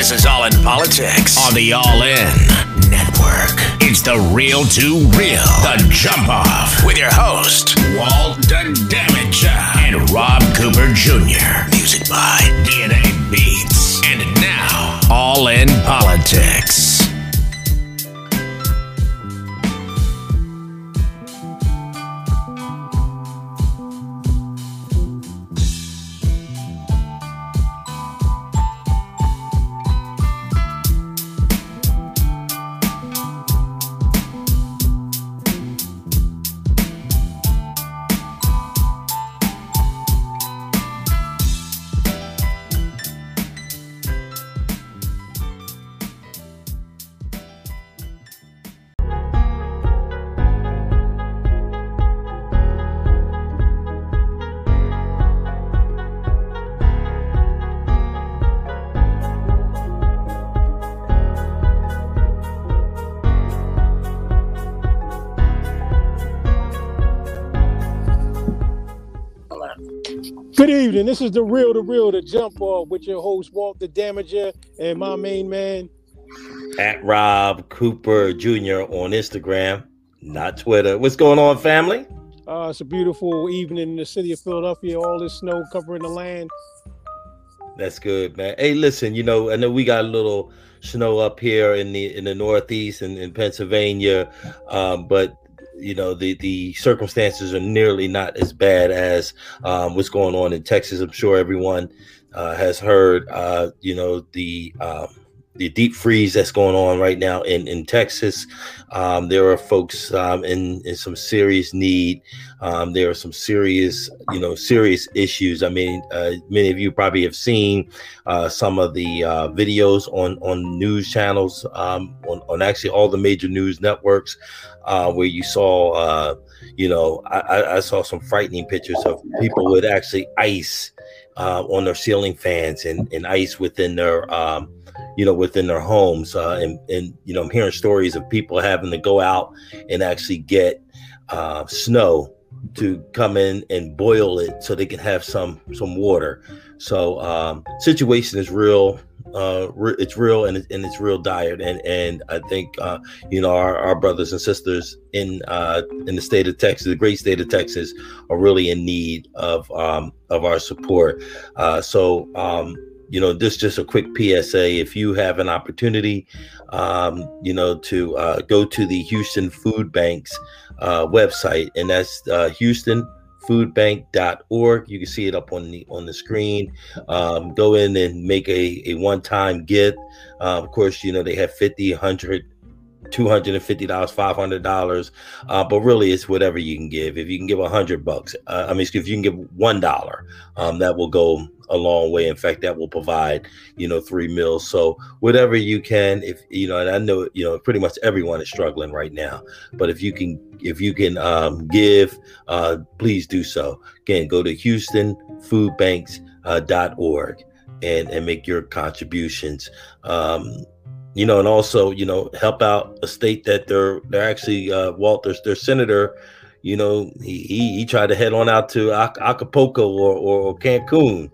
This 0.00 0.12
is 0.12 0.24
All 0.24 0.44
in 0.44 0.52
Politics 0.62 1.36
on 1.46 1.52
the 1.52 1.74
All 1.74 2.02
In 2.02 2.88
Network. 2.88 3.52
It's 3.82 4.00
the 4.00 4.16
real 4.32 4.64
to 4.64 4.96
real, 5.08 5.44
the 5.60 5.86
jump 5.90 6.26
off 6.26 6.82
with 6.86 6.96
your 6.96 7.10
host, 7.12 7.76
Walt 7.98 8.40
Damage 8.48 9.44
and 9.44 10.08
Rob 10.08 10.40
Cooper 10.56 10.90
Jr. 10.94 11.68
Music 11.76 12.08
by 12.08 12.38
DNA 12.64 13.30
Beats. 13.30 14.00
And 14.06 14.20
now, 14.40 15.00
All 15.10 15.48
in 15.48 15.68
Politics. 15.84 16.89
This 71.10 71.20
is 71.20 71.32
the 71.32 71.42
real, 71.42 71.72
the 71.72 71.82
real, 71.82 72.12
the 72.12 72.22
jump 72.22 72.60
off 72.60 72.86
with 72.86 73.02
your 73.02 73.20
host 73.20 73.52
Walt 73.52 73.80
the 73.80 73.88
Damager 73.88 74.52
and 74.78 74.96
my 74.96 75.16
main 75.16 75.50
man 75.50 75.90
at 76.78 77.02
Rob 77.02 77.68
Cooper 77.68 78.32
Jr. 78.32 78.82
on 78.82 79.10
Instagram, 79.10 79.84
not 80.22 80.56
Twitter. 80.56 80.96
What's 80.98 81.16
going 81.16 81.40
on, 81.40 81.58
family? 81.58 82.06
Uh, 82.46 82.68
it's 82.70 82.80
a 82.80 82.84
beautiful 82.84 83.50
evening 83.50 83.90
in 83.90 83.96
the 83.96 84.06
city 84.06 84.30
of 84.30 84.38
Philadelphia. 84.38 85.00
All 85.00 85.18
this 85.18 85.40
snow 85.40 85.64
covering 85.72 86.02
the 86.02 86.08
land. 86.08 86.48
That's 87.76 87.98
good, 87.98 88.36
man. 88.36 88.54
Hey, 88.56 88.74
listen, 88.74 89.12
you 89.12 89.24
know, 89.24 89.50
I 89.50 89.56
know 89.56 89.68
we 89.68 89.82
got 89.82 90.04
a 90.04 90.08
little 90.08 90.52
snow 90.78 91.18
up 91.18 91.40
here 91.40 91.74
in 91.74 91.92
the 91.92 92.16
in 92.16 92.22
the 92.22 92.36
Northeast 92.36 93.02
and 93.02 93.18
in 93.18 93.32
Pennsylvania, 93.32 94.30
um, 94.68 95.08
but 95.08 95.39
you 95.80 95.94
know 95.94 96.14
the 96.14 96.34
the 96.34 96.72
circumstances 96.74 97.54
are 97.54 97.60
nearly 97.60 98.08
not 98.08 98.36
as 98.36 98.52
bad 98.52 98.90
as 98.90 99.34
um, 99.64 99.94
what's 99.94 100.08
going 100.08 100.34
on 100.34 100.52
in 100.52 100.62
Texas. 100.62 101.00
I'm 101.00 101.12
sure 101.12 101.36
everyone 101.36 101.90
uh, 102.34 102.54
has 102.56 102.78
heard. 102.78 103.28
Uh, 103.28 103.70
you 103.80 103.94
know 103.94 104.20
the 104.32 104.74
um, 104.80 105.08
the 105.60 105.68
deep 105.68 105.94
freeze 105.94 106.32
that's 106.32 106.50
going 106.50 106.74
on 106.74 106.98
right 106.98 107.18
now 107.18 107.42
in 107.42 107.68
in 107.68 107.84
Texas. 107.84 108.46
Um, 108.92 109.28
there 109.28 109.46
are 109.52 109.58
folks 109.58 110.12
um, 110.14 110.42
in 110.42 110.80
in 110.86 110.96
some 110.96 111.14
serious 111.14 111.74
need. 111.74 112.22
Um, 112.62 112.94
there 112.94 113.10
are 113.10 113.14
some 113.14 113.32
serious, 113.32 114.08
you 114.32 114.40
know, 114.40 114.54
serious 114.54 115.06
issues. 115.14 115.62
I 115.62 115.68
mean, 115.68 116.02
uh, 116.12 116.32
many 116.48 116.70
of 116.70 116.78
you 116.78 116.90
probably 116.90 117.22
have 117.24 117.36
seen 117.36 117.90
uh, 118.24 118.48
some 118.48 118.78
of 118.78 118.94
the 118.94 119.22
uh, 119.22 119.48
videos 119.48 120.08
on 120.12 120.38
on 120.38 120.78
news 120.78 121.12
channels, 121.12 121.66
um, 121.74 122.16
on, 122.26 122.40
on 122.48 122.62
actually 122.62 122.90
all 122.90 123.08
the 123.10 123.18
major 123.18 123.48
news 123.48 123.82
networks, 123.82 124.38
uh, 124.86 125.12
where 125.12 125.26
you 125.26 125.42
saw, 125.42 125.92
uh, 125.92 126.34
you 126.74 126.88
know, 126.88 127.20
I, 127.26 127.76
I 127.76 127.80
saw 127.80 128.02
some 128.02 128.20
frightening 128.20 128.64
pictures 128.64 129.04
of 129.04 129.22
people 129.40 129.70
with 129.70 129.84
actually 129.84 130.26
ice 130.38 130.92
uh, 131.36 131.64
on 131.64 131.84
their 131.84 131.94
ceiling 131.94 132.34
fans 132.34 132.86
and, 132.86 133.12
and 133.12 133.26
ice 133.26 133.60
within 133.60 133.96
their 133.96 134.32
um, 134.32 134.72
you 135.20 135.26
know, 135.26 135.34
within 135.34 135.66
their 135.66 135.80
homes. 135.80 136.34
Uh, 136.34 136.58
and, 136.62 136.78
and, 136.88 137.12
you 137.26 137.34
know, 137.34 137.42
I'm 137.42 137.50
hearing 137.50 137.72
stories 137.72 138.16
of 138.16 138.26
people 138.30 138.58
having 138.58 138.90
to 138.90 138.96
go 138.96 139.20
out 139.20 139.52
and 139.90 140.02
actually 140.02 140.38
get 140.38 140.82
uh, 141.28 141.66
snow 141.66 142.34
to 142.76 143.04
come 143.12 143.36
in 143.36 143.62
and 143.68 143.98
boil 143.98 144.38
it 144.38 144.62
so 144.62 144.74
they 144.74 144.86
can 144.86 144.98
have 144.98 145.22
some 145.22 145.60
some 145.74 145.94
water. 145.94 146.42
So 146.78 147.20
um, 147.20 147.64
situation 147.80 148.38
is 148.38 148.50
real. 148.50 148.98
Uh, 149.34 149.68
re- 149.74 149.94
it's 149.98 150.16
real 150.16 150.46
and, 150.46 150.56
it, 150.56 150.66
and 150.70 150.86
it's 150.86 150.98
real 150.98 151.18
dire. 151.18 151.52
And 151.52 151.84
and 151.84 152.22
I 152.30 152.38
think 152.48 152.74
uh, 152.80 152.98
you 153.30 153.42
know 153.42 153.54
our, 153.54 153.76
our 153.76 153.94
brothers 153.94 154.32
and 154.32 154.40
sisters 154.40 154.96
in 155.12 155.42
uh, 155.48 155.82
in 156.06 156.16
the 156.16 156.22
state 156.22 156.48
of 156.48 156.56
Texas, 156.56 156.86
the 156.86 156.96
great 156.96 157.18
state 157.18 157.42
of 157.42 157.50
Texas, 157.50 157.92
are 158.30 158.38
really 158.38 158.70
in 158.70 158.86
need 158.86 159.28
of 159.34 159.70
um, 159.72 160.12
of 160.30 160.46
our 160.46 160.58
support. 160.58 161.22
Uh, 161.56 161.82
so 161.82 162.26
um, 162.36 162.74
you 163.10 163.20
know, 163.20 163.32
this 163.32 163.56
just 163.56 163.78
a 163.78 163.84
quick 163.84 164.06
PSA. 164.16 164.78
If 164.78 164.96
you 164.96 165.12
have 165.14 165.38
an 165.38 165.48
opportunity, 165.48 166.26
um, 166.70 167.28
you 167.42 167.52
know, 167.52 167.76
to 167.78 168.16
uh, 168.16 168.40
go 168.42 168.64
to 168.64 168.86
the 168.86 169.02
Houston 169.02 169.50
Food 169.50 169.92
Bank's 169.92 170.38
uh, 170.78 171.06
website, 171.06 171.70
and 171.76 171.90
that's 171.90 172.22
uh, 172.28 172.50
Houston 172.50 173.06
foodbank.org 173.48 174.88
you 174.88 174.98
can 174.98 175.08
see 175.08 175.26
it 175.26 175.34
up 175.34 175.52
on 175.52 175.70
the 175.70 175.86
on 175.88 176.06
the 176.06 176.12
screen. 176.12 176.72
Um, 177.08 177.54
go 177.54 177.74
in 177.74 177.96
and 177.96 178.22
make 178.22 178.48
a, 178.48 178.82
a 178.86 178.94
one-time 178.94 179.64
gift. 179.64 179.98
Uh, 180.40 180.60
of 180.62 180.70
course 180.70 181.02
you 181.02 181.12
know 181.12 181.22
they 181.22 181.34
have 181.34 181.52
50 181.54 181.92
100 181.92 182.44
$250 183.10 183.88
$500 183.88 185.10
uh, 185.48 185.64
but 185.64 185.80
really 185.80 186.12
it's 186.12 186.28
whatever 186.28 186.58
you 186.58 186.76
can 186.76 186.88
give. 186.88 187.18
If 187.18 187.28
you 187.28 187.38
can 187.38 187.46
give 187.46 187.60
a 187.60 187.68
hundred 187.68 188.04
bucks 188.04 188.34
uh, 188.46 188.66
i 188.68 188.72
mean 188.72 188.82
if 188.82 188.94
you 188.94 189.14
can 189.14 189.22
give 189.22 189.36
one 189.56 189.80
dollar 189.80 190.26
um, 190.56 190.78
that 190.78 190.96
will 190.96 191.08
go 191.08 191.48
a 191.70 191.76
long 191.76 192.10
way. 192.10 192.26
In 192.28 192.36
fact 192.36 192.60
that 192.60 192.76
will 192.76 192.88
provide 192.88 193.48
you 193.76 193.88
know 193.88 194.00
three 194.00 194.28
meals. 194.28 194.68
So 194.68 194.98
whatever 195.20 195.56
you 195.56 195.80
can 195.80 196.22
if 196.22 196.42
you 196.50 196.68
know 196.68 196.76
and 196.78 196.90
i 196.90 196.98
know 196.98 197.26
you 197.32 197.44
know 197.44 197.58
pretty 197.58 197.80
much 197.80 197.98
everyone 198.02 198.42
is 198.42 198.48
struggling 198.48 198.92
right 198.92 199.12
now 199.12 199.42
but 199.74 199.88
if 199.88 200.02
you 200.02 200.12
can 200.12 200.40
if 200.60 200.80
you 200.80 200.92
can 200.92 201.16
um, 201.16 201.68
give 201.68 202.18
uh, 202.48 202.78
please 202.98 203.26
do 203.26 203.42
so. 203.42 203.80
Again 204.00 204.28
go 204.28 204.42
to 204.42 204.54
houstonfoodbanks.org 204.54 206.44
uh, 206.44 206.54
and 207.82 208.10
and 208.10 208.26
make 208.26 208.46
your 208.46 208.60
contributions 208.62 209.70
um, 210.04 210.64
you 211.14 211.26
know, 211.26 211.38
and 211.38 211.48
also, 211.48 211.90
you 211.90 212.06
know, 212.06 212.30
help 212.38 212.62
out 212.62 212.98
a 213.02 213.06
state 213.06 213.44
that 213.44 213.66
they're 213.66 214.00
they're 214.08 214.28
actually 214.28 214.72
uh, 214.72 214.92
Walter's 214.92 215.40
their 215.42 215.56
senator. 215.56 216.16
You 216.62 216.76
know, 216.76 217.10
he, 217.22 217.42
he, 217.42 217.78
he 217.78 217.86
tried 217.86 218.08
to 218.08 218.14
head 218.14 218.32
on 218.32 218.48
out 218.48 218.68
to 218.70 218.92
Acapulco 218.92 219.88
or, 219.88 220.16
or 220.16 220.58
Cancun. 220.58 221.30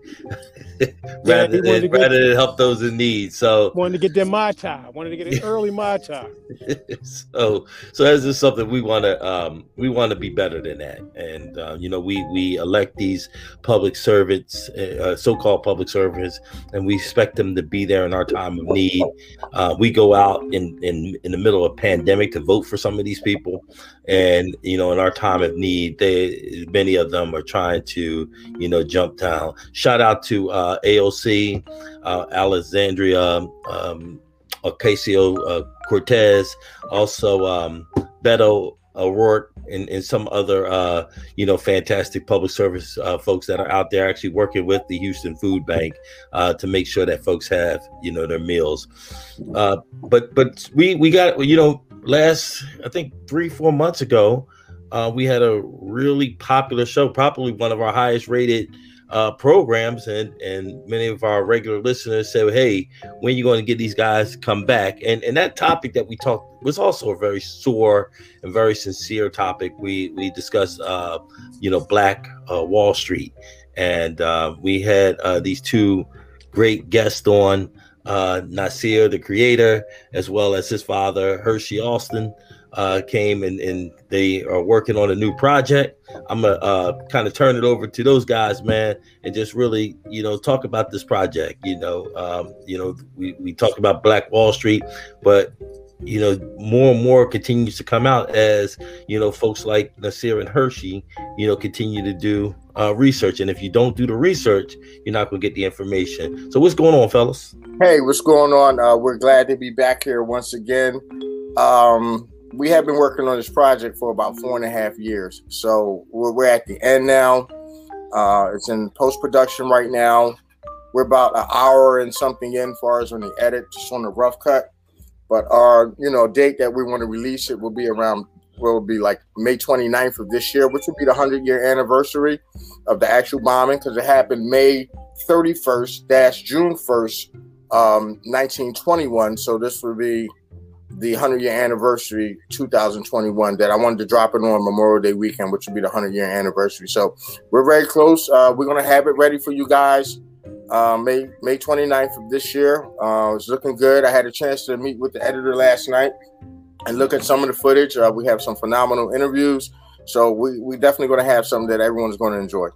rather, 1.23 1.61
than, 1.61 1.81
get, 1.81 1.91
rather 1.91 2.27
than 2.27 2.35
help 2.35 2.57
those 2.57 2.81
in 2.81 2.97
need. 2.97 3.33
So 3.33 3.71
wanted 3.75 3.93
to 3.93 3.97
get 3.99 4.13
their 4.13 4.25
mai 4.25 4.51
tai, 4.51 4.89
wanted 4.93 5.11
to 5.11 5.17
get 5.17 5.27
an 5.27 5.43
early 5.43 5.71
mai 5.71 5.97
tai. 5.97 6.27
so 7.01 7.65
so 7.93 8.03
that's 8.03 8.23
just 8.23 8.39
something 8.39 8.69
we 8.69 8.81
want 8.81 9.03
to 9.03 9.23
um, 9.25 9.65
we 9.75 9.89
want 9.89 10.11
to 10.11 10.15
be 10.15 10.29
better 10.29 10.61
than 10.61 10.77
that. 10.79 10.99
And 11.15 11.57
uh, 11.57 11.77
you 11.79 11.89
know 11.89 11.99
we 11.99 12.23
we 12.31 12.57
elect 12.57 12.97
these 12.97 13.29
public 13.61 13.95
servants, 13.95 14.69
uh, 14.69 15.15
so-called 15.15 15.63
public 15.63 15.89
servants, 15.89 16.39
and 16.73 16.85
we 16.85 16.95
expect 16.95 17.35
them 17.35 17.55
to 17.55 17.63
be 17.63 17.85
there 17.85 18.05
in 18.05 18.13
our 18.13 18.25
time 18.25 18.59
of 18.59 18.65
need. 18.67 19.03
Uh, 19.53 19.75
we 19.77 19.91
go 19.91 20.13
out 20.13 20.43
in 20.53 20.77
in 20.83 21.17
in 21.23 21.31
the 21.31 21.37
middle 21.37 21.65
of 21.65 21.71
a 21.71 21.75
pandemic 21.75 22.31
to 22.33 22.39
vote 22.39 22.63
for 22.63 22.77
some 22.77 22.99
of 22.99 23.05
these 23.05 23.21
people, 23.21 23.63
and 24.07 24.55
you 24.61 24.77
know 24.77 24.91
in 24.91 24.99
our 24.99 25.11
time 25.17 25.41
of 25.41 25.55
need, 25.55 25.97
they 25.97 26.65
many 26.69 26.95
of 26.95 27.11
them 27.11 27.33
are 27.35 27.41
trying 27.41 27.83
to 27.83 28.29
you 28.59 28.69
know 28.69 28.83
jump 28.83 29.17
down. 29.17 29.53
Shout 29.73 30.01
out 30.01 30.23
to 30.23 30.51
uh, 30.51 30.67
uh, 30.67 30.79
AOC, 30.83 31.63
uh, 32.03 32.25
Alexandria 32.31 33.21
um, 33.69 34.19
Ocasio 34.63 35.37
uh, 35.47 35.63
Cortez, 35.87 36.53
also 36.91 37.45
um, 37.45 37.87
Beto 38.23 38.75
O'Rourke, 38.95 39.53
and, 39.71 39.87
and 39.89 40.03
some 40.03 40.27
other, 40.31 40.67
uh, 40.67 41.09
you 41.35 41.45
know, 41.45 41.57
fantastic 41.57 42.25
public 42.27 42.51
service 42.51 42.97
uh, 42.97 43.17
folks 43.17 43.45
that 43.47 43.59
are 43.59 43.71
out 43.71 43.91
there 43.91 44.09
actually 44.09 44.31
working 44.31 44.65
with 44.65 44.81
the 44.89 44.97
Houston 44.97 45.35
Food 45.35 45.65
Bank 45.65 45.93
uh, 46.33 46.53
to 46.55 46.67
make 46.67 46.87
sure 46.87 47.05
that 47.05 47.23
folks 47.23 47.47
have, 47.47 47.87
you 48.01 48.11
know, 48.11 48.25
their 48.25 48.39
meals. 48.39 48.87
Uh, 49.53 49.77
but 50.03 50.33
but 50.33 50.69
we 50.73 50.95
we 50.95 51.11
got 51.11 51.45
you 51.45 51.55
know 51.55 51.83
last 52.01 52.63
I 52.83 52.89
think 52.89 53.13
three 53.27 53.49
four 53.49 53.71
months 53.71 54.01
ago, 54.01 54.47
uh, 54.91 55.11
we 55.13 55.25
had 55.25 55.41
a 55.41 55.61
really 55.63 56.31
popular 56.35 56.85
show, 56.85 57.09
probably 57.09 57.51
one 57.51 57.71
of 57.71 57.81
our 57.81 57.93
highest 57.93 58.27
rated 58.27 58.75
uh, 59.09 59.31
programs, 59.31 60.07
and 60.07 60.33
and 60.41 60.85
many 60.87 61.07
of 61.07 61.23
our 61.23 61.45
regular 61.45 61.79
listeners 61.79 62.31
said, 62.31 62.53
"Hey, 62.53 62.89
when 63.19 63.33
are 63.33 63.37
you 63.37 63.43
going 63.43 63.59
to 63.59 63.65
get 63.65 63.77
these 63.77 63.93
guys 63.93 64.31
to 64.31 64.37
come 64.37 64.65
back?" 64.65 64.99
And 65.05 65.23
and 65.23 65.35
that 65.37 65.55
topic 65.55 65.93
that 65.93 66.07
we 66.07 66.17
talked 66.17 66.63
was 66.63 66.77
also 66.77 67.11
a 67.11 67.17
very 67.17 67.39
sore 67.39 68.11
and 68.43 68.51
very 68.51 68.75
sincere 68.75 69.29
topic. 69.29 69.73
We 69.79 70.09
we 70.09 70.31
discussed, 70.31 70.81
uh, 70.81 71.19
you 71.59 71.69
know, 71.69 71.79
Black 71.79 72.27
uh, 72.51 72.63
Wall 72.63 72.93
Street, 72.93 73.33
and 73.75 74.19
uh, 74.19 74.55
we 74.59 74.81
had 74.81 75.17
uh, 75.19 75.39
these 75.39 75.61
two 75.61 76.05
great 76.51 76.89
guests 76.89 77.27
on. 77.27 77.69
Nasir, 78.05 79.09
the 79.09 79.19
creator, 79.19 79.83
as 80.13 80.29
well 80.29 80.55
as 80.55 80.69
his 80.69 80.81
father, 80.81 81.39
Hershey 81.39 81.81
Alston, 81.81 82.33
uh, 82.77 83.01
came 83.07 83.43
and, 83.43 83.59
and 83.59 83.91
they 84.09 84.43
are 84.43 84.61
working 84.61 84.95
on 84.95 85.09
a 85.09 85.15
new 85.15 85.35
project. 85.35 85.99
I'm 86.29 86.41
gonna 86.41 86.53
uh, 86.55 87.05
kind 87.07 87.27
of 87.27 87.33
turn 87.33 87.55
it 87.55 87.63
over 87.63 87.87
to 87.87 88.03
those 88.03 88.23
guys, 88.23 88.61
man, 88.61 88.95
and 89.23 89.33
just 89.33 89.55
really, 89.55 89.97
you 90.09 90.21
know, 90.21 90.37
talk 90.37 90.63
about 90.63 90.91
this 90.91 91.03
project. 91.03 91.59
You 91.65 91.77
know, 91.77 92.07
um, 92.15 92.53
you 92.65 92.77
know, 92.77 92.95
we, 93.15 93.33
we 93.39 93.53
talked 93.53 93.79
about 93.79 94.03
Black 94.03 94.31
Wall 94.31 94.53
Street, 94.53 94.83
but 95.23 95.53
you 96.01 96.19
know, 96.19 96.37
more 96.59 96.93
and 96.93 97.03
more 97.03 97.25
continues 97.25 97.75
to 97.77 97.83
come 97.83 98.05
out 98.05 98.29
as 98.35 98.77
you 99.07 99.19
know, 99.19 99.31
folks 99.31 99.65
like 99.65 99.97
Nasir 99.99 100.39
and 100.39 100.47
Hershey, 100.47 101.03
you 101.35 101.47
know, 101.47 101.55
continue 101.55 102.03
to 102.03 102.13
do 102.13 102.55
uh, 102.77 102.93
research. 102.95 103.39
And 103.39 103.49
if 103.49 103.59
you 103.59 103.71
don't 103.71 103.97
do 103.97 104.05
the 104.05 104.15
research, 104.15 104.75
you're 105.03 105.13
not 105.13 105.31
to 105.31 105.39
get 105.39 105.55
the 105.55 105.65
information. 105.65 106.51
So, 106.51 106.59
what's 106.59 106.75
going 106.75 106.93
on, 106.93 107.09
fellas? 107.09 107.55
Hey, 107.81 108.01
what's 108.01 108.21
going 108.21 108.53
on? 108.53 108.79
Uh, 108.79 108.95
we're 108.95 109.17
glad 109.17 109.47
to 109.47 109.57
be 109.57 109.71
back 109.71 110.03
here 110.03 110.21
once 110.21 110.53
again. 110.53 111.01
Um, 111.57 112.29
we 112.57 112.69
have 112.69 112.87
been 112.87 112.95
working 112.95 113.27
on 113.27 113.37
this 113.37 113.49
project 113.49 113.97
for 113.97 114.09
about 114.09 114.35
four 114.39 114.55
and 114.55 114.65
a 114.65 114.69
half 114.69 114.97
years. 114.97 115.43
So 115.47 116.05
we're, 116.09 116.31
we're 116.31 116.45
at 116.45 116.65
the 116.65 116.81
end 116.81 117.05
now. 117.05 117.47
Uh, 118.13 118.49
it's 118.55 118.67
in 118.69 118.89
post 118.91 119.21
production 119.21 119.69
right 119.69 119.91
now. 119.91 120.35
We're 120.93 121.05
about 121.05 121.37
an 121.37 121.45
hour 121.53 121.99
and 121.99 122.13
something 122.13 122.53
in, 122.53 122.73
far 122.81 123.01
as 123.01 123.13
on 123.13 123.19
the 123.19 123.31
edit, 123.39 123.65
just 123.71 123.91
on 123.91 124.01
the 124.01 124.09
rough 124.09 124.39
cut. 124.39 124.71
But 125.29 125.45
our, 125.51 125.93
you 125.99 126.09
know, 126.09 126.27
date 126.27 126.57
that 126.57 126.73
we 126.73 126.83
want 126.83 127.01
to 127.01 127.05
release 127.05 127.51
it 127.51 127.59
will 127.59 127.69
be 127.69 127.87
around 127.87 128.25
will 128.57 128.81
be 128.81 128.97
like 128.97 129.21
May 129.35 129.55
29th 129.55 130.17
of 130.17 130.29
this 130.29 130.55
year, 130.55 130.67
which 130.67 130.83
will 130.87 130.95
be 130.95 131.05
the 131.05 131.11
100 131.11 131.45
year 131.45 131.63
anniversary 131.63 132.39
of 132.87 132.99
the 132.99 133.07
actual 133.07 133.39
bombing 133.41 133.77
because 133.77 133.95
it 133.97 134.03
happened 134.03 134.43
May 134.47 134.89
31st 135.29 136.07
dash 136.07 136.41
June 136.41 136.73
1st, 136.73 137.35
um, 137.71 138.19
1921. 138.23 139.37
So 139.37 139.59
this 139.59 139.83
will 139.83 139.93
be 139.93 140.27
the 140.89 141.13
100 141.13 141.41
year 141.41 141.51
anniversary 141.51 142.37
2021 142.49 143.57
that 143.57 143.71
I 143.71 143.75
wanted 143.75 143.99
to 143.99 144.05
drop 144.05 144.33
it 144.35 144.39
on 144.39 144.63
Memorial 144.63 145.01
Day 145.01 145.13
weekend, 145.13 145.51
which 145.51 145.67
will 145.67 145.75
be 145.75 145.81
the 145.81 145.87
100 145.87 146.13
year 146.13 146.25
anniversary. 146.25 146.87
So 146.87 147.15
we're 147.51 147.65
very 147.65 147.85
close. 147.85 148.29
Uh, 148.29 148.53
we're 148.55 148.65
going 148.65 148.81
to 148.81 148.89
have 148.89 149.07
it 149.07 149.15
ready 149.17 149.37
for 149.37 149.51
you 149.51 149.67
guys 149.67 150.19
uh, 150.69 150.97
May 150.97 151.29
May 151.41 151.57
29th 151.57 152.17
of 152.17 152.29
this 152.29 152.53
year. 152.53 152.85
Uh, 153.01 153.35
it's 153.35 153.47
looking 153.47 153.75
good. 153.75 154.03
I 154.03 154.11
had 154.11 154.25
a 154.25 154.31
chance 154.31 154.65
to 154.65 154.77
meet 154.77 154.99
with 154.99 155.13
the 155.13 155.23
editor 155.23 155.55
last 155.55 155.87
night 155.87 156.11
and 156.85 156.97
look 156.97 157.13
at 157.13 157.23
some 157.23 157.41
of 157.41 157.47
the 157.47 157.53
footage. 157.53 157.97
Uh, 157.97 158.11
we 158.13 158.25
have 158.25 158.41
some 158.41 158.55
phenomenal 158.55 159.13
interviews. 159.13 159.71
So 160.05 160.31
we 160.31 160.59
we 160.59 160.77
definitely 160.77 161.07
going 161.07 161.25
to 161.25 161.31
have 161.31 161.45
something 161.45 161.67
that 161.69 161.81
everyone's 161.81 162.17
going 162.17 162.33
to 162.33 162.39
enjoy. 162.39 162.69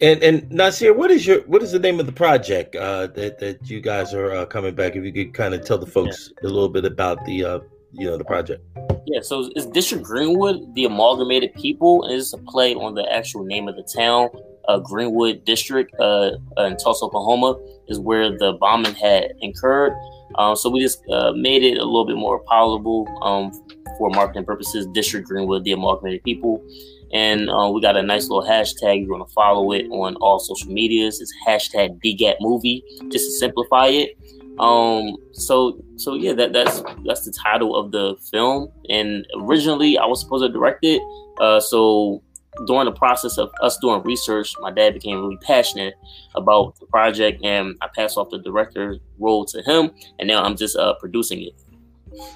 And 0.00 0.22
and 0.22 0.50
Nasir, 0.50 0.92
what 0.92 1.10
is 1.10 1.26
your 1.26 1.42
what 1.42 1.62
is 1.62 1.72
the 1.72 1.78
name 1.78 2.00
of 2.00 2.06
the 2.06 2.12
project 2.12 2.74
uh, 2.74 3.06
that 3.08 3.38
that 3.38 3.70
you 3.70 3.80
guys 3.80 4.12
are 4.12 4.32
uh, 4.32 4.46
coming 4.46 4.74
back? 4.74 4.96
If 4.96 5.04
you 5.04 5.12
could 5.12 5.34
kind 5.34 5.54
of 5.54 5.64
tell 5.64 5.78
the 5.78 5.86
folks 5.86 6.32
yeah. 6.42 6.48
a 6.48 6.50
little 6.50 6.68
bit 6.68 6.84
about 6.84 7.24
the 7.24 7.44
uh, 7.44 7.58
you 7.92 8.06
know 8.06 8.18
the 8.18 8.24
project. 8.24 8.64
Yeah, 9.06 9.20
so 9.20 9.50
it's 9.54 9.66
District 9.66 10.02
Greenwood, 10.02 10.74
the 10.74 10.84
amalgamated 10.84 11.54
people, 11.54 12.04
and 12.04 12.14
it's 12.14 12.32
a 12.32 12.38
play 12.38 12.74
on 12.74 12.94
the 12.94 13.10
actual 13.12 13.44
name 13.44 13.68
of 13.68 13.76
the 13.76 13.82
town. 13.82 14.30
Uh, 14.66 14.78
Greenwood 14.78 15.44
District 15.44 15.94
uh, 16.00 16.30
in 16.58 16.76
Tulsa, 16.76 17.04
Oklahoma, 17.04 17.58
is 17.88 17.98
where 18.00 18.36
the 18.36 18.54
bombing 18.54 18.94
had 18.94 19.32
incurred. 19.42 19.92
Um, 20.36 20.56
so 20.56 20.70
we 20.70 20.80
just 20.80 21.02
uh, 21.10 21.32
made 21.32 21.62
it 21.62 21.78
a 21.78 21.84
little 21.84 22.06
bit 22.06 22.16
more 22.16 22.40
palatable 22.40 23.06
um, 23.22 23.52
for 23.98 24.10
marketing 24.10 24.44
purposes. 24.44 24.86
District 24.94 25.28
Greenwood, 25.28 25.64
the 25.64 25.72
amalgamated 25.72 26.24
people. 26.24 26.64
And 27.12 27.48
uh, 27.50 27.70
we 27.72 27.80
got 27.80 27.96
a 27.96 28.02
nice 28.02 28.28
little 28.28 28.48
hashtag. 28.48 29.02
You 29.02 29.10
want 29.10 29.26
to 29.28 29.32
follow 29.32 29.72
it 29.72 29.86
on 29.90 30.16
all 30.16 30.38
social 30.38 30.72
medias. 30.72 31.20
It's 31.20 31.32
hashtag 31.46 32.00
DGAT 32.02 32.36
movie, 32.40 32.82
just 33.10 33.26
to 33.26 33.32
simplify 33.32 33.86
it. 33.86 34.18
Um, 34.58 35.16
so 35.32 35.82
so 35.96 36.14
yeah, 36.14 36.32
that 36.34 36.52
that's 36.52 36.82
that's 37.04 37.24
the 37.24 37.32
title 37.32 37.74
of 37.76 37.90
the 37.90 38.16
film. 38.30 38.68
And 38.88 39.26
originally 39.40 39.98
I 39.98 40.06
was 40.06 40.20
supposed 40.20 40.44
to 40.44 40.48
direct 40.48 40.84
it. 40.84 41.02
Uh, 41.40 41.60
so 41.60 42.22
during 42.66 42.84
the 42.84 42.92
process 42.92 43.36
of 43.36 43.50
us 43.62 43.76
doing 43.78 44.02
research, 44.02 44.54
my 44.60 44.70
dad 44.70 44.94
became 44.94 45.20
really 45.20 45.38
passionate 45.38 45.94
about 46.34 46.78
the 46.78 46.86
project, 46.86 47.44
and 47.44 47.76
I 47.80 47.88
passed 47.94 48.16
off 48.16 48.30
the 48.30 48.38
director 48.38 48.98
role 49.18 49.44
to 49.46 49.62
him, 49.62 49.90
and 50.18 50.28
now 50.28 50.42
I'm 50.42 50.56
just 50.56 50.76
uh, 50.76 50.94
producing 50.94 51.42
it. 51.42 51.54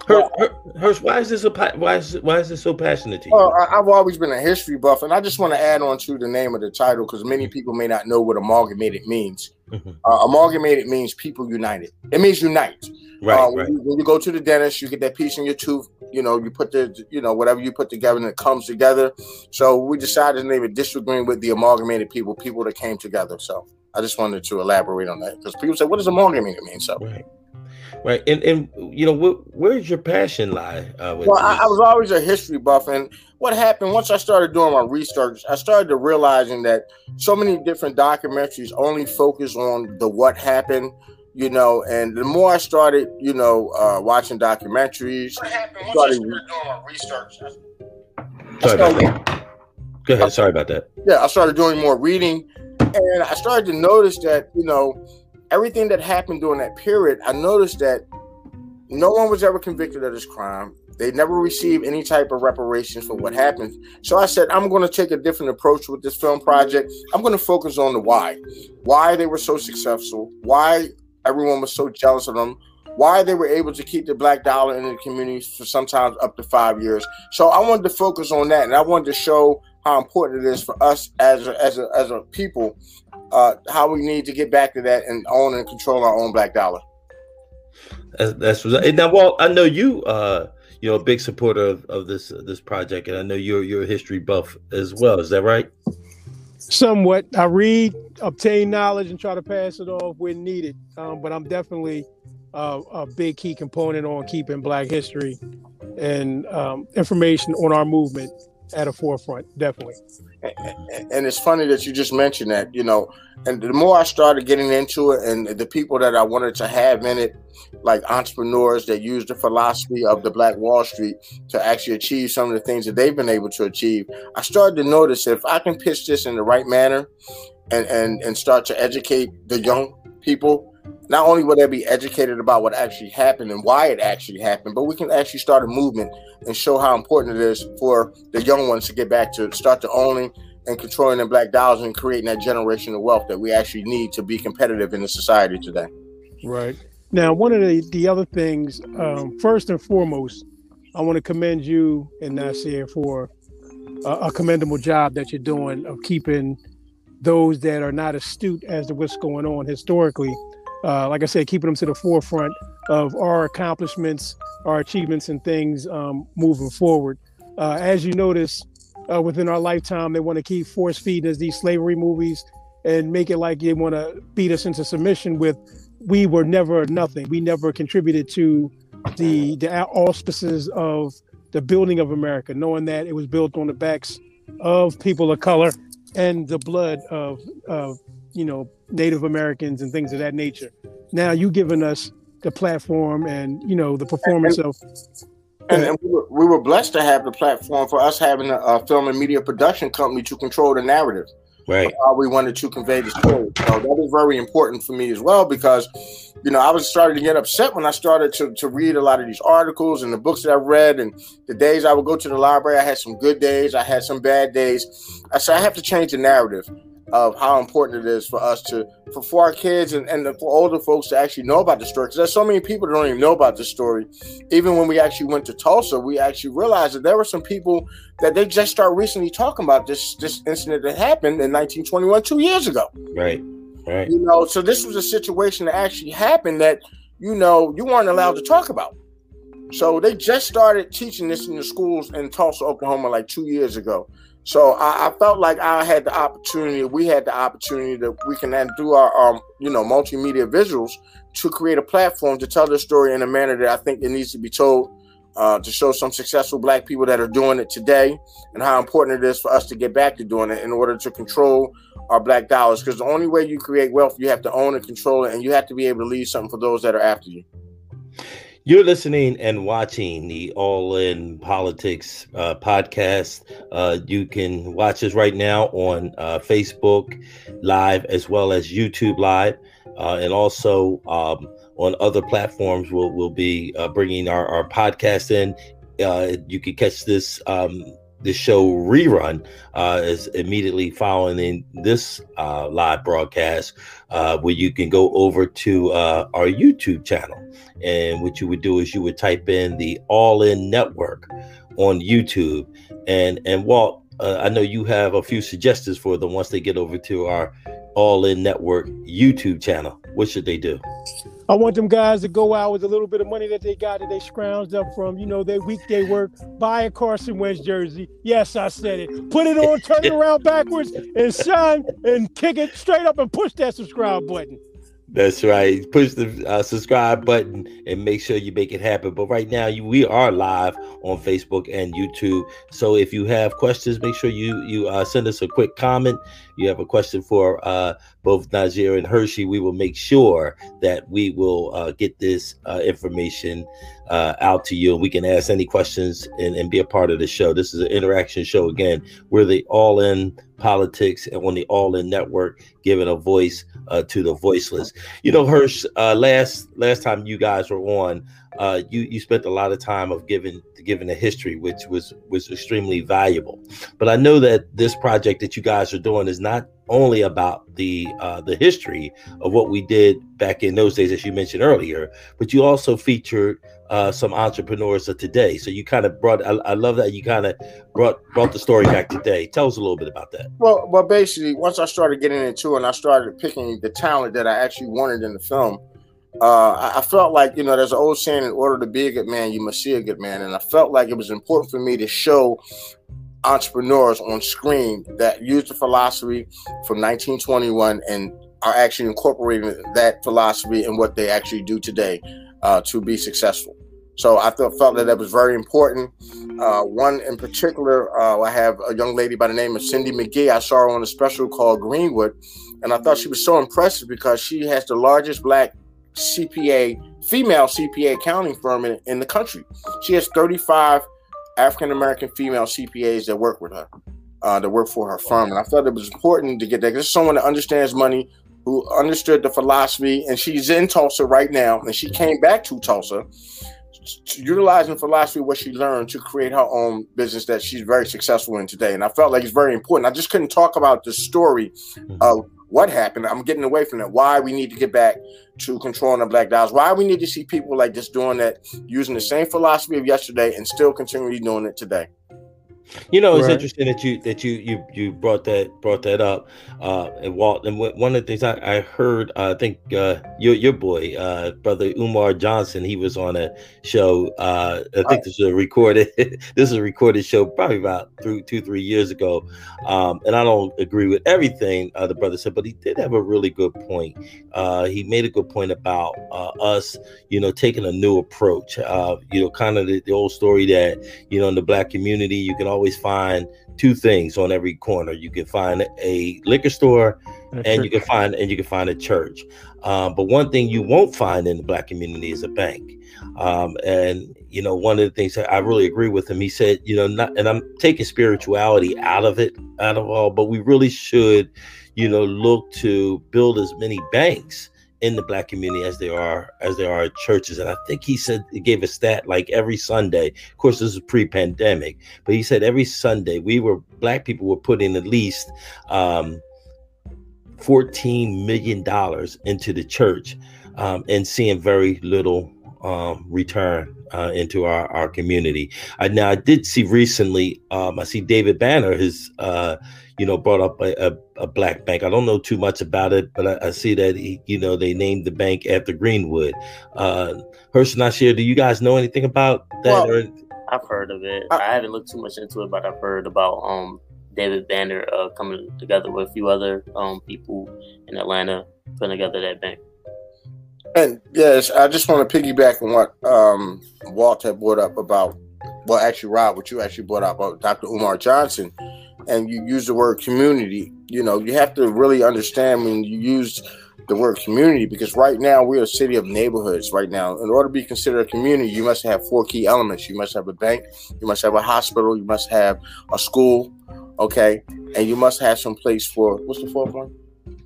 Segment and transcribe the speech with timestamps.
[0.06, 3.34] Hirsch, why is this a why is why is this so passionate to you?
[3.34, 5.98] Well, I, have always been a history buff, and I just want to add on
[5.98, 7.52] to the name of the title because many mm-hmm.
[7.52, 9.52] people may not know what amalgamated means.
[9.70, 9.90] Mm-hmm.
[10.04, 11.92] Uh, amalgamated means people united.
[12.10, 12.84] It means unite.
[13.20, 13.68] Right, uh, when, right.
[13.68, 15.88] You, when you go to the dentist, you get that piece in your tooth.
[16.12, 19.12] You know, you put the, you know, whatever you put together, and it comes together.
[19.50, 23.38] So we decided to name it District Greenwood the amalgamated people, people that came together.
[23.38, 26.80] So I just wanted to elaborate on that because people say, "What does amalgamated mean?"
[26.80, 26.96] So.
[27.00, 27.24] Right
[28.04, 28.22] right?
[28.26, 30.92] And and you know, wh- where's your passion lie?
[30.98, 34.52] Uh, well, I, I, was always a history buff, and what happened once I started
[34.52, 36.86] doing my research, I started to realizing that
[37.16, 40.92] so many different documentaries only focus on the what happened.
[41.34, 45.92] You know, and the more I started, you know, uh, watching documentaries, what happened once
[45.92, 47.38] started, I started doing my research.
[48.60, 49.48] Sorry started, about that.
[50.04, 50.32] Go ahead.
[50.32, 50.90] Sorry about that.
[51.06, 52.48] Yeah, I started doing more reading,
[52.80, 55.06] and I started to notice that you know
[55.50, 58.06] everything that happened during that period, I noticed that
[58.90, 60.74] no one was ever convicted of this crime.
[60.98, 63.84] They never received any type of reparations for what happened.
[64.02, 66.92] So I said, I'm going to take a different approach with this film project.
[67.14, 68.38] I'm going to focus on the why.
[68.82, 70.88] Why they were so successful, why
[71.24, 72.58] everyone was so jealous of them,
[72.96, 76.36] why they were able to keep the black dollar in the community for sometimes up
[76.36, 77.06] to five years.
[77.32, 78.64] So I wanted to focus on that.
[78.64, 81.88] And I wanted to show how important it is for us as a, as a,
[81.94, 82.76] as a people
[83.32, 86.32] uh, how we need to get back to that and own and control our own
[86.32, 86.80] black dollar.
[88.18, 89.12] That's, that's what, now.
[89.12, 90.02] Well, I know you.
[90.04, 93.34] Uh, you know, a big supporter of, of this uh, this project, and I know
[93.34, 95.18] you're you're a history buff as well.
[95.18, 95.68] Is that right?
[96.58, 97.26] Somewhat.
[97.36, 100.76] I read, obtain knowledge, and try to pass it off when needed.
[100.96, 102.04] Um, but I'm definitely
[102.54, 105.36] uh, a big key component on keeping Black history
[105.98, 108.30] and um, information on our movement
[108.76, 109.94] at a forefront, definitely.
[110.42, 113.10] And it's funny that you just mentioned that, you know,
[113.46, 116.68] and the more I started getting into it and the people that I wanted to
[116.68, 117.36] have in it,
[117.82, 121.16] like entrepreneurs that use the philosophy of the Black Wall Street
[121.48, 124.76] to actually achieve some of the things that they've been able to achieve, I started
[124.76, 127.08] to notice if I can pitch this in the right manner
[127.70, 130.67] and, and, and start to educate the young people,
[131.08, 134.74] not only will they be educated about what actually happened and why it actually happened,
[134.74, 136.12] but we can actually start a movement
[136.46, 139.80] and show how important it is for the young ones to get back to start
[139.80, 140.30] to owning
[140.66, 144.22] and controlling their black dollars and creating that generational wealth that we actually need to
[144.22, 145.86] be competitive in the society today.
[146.44, 146.76] Right.
[147.10, 150.44] Now, one of the, the other things, um, first and foremost,
[150.94, 153.30] I want to commend you and Nasir for
[154.04, 156.58] a, a commendable job that you're doing of keeping
[157.20, 160.34] those that are not astute as to what's going on historically
[160.84, 162.52] uh, like I said, keeping them to the forefront
[162.88, 167.18] of our accomplishments, our achievements, and things um, moving forward.
[167.56, 168.62] Uh, as you notice,
[169.12, 172.44] uh, within our lifetime, they want to keep force feeding us these slavery movies
[172.84, 175.56] and make it like they want to beat us into submission with
[176.00, 177.28] we were never nothing.
[177.28, 178.70] We never contributed to
[179.16, 181.14] the the auspices of
[181.52, 184.18] the building of America, knowing that it was built on the backs
[184.60, 185.72] of people of color
[186.14, 187.98] and the blood of, of
[188.38, 190.70] you know Native Americans and things of that nature.
[191.12, 194.76] Now you giving us the platform and you know the performance of.
[195.70, 198.56] And, and we, were, we, were, blessed to have the platform for us having a,
[198.56, 201.26] a film and media production company to control the narrative
[201.66, 205.10] right how we wanted to convey the story so that was very important for me
[205.10, 205.86] as well because
[206.42, 209.02] you know i was starting to get upset when i started to, to read a
[209.02, 211.12] lot of these articles and the books that i read and
[211.48, 214.02] the days i would go to the library i had some good days i had
[214.02, 216.66] some bad days i said i have to change the narrative
[217.12, 220.50] of how important it is for us to for, for our kids and, and for
[220.50, 222.06] older folks to actually know about the story.
[222.06, 224.06] Because there's so many people that don't even know about the story.
[224.50, 227.88] Even when we actually went to tulsa we actually realized that there were some people
[228.20, 232.40] that they just start recently talking about this this incident that happened in 1921 two
[232.40, 232.88] years ago.
[233.16, 233.42] Right
[233.86, 234.08] right.
[234.08, 236.80] You know so this was a situation that actually happened that
[237.18, 238.96] you know you weren't allowed to talk about.
[239.70, 243.76] So they just started teaching this in the schools in tulsa oklahoma like two years
[243.76, 244.08] ago
[244.44, 248.36] so I, I, felt like I had the opportunity, we had the opportunity that we
[248.36, 250.92] can then do our, um, you know, multimedia visuals
[251.34, 254.08] to create a platform to tell the story in a manner that I think it
[254.08, 254.90] needs to be told.
[255.36, 258.18] Uh, to show some successful black people that are doing it today
[258.54, 260.96] and how important it is for us to get back to doing it in order
[260.96, 261.72] to control
[262.10, 264.84] our black dollars because the only way you create wealth you have to own and
[264.84, 267.00] control it and you have to be able to leave something for those that are
[267.00, 267.44] after you
[268.68, 273.42] you're listening and watching the All In Politics uh, podcast.
[273.72, 277.18] Uh, you can watch us right now on uh, Facebook
[277.62, 279.56] Live as well as YouTube Live,
[279.96, 282.92] uh, and also um, on other platforms.
[282.92, 285.54] We'll, we'll be uh, bringing our, our podcast in.
[286.04, 287.82] Uh, you can catch this um,
[288.22, 289.44] the show rerun
[289.74, 293.74] uh, is immediately following in this uh, live broadcast,
[294.10, 297.36] uh, where you can go over to uh, our YouTube channel.
[297.82, 301.28] And what you would do is you would type in the All In Network
[301.76, 302.66] on YouTube.
[303.06, 306.60] And and Walt, uh, I know you have a few suggestions for them once they
[306.60, 307.52] get over to our
[307.94, 309.97] All In Network YouTube channel.
[310.14, 310.80] What should they do?
[311.48, 313.74] I want them guys to go out with a little bit of money that they
[313.74, 317.60] got that they scrounged up from, you know, their weekday work, buy a Carson Wentz
[317.60, 318.08] jersey.
[318.22, 319.30] Yes, I said it.
[319.30, 323.32] Put it on, turn it around backwards, and shine and kick it straight up and
[323.32, 324.60] push that subscribe button.
[325.10, 325.90] That's right.
[325.90, 329.14] Push the uh, subscribe button and make sure you make it happen.
[329.14, 332.44] But right now, you, we are live on Facebook and YouTube.
[332.70, 336.18] So if you have questions, make sure you you uh, send us a quick comment.
[336.58, 339.46] You have a question for uh, both Nasir and Hershey.
[339.46, 343.66] We will make sure that we will uh, get this uh, information
[344.10, 344.96] uh, out to you.
[344.96, 347.54] We can ask any questions and, and be a part of the show.
[347.54, 348.68] This is an interaction show.
[348.68, 353.64] Again, we're the All In Politics and on the All In Network, giving a voice
[353.90, 354.92] uh, to the voiceless.
[355.22, 358.26] You know, Hirsch, uh, last last time you guys were on,
[358.58, 362.12] uh, you you spent a lot of time of giving giving a history, which was
[362.28, 363.62] was extremely valuable.
[363.98, 367.74] But I know that this project that you guys are doing is not only about
[367.76, 371.62] the uh, the history of what we did back in those days, as you mentioned
[371.62, 373.58] earlier, but you also featured
[373.90, 375.56] uh, some entrepreneurs of today.
[375.56, 376.44] So you kind of brought.
[376.44, 377.54] I, I love that you kind of
[377.94, 379.46] brought brought the story back today.
[379.46, 380.48] Tell us a little bit about that.
[380.58, 384.34] Well, well, basically, once I started getting into it, and I started picking the talent
[384.34, 385.78] that I actually wanted in the film.
[386.40, 389.12] Uh, I felt like you know, there's an old saying: "In order to be a
[389.12, 391.70] good man, you must see a good man." And I felt like it was important
[391.70, 392.60] for me to show
[393.44, 396.46] entrepreneurs on screen that used the philosophy
[396.86, 398.32] from 1921 and
[398.62, 402.20] are actually incorporating that philosophy in what they actually do today
[402.62, 403.76] uh, to be successful.
[404.16, 406.10] So I felt, felt that that was very important.
[406.60, 410.10] Uh, one in particular, uh, I have a young lady by the name of Cindy
[410.10, 410.50] McGee.
[410.50, 412.34] I saw her on a special called Greenwood,
[412.82, 415.72] and I thought she was so impressive because she has the largest black
[416.18, 419.64] CPA, female CPA accounting firm in, in the country.
[420.02, 421.02] She has 35
[421.56, 423.88] African American female CPAs that work with her,
[424.42, 425.50] uh, that work for her firm.
[425.50, 428.30] And I felt it was important to get that because someone that understands money,
[428.64, 432.78] who understood the philosophy, and she's in Tulsa right now, and she came back to
[432.80, 433.24] Tulsa,
[434.36, 438.66] utilizing philosophy what she learned to create her own business that she's very successful in
[438.66, 438.94] today.
[438.94, 440.06] And I felt like it's very important.
[440.06, 441.72] I just couldn't talk about the story
[442.20, 443.26] of what happened.
[443.26, 444.10] I'm getting away from that.
[444.10, 445.16] Why we need to get back
[445.58, 446.72] to controlling the black dollars.
[446.72, 450.06] Why we need to see people like this doing that, using the same philosophy of
[450.06, 452.08] yesterday and still continually doing it today.
[453.10, 453.52] You know, it's Right.
[453.52, 456.48] interesting that you that you you you brought that brought that up,
[456.80, 457.66] uh, and Walt.
[457.66, 461.14] And one of the things I, I heard, uh, I think uh, your your boy,
[461.16, 463.50] uh, brother Umar Johnson, he was on a
[463.82, 464.28] show.
[464.38, 466.08] Uh, I think this was a recorded.
[466.16, 469.48] this is a recorded show, probably about two, three years ago.
[469.86, 473.12] Um, and I don't agree with everything uh, the brother said, but he did have
[473.12, 474.16] a really good point.
[474.52, 476.96] Uh, he made a good point about uh, us,
[477.28, 478.78] you know, taking a new approach.
[478.78, 480.98] Uh, you know, kind of the, the old story that
[481.30, 485.12] you know in the black community you can always find two things on every corner.
[485.12, 487.20] You can find a liquor store
[487.64, 489.42] and you can find and you can find a church.
[489.82, 492.92] Um, but one thing you won't find in the black community is a bank.
[493.36, 496.48] Um, and you know one of the things that i really agree with him he
[496.48, 500.44] said you know not and i'm taking spirituality out of it out of all but
[500.44, 501.50] we really should
[501.94, 504.70] you know look to build as many banks
[505.00, 507.58] in the black community as there are as there are churches.
[507.58, 510.28] And i think he said he gave a stat like every sunday.
[510.28, 514.56] Of course this is pre-pandemic but he said every sunday we were black people were
[514.56, 515.50] putting at least
[515.88, 516.40] um
[517.58, 520.36] 14 million dollars into the church
[520.76, 522.52] um, and seeing very little
[522.82, 525.70] um, return uh, into our, our community.
[525.98, 527.60] I, now I did see recently.
[527.70, 529.76] Um, I see David Banner has uh,
[530.18, 532.02] you know brought up a, a, a black bank.
[532.02, 534.76] I don't know too much about it, but I, I see that he, you know
[534.76, 536.54] they named the bank after Greenwood.
[536.94, 537.34] Uh,
[537.72, 539.92] Hirsch Nasir, do you guys know anything about that?
[539.92, 540.24] Well, or,
[540.70, 541.44] I've heard of it.
[541.50, 544.00] I- I haven't looked too much into it, but I've heard about um
[544.36, 547.68] David Banner uh, coming together with a few other um people
[548.06, 548.64] in Atlanta
[548.98, 549.78] putting together that bank.
[550.94, 555.36] And yes, I just want to piggyback on what um, Walt had brought up about,
[555.86, 557.86] well, actually, Rob, what you actually brought up about Dr.
[557.86, 558.72] Umar Johnson,
[559.28, 560.92] and you use the word community.
[561.08, 563.62] You know, you have to really understand when you use
[564.08, 566.90] the word community because right now we're a city of neighborhoods.
[566.92, 570.08] Right now, in order to be considered a community, you must have four key elements.
[570.08, 570.84] You must have a bank,
[571.20, 572.80] you must have a hospital, you must have
[573.12, 573.72] a school,
[574.18, 574.62] okay,
[574.96, 577.14] and you must have some place for what's the fourth one?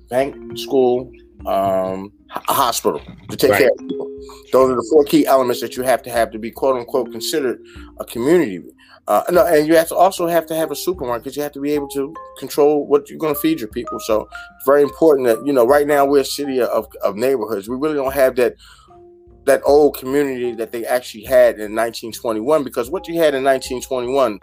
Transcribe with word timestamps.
Bank, 0.09 0.57
school, 0.57 1.11
um, 1.45 2.11
a 2.35 2.53
hospital 2.53 3.01
to 3.29 3.37
take 3.37 3.51
Right. 3.51 3.59
care 3.61 3.71
of 3.71 3.77
people. 3.77 4.07
Those 4.51 4.71
are 4.71 4.75
the 4.75 4.87
four 4.89 5.03
key 5.05 5.25
elements 5.25 5.61
that 5.61 5.75
you 5.75 5.83
have 5.83 6.01
to 6.03 6.09
have 6.09 6.31
to 6.31 6.39
be 6.39 6.51
quote 6.51 6.75
unquote 6.77 7.11
considered 7.11 7.61
a 7.99 8.05
community. 8.05 8.63
Uh, 9.05 9.21
no, 9.31 9.45
and 9.45 9.67
you 9.67 9.75
have 9.75 9.89
to 9.89 9.95
also 9.95 10.27
have 10.27 10.45
to 10.45 10.55
have 10.55 10.71
a 10.71 10.75
supermarket. 10.75 11.25
because 11.25 11.35
You 11.35 11.43
have 11.43 11.51
to 11.53 11.59
be 11.59 11.73
able 11.73 11.89
to 11.89 12.13
control 12.39 12.87
what 12.87 13.09
you're 13.09 13.19
going 13.19 13.33
to 13.33 13.39
feed 13.39 13.59
your 13.59 13.67
people. 13.67 13.99
So 13.99 14.29
it's 14.55 14.65
very 14.65 14.81
important 14.81 15.27
that 15.27 15.45
you 15.45 15.51
know. 15.51 15.65
Right 15.65 15.85
now, 15.85 16.05
we're 16.05 16.21
a 16.21 16.25
city 16.25 16.61
of, 16.61 16.87
of 17.03 17.15
neighborhoods. 17.17 17.67
We 17.67 17.75
really 17.75 17.95
don't 17.95 18.13
have 18.13 18.35
that 18.37 18.55
that 19.45 19.61
old 19.65 19.97
community 19.97 20.53
that 20.53 20.71
they 20.71 20.85
actually 20.85 21.23
had 21.23 21.55
in 21.55 21.75
1921 21.75 22.63
because 22.63 22.89
what 22.89 23.07
you 23.07 23.15
had 23.15 23.33
in 23.33 23.43
1921 23.43 24.39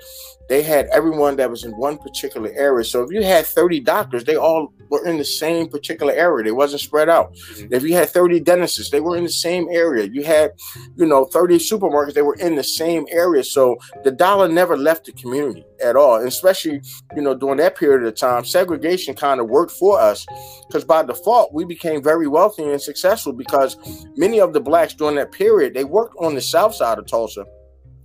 they 0.48 0.62
had 0.62 0.86
everyone 0.86 1.36
that 1.36 1.48
was 1.48 1.64
in 1.64 1.70
one 1.72 1.96
particular 1.96 2.50
area. 2.54 2.84
So 2.84 3.02
if 3.02 3.12
you 3.12 3.22
had 3.22 3.46
30 3.46 3.80
doctors 3.80 4.24
they 4.24 4.36
all 4.36 4.72
were 4.90 5.06
in 5.06 5.16
the 5.16 5.24
same 5.24 5.68
particular 5.68 6.12
area. 6.12 6.44
They 6.44 6.52
wasn't 6.52 6.82
spread 6.82 7.08
out. 7.08 7.34
Mm-hmm. 7.34 7.74
If 7.74 7.82
you 7.84 7.94
had 7.94 8.10
30 8.10 8.40
dentists 8.40 8.90
they 8.90 9.00
were 9.00 9.16
in 9.16 9.24
the 9.24 9.30
same 9.30 9.68
area. 9.70 10.04
You 10.04 10.24
had 10.24 10.52
you 10.96 11.06
know 11.06 11.24
30 11.24 11.58
supermarkets 11.58 12.14
they 12.14 12.22
were 12.22 12.36
in 12.36 12.56
the 12.56 12.64
same 12.64 13.06
area. 13.10 13.44
So 13.44 13.76
the 14.04 14.10
dollar 14.10 14.48
never 14.48 14.76
left 14.76 15.06
the 15.06 15.12
community 15.12 15.64
at 15.82 15.96
all 15.96 16.16
and 16.16 16.28
especially 16.28 16.80
you 17.14 17.22
know 17.22 17.34
during 17.34 17.56
that 17.56 17.76
period 17.76 18.06
of 18.06 18.14
time 18.14 18.44
segregation 18.44 19.14
kind 19.14 19.40
of 19.40 19.48
worked 19.48 19.72
for 19.72 20.00
us 20.00 20.26
because 20.66 20.84
by 20.84 21.02
default 21.02 21.52
we 21.52 21.64
became 21.64 22.02
very 22.02 22.26
wealthy 22.26 22.62
and 22.64 22.80
successful 22.80 23.32
because 23.32 23.76
many 24.16 24.40
of 24.40 24.52
the 24.52 24.60
blacks 24.60 24.94
during 24.94 25.16
that 25.16 25.32
period 25.32 25.74
they 25.74 25.84
worked 25.84 26.14
on 26.20 26.34
the 26.34 26.40
south 26.40 26.74
side 26.74 26.98
of 26.98 27.06
tulsa 27.06 27.44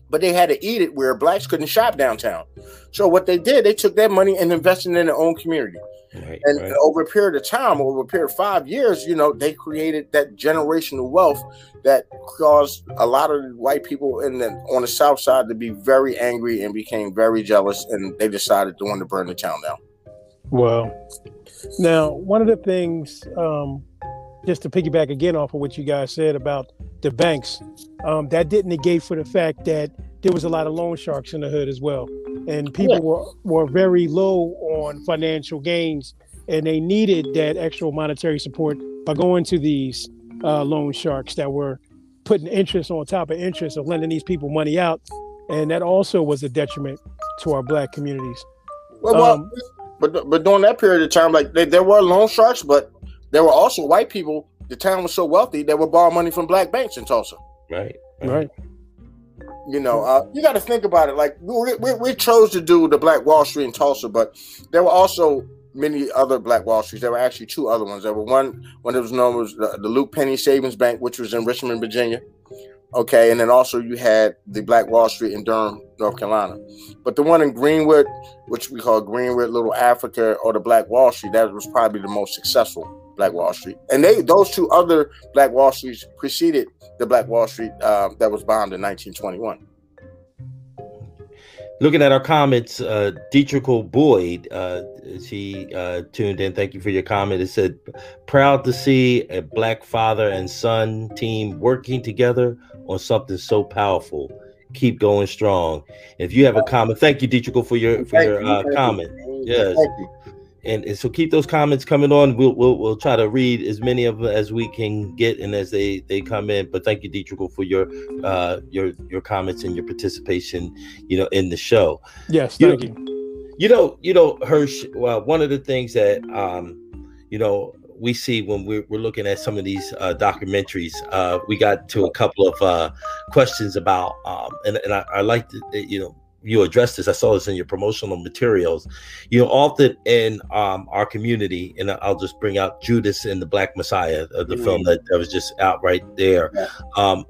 but 0.09 0.21
they 0.21 0.33
had 0.33 0.49
to 0.49 0.65
eat 0.65 0.81
it 0.81 0.93
where 0.93 1.15
blacks 1.15 1.47
couldn't 1.47 1.67
shop 1.67 1.97
downtown 1.97 2.45
so 2.91 3.07
what 3.07 3.25
they 3.25 3.37
did 3.37 3.65
they 3.65 3.73
took 3.73 3.95
that 3.95 4.11
money 4.11 4.37
and 4.37 4.51
invested 4.51 4.89
in 4.95 5.05
their 5.05 5.15
own 5.15 5.35
community 5.35 5.77
right, 6.23 6.41
and 6.43 6.61
right. 6.61 6.73
over 6.81 7.01
a 7.01 7.05
period 7.05 7.35
of 7.35 7.47
time, 7.47 7.81
over 7.81 8.01
a 8.01 8.05
period 8.05 8.25
of 8.25 8.35
five 8.35 8.67
years, 8.67 9.05
you 9.05 9.15
know, 9.15 9.33
they 9.33 9.53
created 9.53 10.11
that 10.11 10.35
generational 10.35 11.09
wealth 11.09 11.41
that 11.83 12.05
caused 12.37 12.83
a 12.97 13.05
lot 13.05 13.31
of 13.31 13.55
white 13.55 13.83
people 13.83 14.21
in 14.21 14.39
the 14.39 14.49
on 14.73 14.81
the 14.81 14.87
south 14.87 15.19
side 15.19 15.47
to 15.47 15.55
be 15.55 15.69
very 15.69 16.17
angry 16.17 16.63
and 16.63 16.73
became 16.73 17.13
very 17.13 17.43
jealous, 17.43 17.85
and 17.89 18.17
they 18.17 18.27
decided 18.27 18.77
to 18.77 18.85
want 18.85 18.99
to 18.99 19.05
burn 19.05 19.27
the 19.27 19.35
town 19.35 19.61
down. 19.61 19.77
Well, 20.49 21.09
now 21.79 22.11
one 22.11 22.41
of 22.41 22.47
the 22.47 22.57
things, 22.57 23.23
um, 23.37 23.83
just 24.45 24.61
to 24.63 24.69
piggyback 24.69 25.09
again 25.09 25.35
off 25.35 25.53
of 25.53 25.59
what 25.59 25.77
you 25.77 25.83
guys 25.83 26.11
said 26.11 26.35
about 26.35 26.71
the 27.01 27.11
banks, 27.11 27.61
um, 28.03 28.29
that 28.29 28.49
didn't 28.49 28.69
negate 28.69 29.03
for 29.03 29.15
the 29.15 29.25
fact 29.25 29.65
that 29.65 29.91
there 30.21 30.31
was 30.31 30.43
a 30.43 30.49
lot 30.49 30.67
of 30.67 30.73
loan 30.73 30.95
sharks 30.95 31.33
in 31.33 31.41
the 31.41 31.49
hood 31.49 31.67
as 31.67 31.81
well, 31.81 32.07
and 32.47 32.73
people 32.73 32.95
Yeah. 32.95 32.99
were 33.01 33.25
were 33.43 33.65
very 33.67 34.07
low 34.07 34.53
on 34.77 35.03
financial 35.05 35.59
gains, 35.59 36.15
and 36.47 36.65
they 36.65 36.79
needed 36.79 37.27
that 37.33 37.57
extra 37.57 37.91
monetary 37.91 38.39
support 38.39 38.77
by 39.05 39.13
going 39.13 39.43
to 39.45 39.59
these 39.59 40.09
uh, 40.43 40.63
loan 40.63 40.91
sharks 40.93 41.35
that 41.35 41.51
were 41.51 41.79
putting 42.23 42.47
interest 42.47 42.89
on 42.89 43.05
top 43.05 43.29
of 43.29 43.39
interest 43.39 43.77
of 43.77 43.85
lending 43.87 44.09
these 44.09 44.23
people 44.23 44.49
money 44.49 44.79
out, 44.79 44.99
and 45.49 45.69
that 45.69 45.81
also 45.81 46.23
was 46.23 46.41
a 46.43 46.49
detriment 46.49 46.99
to 47.41 47.51
our 47.53 47.61
black 47.61 47.91
communities. 47.91 48.43
Well, 49.01 49.13
well, 49.13 49.33
Um, 49.33 49.51
but 49.99 50.27
but 50.29 50.43
during 50.43 50.61
that 50.63 50.79
period 50.79 51.03
of 51.03 51.09
time, 51.11 51.31
like 51.31 51.53
they, 51.53 51.65
there 51.65 51.83
were 51.83 52.01
loan 52.01 52.27
sharks, 52.27 52.63
but 52.63 52.91
there 53.35 53.43
were 53.43 53.51
also 53.51 53.85
white 53.85 54.09
people. 54.09 54.47
The 54.69 54.77
town 54.77 55.03
was 55.03 55.13
so 55.13 55.25
wealthy 55.25 55.61
they 55.61 55.73
would 55.73 55.91
borrow 55.91 56.09
money 56.09 56.31
from 56.31 56.47
black 56.47 56.71
banks 56.71 56.95
in 56.95 57.03
Tulsa. 57.03 57.35
right, 57.69 57.95
Right. 58.21 58.49
You 59.67 59.81
know, 59.81 60.05
uh, 60.05 60.25
you 60.31 60.41
got 60.41 60.53
to 60.53 60.61
think 60.61 60.85
about 60.85 61.09
it. 61.09 61.15
Like 61.17 61.35
we, 61.41 61.73
we, 61.75 61.93
we 61.95 62.15
chose 62.15 62.51
to 62.51 62.61
do 62.61 62.87
the 62.87 62.97
Black 62.97 63.25
Wall 63.25 63.43
Street 63.43 63.65
in 63.65 63.71
Tulsa, 63.73 64.07
but 64.07 64.37
there 64.71 64.83
were 64.83 64.89
also 64.91 65.45
many 65.73 66.09
other 66.11 66.39
Black 66.39 66.65
Wall 66.65 66.81
Streets. 66.81 67.01
There 67.01 67.11
were 67.11 67.17
actually 67.17 67.47
two 67.47 67.67
other 67.67 67.83
ones. 67.83 68.03
There 68.03 68.13
were 68.13 68.23
one 68.23 68.63
one 68.83 68.93
that 68.93 69.01
was 69.01 69.11
known 69.11 69.43
as 69.43 69.53
the, 69.55 69.79
the 69.81 69.89
Luke 69.89 70.13
Penny 70.13 70.37
Savings 70.37 70.77
Bank, 70.77 71.01
which 71.01 71.19
was 71.19 71.33
in 71.33 71.43
Richmond, 71.43 71.81
Virginia. 71.81 72.21
Okay, 72.93 73.31
and 73.31 73.39
then 73.39 73.49
also 73.49 73.81
you 73.81 73.97
had 73.97 74.37
the 74.47 74.61
Black 74.61 74.87
Wall 74.87 75.09
Street 75.09 75.33
in 75.33 75.43
Durham, 75.43 75.81
North 75.99 76.17
Carolina. 76.17 76.57
But 77.03 77.17
the 77.17 77.23
one 77.23 77.41
in 77.41 77.51
Greenwood, 77.51 78.05
which 78.47 78.69
we 78.69 78.79
call 78.79 79.01
Greenwood 79.01 79.49
Little 79.49 79.73
Africa 79.73 80.35
or 80.43 80.53
the 80.53 80.61
Black 80.61 80.87
Wall 80.87 81.11
Street, 81.11 81.33
that 81.33 81.51
was 81.51 81.67
probably 81.67 81.99
the 81.99 82.07
most 82.07 82.33
successful 82.35 83.01
Black 83.15 83.33
Wall 83.33 83.53
Street. 83.53 83.77
And 83.91 84.03
they 84.03 84.21
those 84.21 84.51
two 84.51 84.69
other 84.69 85.11
Black 85.33 85.51
Wall 85.51 85.71
Streets 85.71 86.05
preceded 86.17 86.67
the 86.99 87.05
Black 87.05 87.27
Wall 87.27 87.47
Street 87.47 87.71
uh, 87.81 88.09
that 88.19 88.31
was 88.31 88.43
bombed 88.43 88.73
in 88.73 88.81
1921. 88.81 89.65
Looking 91.81 92.01
at 92.01 92.13
our 92.13 92.21
comments, 92.21 92.79
uh, 92.79 93.11
Dietrichel 93.33 93.91
Boyd, 93.91 94.47
uh, 94.49 94.83
she 95.21 95.73
uh, 95.75 96.03
tuned 96.13 96.39
in. 96.39 96.53
Thank 96.53 96.73
you 96.73 96.79
for 96.79 96.89
your 96.89 97.03
comment. 97.03 97.41
It 97.41 97.47
said, 97.47 97.77
"Proud 98.27 98.63
to 98.63 98.71
see 98.71 99.23
a 99.27 99.41
black 99.41 99.83
father 99.83 100.29
and 100.29 100.49
son 100.49 101.09
team 101.17 101.59
working 101.59 102.01
together 102.01 102.57
on 102.87 102.97
something 102.97 103.37
so 103.37 103.61
powerful. 103.61 104.31
Keep 104.73 104.99
going 104.99 105.27
strong." 105.27 105.83
If 106.17 106.31
you 106.31 106.45
have 106.45 106.55
a 106.55 106.63
comment, 106.63 106.97
thank 106.97 107.21
you, 107.21 107.27
Dietrichel, 107.27 107.67
for 107.67 107.75
your 107.75 108.05
for 108.05 108.11
Thank 108.11 108.25
your 108.25 108.41
you, 108.41 108.47
uh, 108.47 108.55
thank 108.61 108.67
you. 108.67 108.75
comment. 108.75 109.11
Yes. 109.45 109.77
You. 110.65 110.73
and, 110.73 110.85
and 110.85 110.97
so 110.97 111.09
keep 111.09 111.31
those 111.31 111.45
comments 111.45 111.85
coming 111.85 112.11
on. 112.11 112.35
We'll, 112.37 112.55
we'll 112.55 112.77
we'll 112.77 112.97
try 112.97 113.15
to 113.15 113.29
read 113.29 113.61
as 113.61 113.79
many 113.81 114.05
of 114.05 114.17
them 114.19 114.27
as 114.27 114.51
we 114.51 114.67
can 114.69 115.15
get 115.15 115.39
and 115.39 115.53
as 115.55 115.71
they 115.71 115.99
they 116.07 116.21
come 116.21 116.49
in. 116.49 116.69
But 116.71 116.83
thank 116.83 117.03
you, 117.03 117.09
Dietrich, 117.09 117.39
for 117.51 117.63
your 117.63 117.87
uh 118.23 118.61
your 118.69 118.91
your 119.09 119.21
comments 119.21 119.63
and 119.63 119.75
your 119.75 119.85
participation, 119.85 120.75
you 121.07 121.17
know, 121.17 121.27
in 121.27 121.49
the 121.49 121.57
show. 121.57 122.01
Yes, 122.29 122.59
You 122.59 122.69
thank 122.69 122.83
know- 122.83 123.01
you. 123.01 123.05
You 123.57 123.69
know, 123.69 123.97
you 124.01 124.13
know, 124.13 124.37
Hirsch. 124.45 124.83
Well, 124.95 125.23
one 125.23 125.41
of 125.41 125.49
the 125.49 125.57
things 125.59 125.93
that 125.93 126.21
um, 126.33 126.81
you 127.29 127.39
know, 127.39 127.73
we 127.97 128.13
see 128.13 128.41
when 128.41 128.65
we're, 128.65 128.85
we're 128.89 128.99
looking 128.99 129.25
at 129.25 129.39
some 129.39 129.57
of 129.57 129.63
these 129.63 129.93
uh, 129.99 130.13
documentaries, 130.19 130.91
uh, 131.11 131.39
we 131.47 131.57
got 131.57 131.87
to 131.89 132.05
a 132.05 132.11
couple 132.11 132.47
of 132.49 132.61
uh, 132.61 132.91
questions 133.31 133.77
about, 133.77 134.13
um, 134.25 134.49
and, 134.65 134.75
and 134.83 134.93
I, 134.93 135.05
I 135.13 135.21
like 135.21 135.47
to, 135.49 135.61
you 135.73 135.99
know, 135.99 136.15
you 136.45 136.61
addressed 136.61 136.97
this. 136.97 137.07
I 137.07 137.11
saw 137.11 137.33
this 137.33 137.47
in 137.47 137.55
your 137.55 137.65
promotional 137.65 138.17
materials. 138.17 138.87
You 139.29 139.39
know, 139.39 139.49
often 139.49 139.97
in 140.05 140.39
um, 140.51 140.87
our 140.91 141.05
community, 141.05 141.75
and 141.77 141.91
I'll 141.91 142.19
just 142.19 142.39
bring 142.39 142.57
out 142.57 142.81
Judas 142.81 143.25
and 143.25 143.41
the 143.41 143.45
Black 143.45 143.75
Messiah, 143.75 144.27
uh, 144.37 144.43
the 144.43 144.57
film 144.57 144.83
that, 144.83 145.01
that 145.09 145.17
was 145.17 145.31
just 145.31 145.59
out 145.59 145.83
right 145.83 146.03
there. 146.15 146.51
Yeah. 146.53 146.67
Um, 146.95 147.25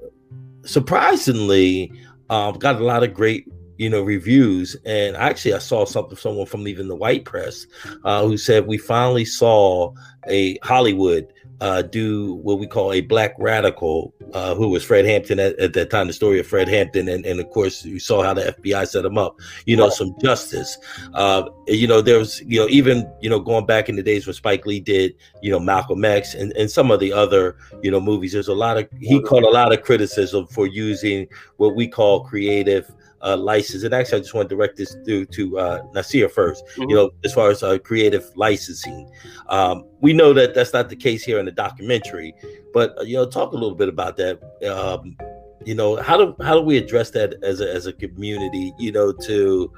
surprisingly, 0.66 1.92
um, 2.30 2.56
got 2.60 2.82
a 2.82 2.84
lot 2.84 3.04
of 3.04 3.14
great 3.14 3.48
you 3.78 3.90
know 3.90 4.02
reviews 4.02 4.78
and 4.86 5.18
actually 5.18 5.54
i 5.54 5.58
saw 5.58 5.84
something 5.86 6.16
someone 6.16 6.46
from 6.46 6.66
even 6.66 6.88
the 6.88 6.96
white 6.96 7.26
press 7.26 7.68
uh, 8.06 8.24
who 8.26 8.38
said 8.38 8.66
we 8.66 8.78
finally 8.78 9.26
saw 9.26 9.94
a 10.30 10.58
hollywood 10.64 11.28
uh, 11.62 11.82
do 11.82 12.36
what 12.36 12.60
we 12.60 12.68
call 12.68 12.92
a 12.92 13.02
black 13.02 13.34
radical 13.40 14.14
uh, 14.34 14.56
who 14.56 14.70
was 14.70 14.84
fred 14.84 15.06
hampton 15.06 15.40
at, 15.40 15.58
at 15.60 15.74
that 15.74 15.90
time 15.90 16.08
the 16.08 16.14
story 16.14 16.40
of 16.40 16.48
fred 16.48 16.68
hampton. 16.68 17.08
And, 17.08 17.26
and 17.26 17.40
of 17.40 17.50
course 17.50 17.86
you 17.86 18.00
saw 18.00 18.24
how 18.24 18.34
the 18.34 18.56
fbi 18.60 18.88
set 18.88 19.06
him 19.06 19.18
up 19.18 19.40
you 19.66 19.76
know 19.76 19.90
some 19.90 20.16
justice. 20.22 20.78
Uh, 21.14 21.50
you 21.68 21.88
know 21.88 22.02
there 22.02 22.20
was 22.20 22.42
you 22.42 22.60
know 22.60 22.68
even 22.70 23.10
you 23.22 23.30
know 23.30 23.40
going 23.40 23.66
back 23.66 23.90
in 23.90 23.96
the 23.96 24.04
days 24.04 24.26
when 24.26 24.34
spike 24.34 24.66
lee 24.66 24.80
did 24.80 25.16
you 25.42 25.52
know 25.52 25.60
malcolm 25.60 26.04
x 26.04 26.34
and, 26.34 26.52
and 26.54 26.70
some 26.70 26.92
of 26.92 27.00
the 27.00 27.12
other 27.12 27.58
you 27.82 27.92
know 27.92 28.00
movies 28.00 28.34
there's 28.34 28.48
a 28.48 28.54
lot 28.54 28.78
of 28.78 28.88
he 29.00 29.22
caught 29.22 29.44
a 29.44 29.50
lot 29.50 29.74
of 29.74 29.82
criticism 29.82 30.46
for 30.48 30.68
using 30.68 31.28
what 31.58 31.76
we 31.76 31.88
call 31.88 32.24
creative 32.24 32.92
uh, 33.26 33.36
license. 33.36 33.84
And 33.84 33.94
actually, 33.94 34.20
I 34.20 34.22
just 34.22 34.34
want 34.34 34.50
to 34.50 34.56
direct 34.56 34.78
this 34.78 34.96
to 35.06 35.26
to 35.26 35.60
uh, 35.60 35.84
Nasir 35.94 36.30
1st 36.30 36.62
Mhm. 36.78 36.90
You 36.90 36.96
know, 36.96 37.12
as 37.24 37.34
far 37.34 37.50
as 37.50 37.64
uh, 37.64 37.78
creative 37.80 38.30
licensing, 38.36 39.10
um, 39.50 39.86
we 40.00 40.14
know 40.14 40.32
that 40.34 40.54
that's 40.54 40.74
not 40.74 40.90
the 40.90 40.96
case 40.96 41.24
here 41.24 41.40
in 41.40 41.46
the 41.46 41.52
documentary. 41.52 42.36
But 42.74 42.98
uh, 43.00 43.04
you 43.04 43.16
know, 43.16 43.26
talk 43.26 43.52
a 43.52 43.56
little 43.56 43.76
bit 43.76 43.90
about 43.90 44.18
that. 44.18 44.40
Um, 44.70 45.18
you 45.66 45.76
know, 45.76 45.96
how 45.96 46.18
do 46.18 46.36
how 46.44 46.54
do 46.54 46.62
we 46.62 46.78
address 46.78 47.10
that 47.12 47.36
as 47.44 47.62
a 47.62 47.74
as 47.74 47.88
a 47.88 47.94
community? 47.94 48.74
You 48.78 48.92
know, 48.92 49.12
to 49.12 49.74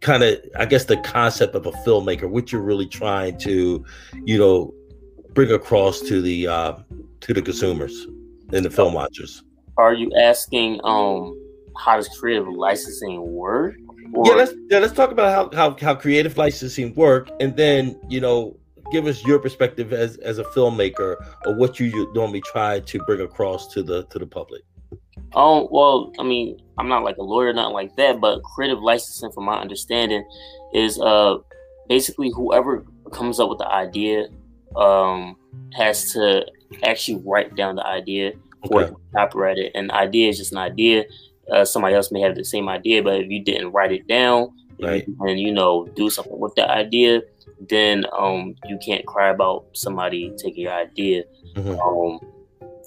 kind 0.00 0.22
of 0.22 0.38
I 0.56 0.64
guess 0.64 0.86
the 0.86 0.96
concept 0.98 1.54
of 1.54 1.66
a 1.66 1.72
filmmaker, 1.72 2.28
what 2.28 2.50
you're 2.50 2.62
really 2.62 2.86
trying 2.86 3.36
to, 3.38 3.84
you 4.24 4.38
know, 4.38 4.74
bring 5.34 5.52
across 5.52 6.00
to 6.00 6.22
the 6.22 6.46
uh, 6.46 6.74
to 7.20 7.34
the 7.34 7.42
consumers 7.42 8.06
and 8.52 8.64
the 8.64 8.70
film 8.70 8.94
watchers. 8.94 9.42
Are 9.76 9.92
you 9.92 10.10
asking 10.16 10.80
um 10.84 11.36
how 11.76 11.96
does 11.96 12.08
creative 12.08 12.48
licensing 12.48 13.32
work? 13.32 13.74
Or, 14.12 14.26
yeah, 14.26 14.34
let's 14.34 14.54
yeah, 14.70 14.78
let's 14.78 14.92
talk 14.92 15.10
about 15.10 15.54
how, 15.54 15.56
how 15.56 15.76
how 15.80 15.94
creative 15.94 16.36
licensing 16.36 16.94
work, 16.94 17.30
and 17.40 17.56
then 17.56 17.98
you 18.08 18.20
know, 18.20 18.56
give 18.92 19.06
us 19.06 19.24
your 19.24 19.38
perspective 19.38 19.92
as 19.92 20.16
as 20.18 20.38
a 20.38 20.44
filmmaker 20.44 21.16
or 21.46 21.54
what 21.54 21.80
you 21.80 22.12
normally 22.14 22.40
try 22.42 22.80
to 22.80 22.98
bring 23.00 23.20
across 23.20 23.72
to 23.74 23.82
the 23.82 24.04
to 24.04 24.18
the 24.18 24.26
public. 24.26 24.62
Oh 25.32 25.68
well, 25.70 26.12
I 26.18 26.22
mean, 26.22 26.60
I'm 26.78 26.88
not 26.88 27.02
like 27.02 27.16
a 27.16 27.22
lawyer, 27.22 27.52
not 27.52 27.72
like 27.72 27.96
that, 27.96 28.20
but 28.20 28.42
creative 28.42 28.80
licensing, 28.80 29.32
from 29.32 29.44
my 29.44 29.58
understanding, 29.58 30.24
is 30.72 31.00
uh 31.00 31.38
basically 31.88 32.30
whoever 32.30 32.84
comes 33.12 33.40
up 33.40 33.48
with 33.48 33.58
the 33.58 33.68
idea 33.68 34.28
um 34.76 35.36
has 35.72 36.12
to 36.12 36.46
actually 36.84 37.20
write 37.24 37.54
down 37.56 37.76
the 37.76 37.86
idea 37.86 38.32
or 38.70 38.82
Okay. 38.82 38.92
copyright 39.14 39.58
it. 39.58 39.72
An 39.74 39.90
idea 39.90 40.28
is 40.28 40.38
just 40.38 40.52
an 40.52 40.58
idea. 40.58 41.04
Uh, 41.52 41.64
somebody 41.64 41.94
else 41.94 42.10
may 42.12 42.20
have 42.20 42.34
the 42.34 42.44
same 42.44 42.68
idea, 42.68 43.02
but 43.02 43.20
if 43.20 43.30
you 43.30 43.42
didn't 43.42 43.72
write 43.72 43.92
it 43.92 44.06
down 44.06 44.48
Right. 44.80 45.06
and 45.20 45.38
you 45.38 45.52
know 45.52 45.86
do 45.94 46.10
something 46.10 46.38
with 46.38 46.54
the 46.56 46.68
idea, 46.70 47.22
then 47.68 48.04
um 48.18 48.54
you 48.66 48.78
can't 48.84 49.04
cry 49.06 49.28
about 49.30 49.64
somebody 49.72 50.32
taking 50.38 50.62
your 50.64 50.72
idea. 50.72 51.24
Mhm. 51.56 51.78
Um, 51.80 52.20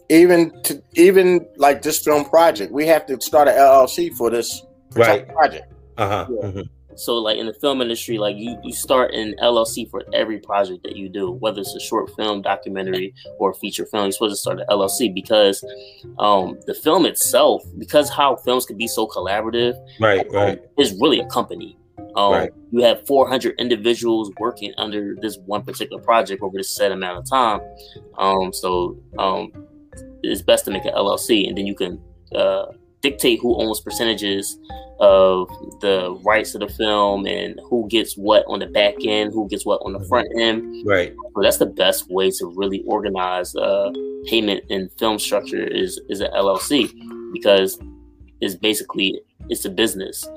Even 0.10 0.52
to 0.64 0.82
even 0.96 1.46
like 1.58 1.82
this 1.82 2.00
film 2.00 2.24
project, 2.26 2.72
we 2.72 2.88
have 2.88 3.06
to 3.08 3.20
start 3.20 3.50
an 3.50 3.56
LLC 3.56 4.10
for 4.10 4.30
this 4.30 4.64
Right. 4.96 5.28
project. 5.28 5.66
Uh 5.98 6.08
huh. 6.08 6.26
Yeah. 6.30 6.62
So 6.98 7.16
like 7.16 7.38
in 7.38 7.46
the 7.46 7.54
film 7.54 7.82
industry, 7.82 8.18
like 8.18 8.36
you, 8.38 8.58
you 8.64 8.74
start 8.74 9.14
an 9.14 9.36
LLC 9.42 9.90
for 9.90 10.04
every 10.14 10.40
project 10.40 10.84
that 10.84 10.96
you 10.96 11.10
do, 11.10 11.32
whether 11.32 11.62
it's 11.62 11.76
a 11.76 11.80
short 11.80 12.10
film, 12.16 12.42
documentary, 12.42 13.14
or 13.38 13.54
feature 13.54 13.86
film, 13.86 14.06
you're 14.06 14.12
supposed 14.12 14.34
to 14.34 14.38
start 14.38 14.60
an 14.60 14.66
LLC 14.70 15.14
because 15.14 15.64
um, 16.20 16.60
the 16.66 16.74
film 16.74 17.06
itself, 17.06 17.64
because 17.78 18.10
how 18.10 18.36
films 18.38 18.66
can 18.66 18.78
be 18.78 18.88
so 18.88 19.08
collaborative, 19.08 19.76
Right. 20.00 20.26
Right. 20.32 20.60
is 20.78 20.94
really 21.00 21.20
a 21.20 21.28
company. 21.28 21.78
Um, 22.16 22.32
Right. 22.34 22.52
You 22.72 22.82
have 22.84 23.06
400 23.06 23.56
individuals 23.60 24.32
working 24.40 24.74
under 24.78 25.16
this 25.22 25.38
one 25.46 25.64
particular 25.64 26.02
project 26.02 26.42
over 26.42 26.58
this 26.58 26.76
set 26.76 26.92
amount 26.92 27.20
of 27.20 27.30
time. 27.30 27.62
Um, 28.18 28.52
so 28.52 28.98
um, 29.20 29.52
it's 30.24 30.42
best 30.42 30.66
to 30.66 30.72
make 30.72 30.84
an 30.86 30.94
LLC, 30.94 31.48
and 31.48 31.58
then 31.58 31.68
you 31.68 31.76
can 31.76 32.02
uh, 32.36 32.66
dictate 33.10 33.40
who 33.42 33.56
owns 33.62 33.80
percentages 33.80 34.58
of 35.00 35.48
the 35.82 36.20
rights 36.26 36.56
of 36.56 36.62
the 36.62 36.68
film 36.68 37.26
and 37.28 37.60
who 37.70 37.88
gets 37.90 38.18
what 38.18 38.44
on 38.48 38.60
the 38.60 38.66
back 38.68 38.96
end, 39.06 39.32
who 39.32 39.48
gets 39.48 39.66
what 39.66 39.82
on 39.84 39.94
the 39.94 40.06
front 40.08 40.28
end. 40.40 40.86
Right. 40.86 41.14
So 41.36 41.42
that's 41.42 41.58
the 41.58 41.68
best 41.68 42.10
way 42.10 42.32
to 42.32 42.54
really 42.56 42.84
organize 42.88 43.56
uh, 43.56 43.92
payment 44.26 44.64
and 44.70 44.92
film 44.94 45.20
structure 45.20 45.64
is 45.64 46.02
is 46.10 46.22
an 46.22 46.32
LLC 46.32 46.92
because 47.34 47.80
it's 48.42 48.56
basically 48.56 49.22
it's 49.50 49.66
a 49.66 49.70
business. 49.70 50.28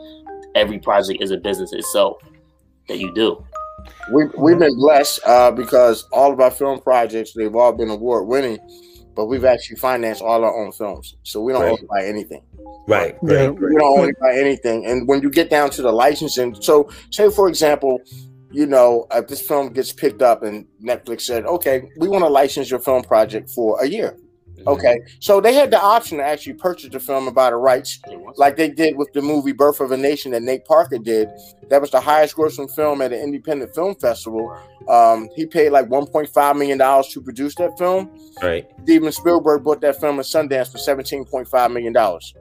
Every 0.54 0.78
project 0.78 1.22
is 1.22 1.30
a 1.30 1.38
business 1.38 1.72
itself 1.72 2.18
that 2.88 2.98
you 2.98 3.14
do. 3.14 3.44
We 4.12 4.26
we've 4.36 4.58
been 4.58 4.76
blessed 4.76 5.20
uh, 5.24 5.50
because 5.52 6.06
all 6.12 6.32
of 6.32 6.40
our 6.40 6.50
film 6.50 6.80
projects 6.80 7.32
they've 7.32 7.54
all 7.54 7.72
been 7.72 7.90
award 7.90 8.26
winning, 8.26 8.58
but 9.14 9.26
we've 9.26 9.44
actually 9.44 9.76
financed 9.76 10.22
all 10.22 10.44
our 10.44 10.56
own 10.64 10.72
films, 10.72 11.16
so 11.22 11.40
we 11.40 11.52
don't 11.52 11.62
Right. 11.62 11.72
owe 11.72 11.76
anybody 11.76 12.06
anything. 12.08 12.42
Right. 12.86 13.16
Yeah. 13.22 13.50
We 13.50 13.76
don't 13.76 13.82
owe 13.98 14.02
anybody 14.02 14.38
anything. 14.40 14.86
And 14.86 15.06
when 15.08 15.22
you 15.22 15.30
get 15.30 15.50
down 15.50 15.70
to 15.70 15.82
the 15.82 15.92
licensing, 15.92 16.54
so 16.60 16.88
say 17.10 17.30
for 17.30 17.48
example, 17.48 18.00
you 18.52 18.66
know, 18.66 19.06
if 19.12 19.28
this 19.28 19.40
film 19.40 19.72
gets 19.72 19.92
picked 19.92 20.22
up 20.22 20.42
and 20.42 20.66
Netflix 20.82 21.22
said, 21.22 21.44
okay, 21.46 21.88
we 21.98 22.08
want 22.08 22.24
to 22.24 22.28
license 22.28 22.68
your 22.70 22.80
film 22.80 23.02
project 23.02 23.48
for 23.50 23.80
a 23.82 23.86
year. 23.86 24.16
Okay, 24.66 25.00
so 25.20 25.40
they 25.40 25.54
had 25.54 25.70
the 25.70 25.80
option 25.80 26.18
to 26.18 26.24
actually 26.24 26.54
purchase 26.54 26.90
the 26.90 27.00
film 27.00 27.32
buy 27.32 27.50
the 27.50 27.56
rights, 27.56 27.98
like 28.36 28.56
they 28.56 28.68
did 28.68 28.96
with 28.96 29.12
the 29.12 29.22
movie 29.22 29.52
Birth 29.52 29.80
of 29.80 29.90
a 29.92 29.96
Nation 29.96 30.32
that 30.32 30.42
Nate 30.42 30.64
Parker 30.64 30.98
did. 30.98 31.28
That 31.68 31.80
was 31.80 31.90
the 31.90 32.00
highest 32.00 32.36
grossing 32.36 32.74
film 32.74 33.00
at 33.00 33.12
an 33.12 33.20
independent 33.20 33.74
film 33.74 33.94
festival. 33.94 34.56
Um, 34.88 35.28
he 35.36 35.46
paid 35.46 35.70
like 35.70 35.86
1.5 35.86 36.58
million 36.58 36.78
dollars 36.78 37.08
to 37.08 37.20
produce 37.20 37.54
that 37.56 37.78
film. 37.78 38.10
Right. 38.42 38.66
Steven 38.82 39.12
Spielberg 39.12 39.64
bought 39.64 39.80
that 39.82 40.00
film 40.00 40.18
at 40.18 40.26
Sundance 40.26 40.72
for 40.72 40.78
17.5 40.78 41.72
million 41.72 41.92
dollars. 41.92 42.34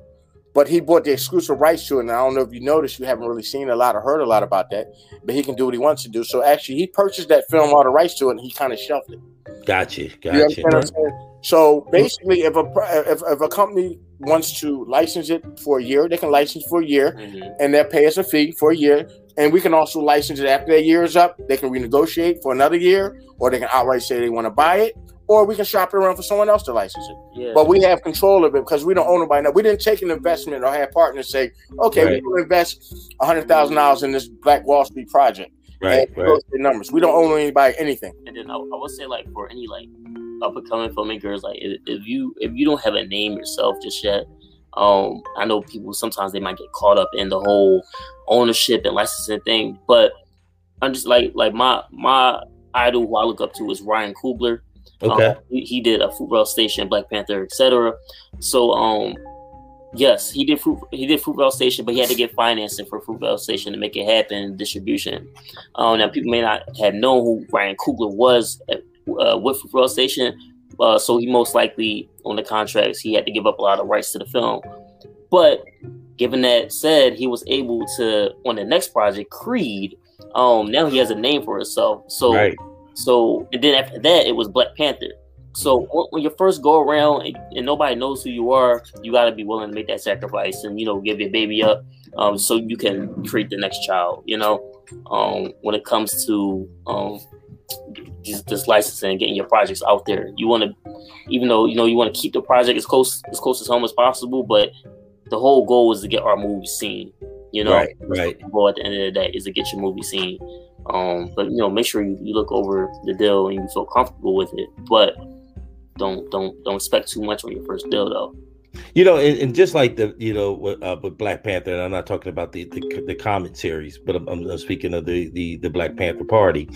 But 0.53 0.67
he 0.67 0.79
bought 0.79 1.03
the 1.03 1.11
exclusive 1.11 1.59
rights 1.59 1.87
to 1.87 1.97
it. 1.97 2.01
And 2.01 2.11
I 2.11 2.17
don't 2.17 2.33
know 2.33 2.41
if 2.41 2.51
you 2.51 2.59
noticed, 2.59 2.99
you 2.99 3.05
haven't 3.05 3.27
really 3.27 3.43
seen 3.43 3.69
a 3.69 3.75
lot 3.75 3.95
or 3.95 4.01
heard 4.01 4.19
a 4.19 4.25
lot 4.25 4.41
about 4.41 4.71
that. 4.71 4.87
But 5.23 5.35
he 5.35 5.43
can 5.43 5.53
do 5.55 5.65
what 5.65 5.75
he 5.75 5.77
wants 5.77 6.01
to 6.03 6.09
do. 6.09 6.23
So 6.23 6.43
actually, 6.43 6.79
he 6.79 6.87
purchased 6.87 7.29
that 7.29 7.47
film, 7.49 7.71
all 7.73 7.83
the 7.83 7.89
rights 7.89 8.15
to 8.15 8.29
it, 8.29 8.31
and 8.31 8.39
he 8.39 8.51
kind 8.51 8.73
of 8.73 8.79
shelved 8.79 9.11
it. 9.11 9.19
Gotcha. 9.65 10.07
Gotcha. 10.21 10.31
understand 10.31 10.63
what 10.63 10.75
I'm 10.75 10.87
saying? 10.87 11.28
So 11.41 11.87
basically, 11.91 12.41
if 12.41 12.55
a 12.55 12.65
if, 13.11 13.21
if 13.25 13.41
a 13.41 13.47
company 13.47 13.97
wants 14.19 14.59
to 14.59 14.83
license 14.85 15.29
it 15.29 15.43
for 15.63 15.79
a 15.79 15.83
year, 15.83 16.09
they 16.09 16.17
can 16.17 16.29
license 16.31 16.65
for 16.65 16.81
a 16.81 16.85
year, 16.85 17.13
Mhm. 17.17 17.55
and 17.59 17.73
they'll 17.73 17.85
pay 17.85 18.05
us 18.05 18.17
a 18.17 18.23
fee 18.23 18.51
for 18.59 18.71
a 18.71 18.75
year. 18.75 19.09
And 19.37 19.53
we 19.53 19.61
can 19.61 19.73
also 19.73 20.01
license 20.01 20.39
it 20.39 20.47
after 20.47 20.73
that 20.73 20.83
year 20.83 21.03
is 21.03 21.15
up. 21.15 21.39
They 21.47 21.55
can 21.55 21.69
renegotiate 21.71 22.41
for 22.41 22.51
another 22.51 22.75
year, 22.75 23.21
or 23.39 23.49
they 23.49 23.59
can 23.59 23.69
outright 23.71 24.01
say 24.01 24.19
they 24.19 24.29
want 24.29 24.45
to 24.47 24.51
buy 24.51 24.79
it, 24.79 24.97
or 25.29 25.45
we 25.45 25.55
can 25.55 25.63
shop 25.63 25.93
it 25.93 25.97
around 25.97 26.17
for 26.17 26.23
someone 26.23 26.49
else 26.49 26.63
to 26.63 26.73
license 26.73 27.07
it. 27.09 27.17
Yeah. 27.41 27.51
But 27.55 27.69
we 27.69 27.79
have 27.83 28.01
control 28.01 28.43
of 28.43 28.53
it 28.55 28.59
because 28.59 28.83
we 28.83 28.93
don't 28.93 29.07
own 29.07 29.21
it 29.21 29.29
by 29.29 29.39
now. 29.39 29.51
We 29.51 29.63
didn't 29.63 29.79
take 29.79 30.01
an 30.01 30.11
investment 30.11 30.65
or 30.65 30.73
have 30.73 30.91
partners 30.91 31.29
say, 31.31 31.51
okay, 31.79 32.03
Right. 32.03 32.21
we're 32.21 32.29
going 32.31 32.37
to 32.39 32.43
invest 32.43 32.93
hundred 33.21 33.47
thousand 33.47 33.75
dollars 33.77 34.03
in 34.03 34.11
this 34.11 34.27
Black 34.27 34.65
Wall 34.67 34.83
Street 34.83 35.07
project. 35.07 35.51
Right. 35.81 36.09
and 36.09 36.17
Right. 36.17 36.25
those 36.27 36.41
numbers. 36.55 36.91
We 36.91 36.99
don't 36.99 37.15
own 37.15 37.39
anybody 37.39 37.73
anything. 37.79 38.11
and 38.27 38.35
then 38.35 38.51
I, 38.51 38.55
I 38.55 38.77
would 38.81 38.91
say 38.91 39.05
like 39.05 39.31
for 39.31 39.47
any 39.49 39.65
like 39.65 39.87
up 40.41 40.55
and 40.55 40.69
coming 40.69 40.89
filmmakers, 40.91 41.43
like 41.43 41.59
if, 41.61 42.05
you 42.05 42.33
if 42.37 42.51
you 42.53 42.65
don't 42.65 42.81
have 42.81 42.95
a 42.95 43.05
name 43.05 43.33
yourself 43.33 43.77
just 43.81 44.03
yet, 44.03 44.25
um, 44.73 45.21
I 45.37 45.45
know 45.45 45.61
people 45.61 45.93
sometimes 45.93 46.31
they 46.31 46.39
might 46.39 46.57
get 46.57 46.71
caught 46.71 46.97
up 46.97 47.09
in 47.13 47.29
the 47.29 47.39
whole 47.39 47.83
ownership 48.27 48.85
and 48.85 48.95
licensing 48.95 49.41
thing, 49.41 49.79
but 49.87 50.13
I'm 50.81 50.93
just 50.93 51.07
like 51.07 51.31
like 51.35 51.53
my 51.53 51.83
my 51.91 52.41
idol 52.73 53.07
who 53.07 53.17
I 53.17 53.23
look 53.23 53.41
up 53.41 53.53
to 53.55 53.69
is 53.71 53.81
Ryan 53.81 54.13
Coogler. 54.13 54.61
Okay. 55.01 55.25
Um, 55.25 55.37
he, 55.49 55.61
he 55.61 55.81
did 55.81 56.01
a 56.01 56.07
Fruitvale 56.07 56.45
Station, 56.45 56.87
Black 56.87 57.09
Panther, 57.09 57.43
etc. 57.43 57.93
So 58.39 58.71
um, 58.71 59.15
Yes, 59.93 60.29
he 60.29 60.45
did 60.45 60.61
fruit. 60.61 60.79
He 60.91 61.07
did 61.07 61.21
Fruitvale 61.21 61.51
Station, 61.51 61.83
but 61.83 61.95
he 61.95 61.99
had 61.99 62.09
to 62.09 62.15
get 62.15 62.33
financing 62.33 62.85
for 62.85 63.01
Fruitvale 63.01 63.39
Station 63.39 63.73
to 63.73 63.79
make 63.79 63.95
it 63.95 64.05
happen. 64.05 64.55
Distribution. 64.55 65.27
Um, 65.75 65.97
now 65.97 66.09
people 66.09 66.29
may 66.29 66.41
not 66.41 66.63
have 66.79 66.93
known 66.93 67.23
who 67.23 67.45
Ryan 67.51 67.75
Coogler 67.75 68.13
was 68.13 68.61
uh, 69.07 69.37
with 69.37 69.61
Fruitvale 69.63 69.89
Station, 69.89 70.37
uh, 70.79 70.97
so 70.97 71.17
he 71.17 71.27
most 71.27 71.55
likely 71.55 72.09
on 72.25 72.35
the 72.35 72.43
contracts 72.43 72.99
he 72.99 73.13
had 73.13 73.25
to 73.25 73.31
give 73.31 73.45
up 73.45 73.59
a 73.59 73.61
lot 73.61 73.79
of 73.79 73.87
rights 73.87 74.11
to 74.13 74.19
the 74.19 74.25
film. 74.25 74.61
But 75.29 75.63
given 76.17 76.41
that 76.41 76.71
said, 76.71 77.13
he 77.13 77.27
was 77.27 77.43
able 77.47 77.85
to 77.97 78.33
on 78.45 78.55
the 78.55 78.63
next 78.63 78.89
project, 78.89 79.29
Creed. 79.31 79.97
Um, 80.35 80.69
now 80.69 80.87
he 80.87 80.97
has 80.97 81.09
a 81.09 81.15
name 81.15 81.43
for 81.43 81.57
himself. 81.57 82.03
So, 82.11 82.35
right. 82.35 82.57
so 82.93 83.47
and 83.51 83.63
then 83.63 83.75
after 83.75 83.99
that, 83.99 84.27
it 84.27 84.35
was 84.35 84.47
Black 84.47 84.75
Panther. 84.77 85.13
So 85.53 85.87
when 86.11 86.21
you 86.21 86.29
first 86.37 86.61
go 86.61 86.79
around 86.79 87.25
and, 87.25 87.37
and, 87.55 87.65
nobody 87.65 87.95
knows 87.95 88.23
who 88.23 88.29
you 88.29 88.51
are, 88.51 88.83
you 89.01 89.11
got 89.11 89.25
to 89.25 89.31
be 89.31 89.43
willing 89.43 89.69
to 89.69 89.75
make 89.75 89.87
that 89.87 89.99
sacrifice 89.99 90.63
and 90.63 90.79
you 90.79 90.85
know 90.85 91.01
give 91.01 91.19
your 91.19 91.31
baby 91.31 91.63
up, 91.63 91.83
um, 92.17 92.37
so 92.37 92.55
you 92.55 92.77
can 92.77 93.23
treat 93.23 93.49
the 93.49 93.57
next 93.57 93.83
child. 93.83 94.23
You 94.25 94.37
know, 94.37 94.83
um, 95.09 95.53
when 95.61 95.73
it 95.73 95.83
comes 95.85 96.25
to 96.27 96.69
um, 96.85 97.19
just, 98.23 98.47
just 98.47 98.67
licensing 98.67 99.11
and 99.11 99.19
getting 99.19 99.35
your 99.35 99.47
projects 99.47 99.81
out 99.87 100.05
there, 100.05 100.29
you 100.37 100.47
want 100.47 100.63
to, 100.63 101.01
even 101.29 101.47
though 101.47 101.65
you 101.65 101.75
know 101.75 101.85
you 101.85 101.95
want 101.95 102.13
to 102.13 102.19
keep 102.19 102.33
the 102.33 102.41
project 102.41 102.77
as 102.77 102.85
close 102.85 103.21
as 103.31 103.39
close 103.39 103.61
as 103.61 103.67
home 103.67 103.83
as 103.83 103.91
possible, 103.91 104.43
but 104.43 104.71
the 105.29 105.39
whole 105.39 105.65
goal 105.65 105.91
is 105.91 106.01
to 106.01 106.07
get 106.07 106.23
our 106.23 106.37
movie 106.37 106.67
seen. 106.67 107.13
You 107.51 107.63
know, 107.63 107.73
right, 107.73 107.95
right. 108.01 108.39
The 108.39 108.47
goal 108.47 108.69
at 108.69 108.75
the 108.75 108.83
end 108.83 108.95
of 108.95 109.01
the 109.01 109.11
day 109.11 109.31
is 109.33 109.45
to 109.45 109.51
get 109.51 109.71
your 109.71 109.81
movie 109.81 110.03
seen. 110.03 110.39
Um, 110.91 111.31
but 111.35 111.49
you 111.49 111.57
know, 111.57 111.69
make 111.69 111.85
sure 111.85 112.03
you, 112.03 112.17
you 112.21 112.33
look 112.33 112.51
over 112.51 112.89
the 113.05 113.13
deal 113.13 113.47
and 113.47 113.55
you 113.55 113.67
feel 113.73 113.85
comfortable 113.85 114.35
with 114.35 114.53
it. 114.53 114.69
But 114.89 115.15
don't 115.97 116.29
don't 116.31 116.63
don't 116.63 116.75
expect 116.75 117.09
too 117.09 117.21
much 117.21 117.43
on 117.43 117.51
your 117.51 117.63
first 117.65 117.89
deal 117.89 118.09
though. 118.09 118.35
You 118.93 119.03
know, 119.03 119.17
and, 119.17 119.37
and 119.39 119.55
just 119.55 119.73
like 119.73 119.95
the 119.95 120.15
you 120.17 120.33
know 120.33 120.77
uh, 120.81 120.99
with 121.01 121.17
Black 121.17 121.43
Panther, 121.43 121.73
and 121.73 121.81
I'm 121.81 121.91
not 121.91 122.05
talking 122.05 122.29
about 122.29 122.51
the 122.51 122.65
the, 122.65 123.03
the 123.07 123.15
comic 123.15 123.55
series, 123.55 123.97
but 123.97 124.15
I'm, 124.15 124.27
I'm, 124.27 124.57
speaking 124.57 124.93
of 124.93 125.05
the 125.05 125.29
the 125.29 125.57
the 125.57 125.69
Black 125.69 125.95
Panther 125.95 126.25
Party. 126.25 126.69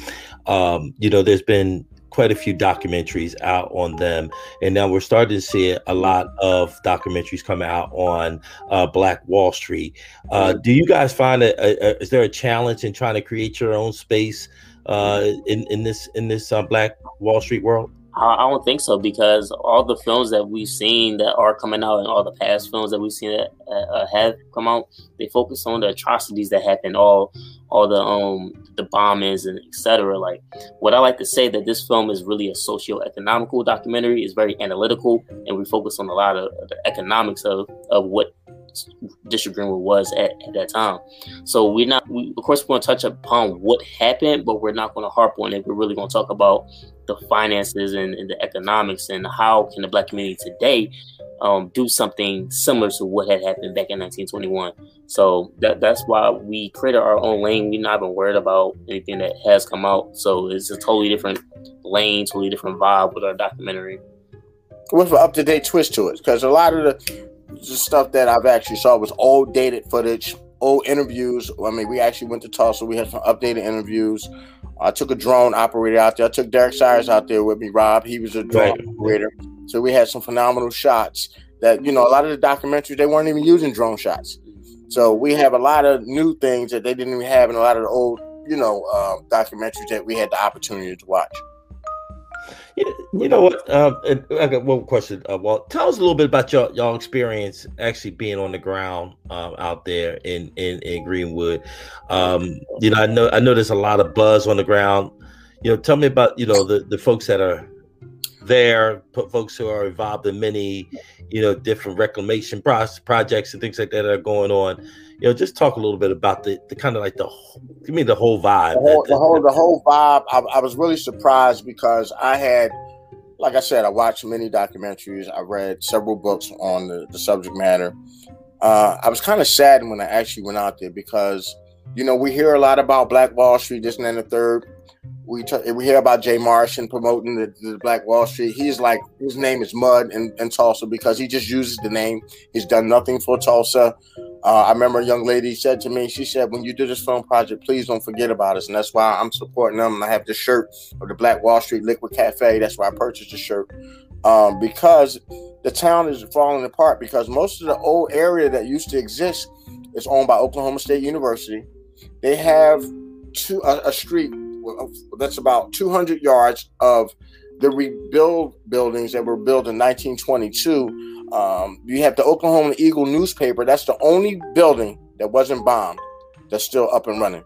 Um, 0.46 0.94
you 0.98 1.10
know, 1.10 1.22
there's 1.22 1.42
been 1.42 1.86
quite 2.14 2.32
a 2.32 2.36
few 2.36 2.54
documentaries 2.54 3.36
out 3.42 3.70
on 3.72 3.96
them, 3.96 4.30
and 4.62 4.74
now 4.74 4.88
we're 4.88 5.00
starting 5.02 5.36
to 5.36 5.42
see 5.42 5.78
a 5.88 5.94
lot 5.94 6.28
of 6.40 6.80
documentaries 6.84 7.44
come 7.44 7.62
out 7.62 7.92
on 7.92 8.40
uh, 8.70 8.86
Black 8.86 9.28
Wall 9.28 9.52
Street. 9.52 9.98
Uh, 10.32 10.54
do 10.54 10.72
you 10.72 10.86
guys 10.86 11.12
find 11.14 11.42
a, 11.44 11.54
a, 11.60 11.90
a, 11.90 11.98
is 11.98 12.10
there 12.10 12.22
a 12.22 12.30
challenge 12.30 12.84
in 12.84 12.94
trying 12.94 13.16
to 13.16 13.22
create 13.22 13.60
your 13.60 13.74
own 13.74 13.92
space 13.92 14.48
uh, 14.86 15.24
in 15.48 15.66
in 15.70 15.84
this 15.84 16.08
in 16.16 16.28
this 16.28 16.52
uh, 16.52 16.62
Black 16.62 16.98
Wall 17.20 17.42
Street 17.42 17.64
world? 17.64 17.92
I, 18.16 18.38
don't 18.38 18.64
think 18.64 18.82
so 18.82 19.00
because 19.00 19.50
all 19.52 19.84
the 19.84 19.98
films 19.98 20.30
that 20.32 20.50
we've 20.50 20.68
seen 20.68 21.18
that 21.18 21.34
are 21.36 21.56
coming 21.56 21.84
out 21.84 22.00
and 22.00 22.08
all 22.08 22.24
the 22.24 22.32
past 22.32 22.70
films 22.70 22.92
that 22.92 23.00
we've 23.00 23.12
seen 23.12 23.32
that 23.32 23.50
uh, 23.72 24.06
have 24.08 24.36
come 24.54 24.68
out, 24.68 24.88
they 25.18 25.28
focus 25.30 25.66
on 25.66 25.80
the 25.80 25.88
atrocities 25.88 26.50
that 26.50 26.62
happened, 26.62 26.96
all 26.96 27.34
all 27.70 27.88
the 27.88 27.96
um 27.96 28.54
the 28.76 28.84
bombings 28.84 29.48
and 29.48 29.60
etc. 29.68 30.18
Like 30.20 30.44
what 30.80 30.94
I 30.94 31.00
like 31.00 31.18
to 31.18 31.26
say 31.26 31.50
that 31.50 31.66
this 31.66 31.88
film 31.88 32.12
is 32.12 32.24
really 32.24 32.50
a 32.50 32.56
socio-economical 32.56 33.64
documentary. 33.64 34.24
It's 34.24 34.34
very 34.34 34.56
analytical, 34.62 35.24
and 35.48 35.58
we 35.58 35.66
focus 35.66 35.98
on 36.00 36.08
a 36.08 36.14
lot 36.14 36.38
of 36.38 36.52
the 36.70 36.78
economics 36.86 37.44
of 37.46 37.68
of 37.90 38.06
what 38.06 38.36
District 39.28 39.56
Greenwood 39.56 39.82
was 39.82 40.12
at, 40.14 40.32
at 40.48 40.54
that 40.54 40.70
time. 40.70 41.00
So 41.46 41.72
we're 41.72 41.88
not, 41.88 42.08
we, 42.10 42.34
of 42.38 42.44
course, 42.44 42.64
we're 42.64 42.74
going 42.74 42.82
to 42.82 42.88
touch 42.88 43.04
upon 43.04 43.62
what 43.62 43.84
happened, 43.84 44.46
but 44.46 44.62
we're 44.62 44.72
not 44.72 44.94
going 44.94 45.06
to 45.06 45.10
harp 45.10 45.36
on 45.40 45.54
it. 45.54 45.66
We're 45.66 45.74
really 45.74 45.96
going 45.96 46.10
to 46.10 46.14
talk 46.14 46.30
about 46.30 46.68
the 47.06 47.16
finances 47.28 47.94
and, 47.94 48.14
and, 48.14 48.30
the 48.30 48.42
economics 48.42 49.10
and 49.10 49.28
how 49.28 49.70
can 49.74 49.82
the 49.82 49.88
black 49.88 50.08
community 50.08 50.38
today 50.42 50.92
um, 51.42 51.70
do 51.74 51.90
something 51.90 52.50
similar 52.50 52.90
to 52.92 53.06
what 53.06 53.30
had 53.30 53.44
happened 53.44 53.76
back 53.76 53.88
in 53.90 54.00
1921. 54.00 54.72
So 55.08 55.52
that, 55.60 55.82
that's 55.82 56.04
why 56.06 56.30
we 56.30 56.70
created 56.70 57.00
our 57.00 57.18
own 57.18 57.44
lane. 57.44 57.70
We're 57.70 57.82
not 57.82 58.00
even 58.00 58.16
worried 58.16 58.38
about 58.38 58.78
anything 58.88 59.20
that 59.20 59.34
has 59.46 59.66
come 59.66 59.86
out. 59.86 60.18
So 60.18 60.48
it's 60.48 60.72
a 60.72 60.78
totally 60.78 61.10
different 61.10 61.40
lane, 61.84 62.26
totally 62.26 62.50
different 62.50 62.80
vibe 62.80 63.14
with 63.14 63.24
our 63.24 63.34
documentary. 63.34 64.00
With 64.92 65.12
an 65.12 65.18
up 65.18 65.34
to 65.34 65.44
date 65.44 65.66
twist 65.66 65.94
to 65.96 66.08
it, 66.10 66.20
because 66.20 66.44
a 66.44 66.50
lot 66.50 66.74
of 66.74 66.84
the 66.84 67.33
the 67.70 67.78
stuff 67.78 68.12
that 68.12 68.28
I've 68.28 68.46
actually 68.46 68.78
saw 68.78 68.98
was 68.98 69.12
old 69.18 69.54
dated 69.54 69.86
footage, 69.90 70.36
old 70.62 70.86
interviews. 70.88 71.52
I 71.64 71.72
mean, 71.72 71.90
we 71.90 72.00
actually 72.00 72.28
went 72.28 72.42
to 72.44 72.50
Tulsa. 72.50 72.86
We 72.86 72.98
had 72.98 73.10
some 73.10 73.22
updated 73.22 73.64
interviews. 73.64 74.28
I 74.82 74.92
took 74.92 75.12
a 75.12 75.16
drone 75.16 75.54
operator 75.54 75.98
out 75.98 76.18
there. 76.18 76.26
I 76.26 76.30
took 76.30 76.50
Derek 76.50 76.74
Sires 76.74 77.10
out 77.10 77.28
there 77.28 77.44
with 77.44 77.60
me, 77.60 77.70
Rob. 77.70 78.06
He 78.06 78.20
was 78.20 78.36
a 78.36 78.44
drone 78.44 78.80
right. 78.80 78.88
operator. 78.88 79.32
So 79.68 79.82
we 79.82 79.94
had 79.94 80.08
some 80.08 80.22
phenomenal 80.22 80.70
shots 80.70 81.30
that, 81.62 81.86
you 81.86 81.92
know, 81.92 82.06
a 82.06 82.10
lot 82.10 82.26
of 82.26 82.32
the 82.32 82.38
documentaries, 82.46 82.98
they 82.98 83.06
weren't 83.06 83.30
even 83.30 83.44
using 83.44 83.72
drone 83.72 83.98
shots. 83.98 84.40
So 84.90 85.14
we 85.14 85.34
have 85.34 85.54
a 85.54 85.58
lot 85.58 85.86
of 85.86 86.06
new 86.06 86.38
things 86.38 86.72
that 86.72 86.84
they 86.84 86.94
didn't 86.94 87.14
even 87.14 87.26
have 87.26 87.50
in 87.50 87.56
a 87.56 87.60
lot 87.60 87.78
of 87.78 87.84
the 87.84 87.90
old, 87.90 88.20
you 88.48 88.58
know, 88.58 88.84
uh, 88.94 89.18
documentaries 89.30 89.88
that 89.90 90.06
we 90.06 90.16
had 90.16 90.30
the 90.32 90.44
opportunity 90.44 90.96
to 90.96 91.06
watch. 91.06 91.36
You, 92.76 93.10
you 93.14 93.30
know 93.30 93.42
what? 93.42 93.70
Uh, 93.70 93.96
I 94.40 94.48
got 94.48 94.64
one 94.64 94.86
question. 94.86 95.22
Uh, 95.30 95.38
well, 95.38 95.66
tell 95.66 95.90
us 95.90 95.98
a 95.98 96.00
little 96.00 96.16
bit 96.16 96.26
about 96.26 96.52
your 96.52 96.72
y'all 96.74 96.96
experience 96.96 97.68
actually 97.80 98.12
being 98.12 98.40
on 98.40 98.52
the 98.52 98.58
ground 98.58 99.14
um, 99.30 99.56
out 99.60 99.86
there 99.86 100.16
in 100.24 100.52
in, 100.56 100.80
in 100.80 101.04
Greenwood. 101.04 101.64
Um, 102.10 102.60
you 102.80 102.90
know, 102.90 103.02
I 103.02 103.06
know 103.06 103.30
I 103.32 103.40
know 103.40 103.54
there's 103.54 103.70
a 103.70 103.76
lot 103.76 104.00
of 104.00 104.14
buzz 104.16 104.48
on 104.48 104.58
the 104.58 104.64
ground. 104.64 105.12
You 105.62 105.72
know, 105.72 105.78
tell 105.78 105.98
me 105.98 106.08
about 106.08 106.38
you 106.40 106.46
know 106.46 106.64
the 106.64 106.80
the 106.80 106.98
folks 106.98 107.28
that 107.28 107.42
are 107.42 107.70
there, 108.42 109.04
folks 109.32 109.56
who 109.56 109.68
are 109.68 109.86
involved 109.86 110.26
in 110.26 110.40
many 110.40 110.90
you 111.30 111.42
know 111.42 111.54
different 111.54 111.98
reclamation 112.00 112.62
process, 112.62 112.98
projects 113.00 113.54
and 113.54 113.62
things 113.62 113.78
like 113.78 113.92
that, 113.92 114.02
that 114.04 114.12
are 114.12 114.18
going 114.18 114.52
on 114.52 114.84
you 115.20 115.28
know, 115.28 115.34
just 115.34 115.56
talk 115.56 115.76
a 115.76 115.80
little 115.80 115.98
bit 115.98 116.12
about 116.12 116.44
the, 116.44 116.60
the 116.70 116.76
kind 116.76 116.96
of 116.96 117.02
like 117.02 117.16
the 117.16 117.30
give 117.86 117.96
me 117.96 118.04
the 118.04 118.16
whole 118.16 118.42
vibe. 118.42 118.74
The 118.74 118.80
whole, 118.80 119.06
the 119.08 119.18
whole, 119.18 119.42
the 119.42 119.52
whole 119.52 119.84
vibe. 119.84 120.24
I, 120.30 120.40
I, 120.40 120.60
was 120.60 120.76
really 120.76 120.98
surprised 120.98 121.66
because 121.66 122.12
I 122.22 122.38
had, 122.38 122.72
like 123.40 123.56
I 123.56 123.60
said, 123.60 123.86
I 123.86 123.90
watched 123.90 124.26
many 124.26 124.50
documentaries. 124.50 125.32
I 125.34 125.42
read 125.42 125.84
several 125.84 126.16
books 126.16 126.52
on 126.60 126.88
the, 126.88 127.08
the 127.10 127.20
subject 127.20 127.56
matter. 127.56 127.94
Uh, 128.62 128.98
I 129.02 129.10
was 129.10 129.22
kind 129.22 129.42
of 129.42 129.48
saddened 129.48 129.90
when 129.90 130.02
I 130.02 130.06
actually 130.06 130.44
went 130.44 130.58
out 130.58 130.80
there 130.80 130.90
because, 130.90 131.56
you 131.96 132.04
know, 132.04 132.16
we 132.16 132.32
hear 132.32 132.54
a 132.54 132.60
lot 132.60 132.80
about 132.80 133.10
Black 133.10 133.36
Wall 133.36 133.60
Street, 133.60 133.84
this 133.84 133.98
and 133.98 134.06
then 134.06 134.16
the 134.16 134.24
third 134.24 134.66
we 135.26 135.44
t- 135.44 135.72
we 135.72 135.86
hear 135.86 135.98
about 135.98 136.22
Jay 136.22 136.38
Morrison 136.38 136.88
promoting 136.88 137.36
the, 137.36 137.54
the, 137.62 137.78
Black 137.80 138.06
Wall 138.06 138.26
Street. 138.26 138.54
He's 138.56 138.80
like 138.80 139.00
his 139.20 139.38
name 139.38 139.62
is 139.62 139.74
Mud 139.74 140.12
in, 140.12 140.34
in, 140.38 140.50
Tulsa 140.50 140.86
because 140.86 141.18
he 141.18 141.28
just 141.28 141.50
uses 141.50 141.78
the 141.78 141.90
name. 141.90 142.22
He's 142.52 142.66
done 142.66 142.88
nothing 142.88 143.20
for 143.20 143.38
Tulsa. 143.38 143.96
Uh, 144.44 144.64
I 144.64 144.72
remember 144.74 145.00
a 145.00 145.06
young 145.06 145.26
lady 145.26 145.56
said 145.56 145.80
to 145.82 145.90
me, 145.90 146.10
she 146.10 146.26
said, 146.26 146.52
"When 146.52 146.64
you 146.64 146.74
do 146.74 146.86
this 146.86 147.04
film 147.04 147.24
project, 147.24 147.64
please 147.64 147.88
don't 147.88 148.04
forget 148.04 148.30
about 148.30 148.58
us." 148.58 148.68
And 148.68 148.76
that's 148.76 148.94
why 148.94 149.18
I'm 149.20 149.32
supporting 149.32 149.80
them. 149.80 150.04
I 150.04 150.08
have 150.08 150.26
the 150.26 150.34
shirt 150.34 150.70
of 151.02 151.08
the 151.08 151.14
Black 151.14 151.42
Wall 151.44 151.62
Street 151.62 151.84
Liquid 151.84 152.12
Cafe. 152.12 152.60
That's 152.60 152.78
why 152.78 152.88
I 152.88 152.92
purchased 152.92 153.32
the 153.32 153.38
shirt 153.38 153.70
um, 154.26 154.60
because 154.60 155.20
the 155.64 155.72
town 155.72 156.10
is 156.10 156.24
falling 156.34 156.66
apart. 156.66 157.00
Because 157.00 157.30
most 157.30 157.62
of 157.62 157.68
the 157.68 157.78
old 157.78 158.12
area 158.12 158.50
that 158.50 158.66
used 158.66 158.90
to 158.90 158.98
exist 158.98 159.48
is 159.96 160.08
owned 160.08 160.28
by 160.28 160.38
Oklahoma 160.38 160.80
State 160.80 161.04
University. 161.04 161.64
They 162.22 162.36
have 162.36 162.84
two 163.34 163.62
a, 163.64 163.88
a 163.88 163.94
street 163.94 164.34
that's 165.18 165.38
about 165.38 165.74
200 165.74 166.22
yards 166.22 166.70
of 166.80 167.12
the 167.64 167.72
rebuild 167.72 168.56
buildings 168.70 169.14
that 169.14 169.26
were 169.26 169.38
built 169.38 169.68
in 169.68 169.78
1922. 169.78 171.30
Um, 171.32 171.82
you 171.86 172.04
have 172.04 172.16
the 172.18 172.24
Oklahoma 172.24 172.76
Eagle 172.78 173.06
newspaper. 173.06 173.64
That's 173.64 173.86
the 173.86 173.98
only 174.02 174.42
building 174.54 175.00
that 175.18 175.32
wasn't 175.32 175.66
bombed 175.66 175.98
that's 176.50 176.66
still 176.66 176.90
up 176.94 177.08
and 177.08 177.22
running 177.22 177.46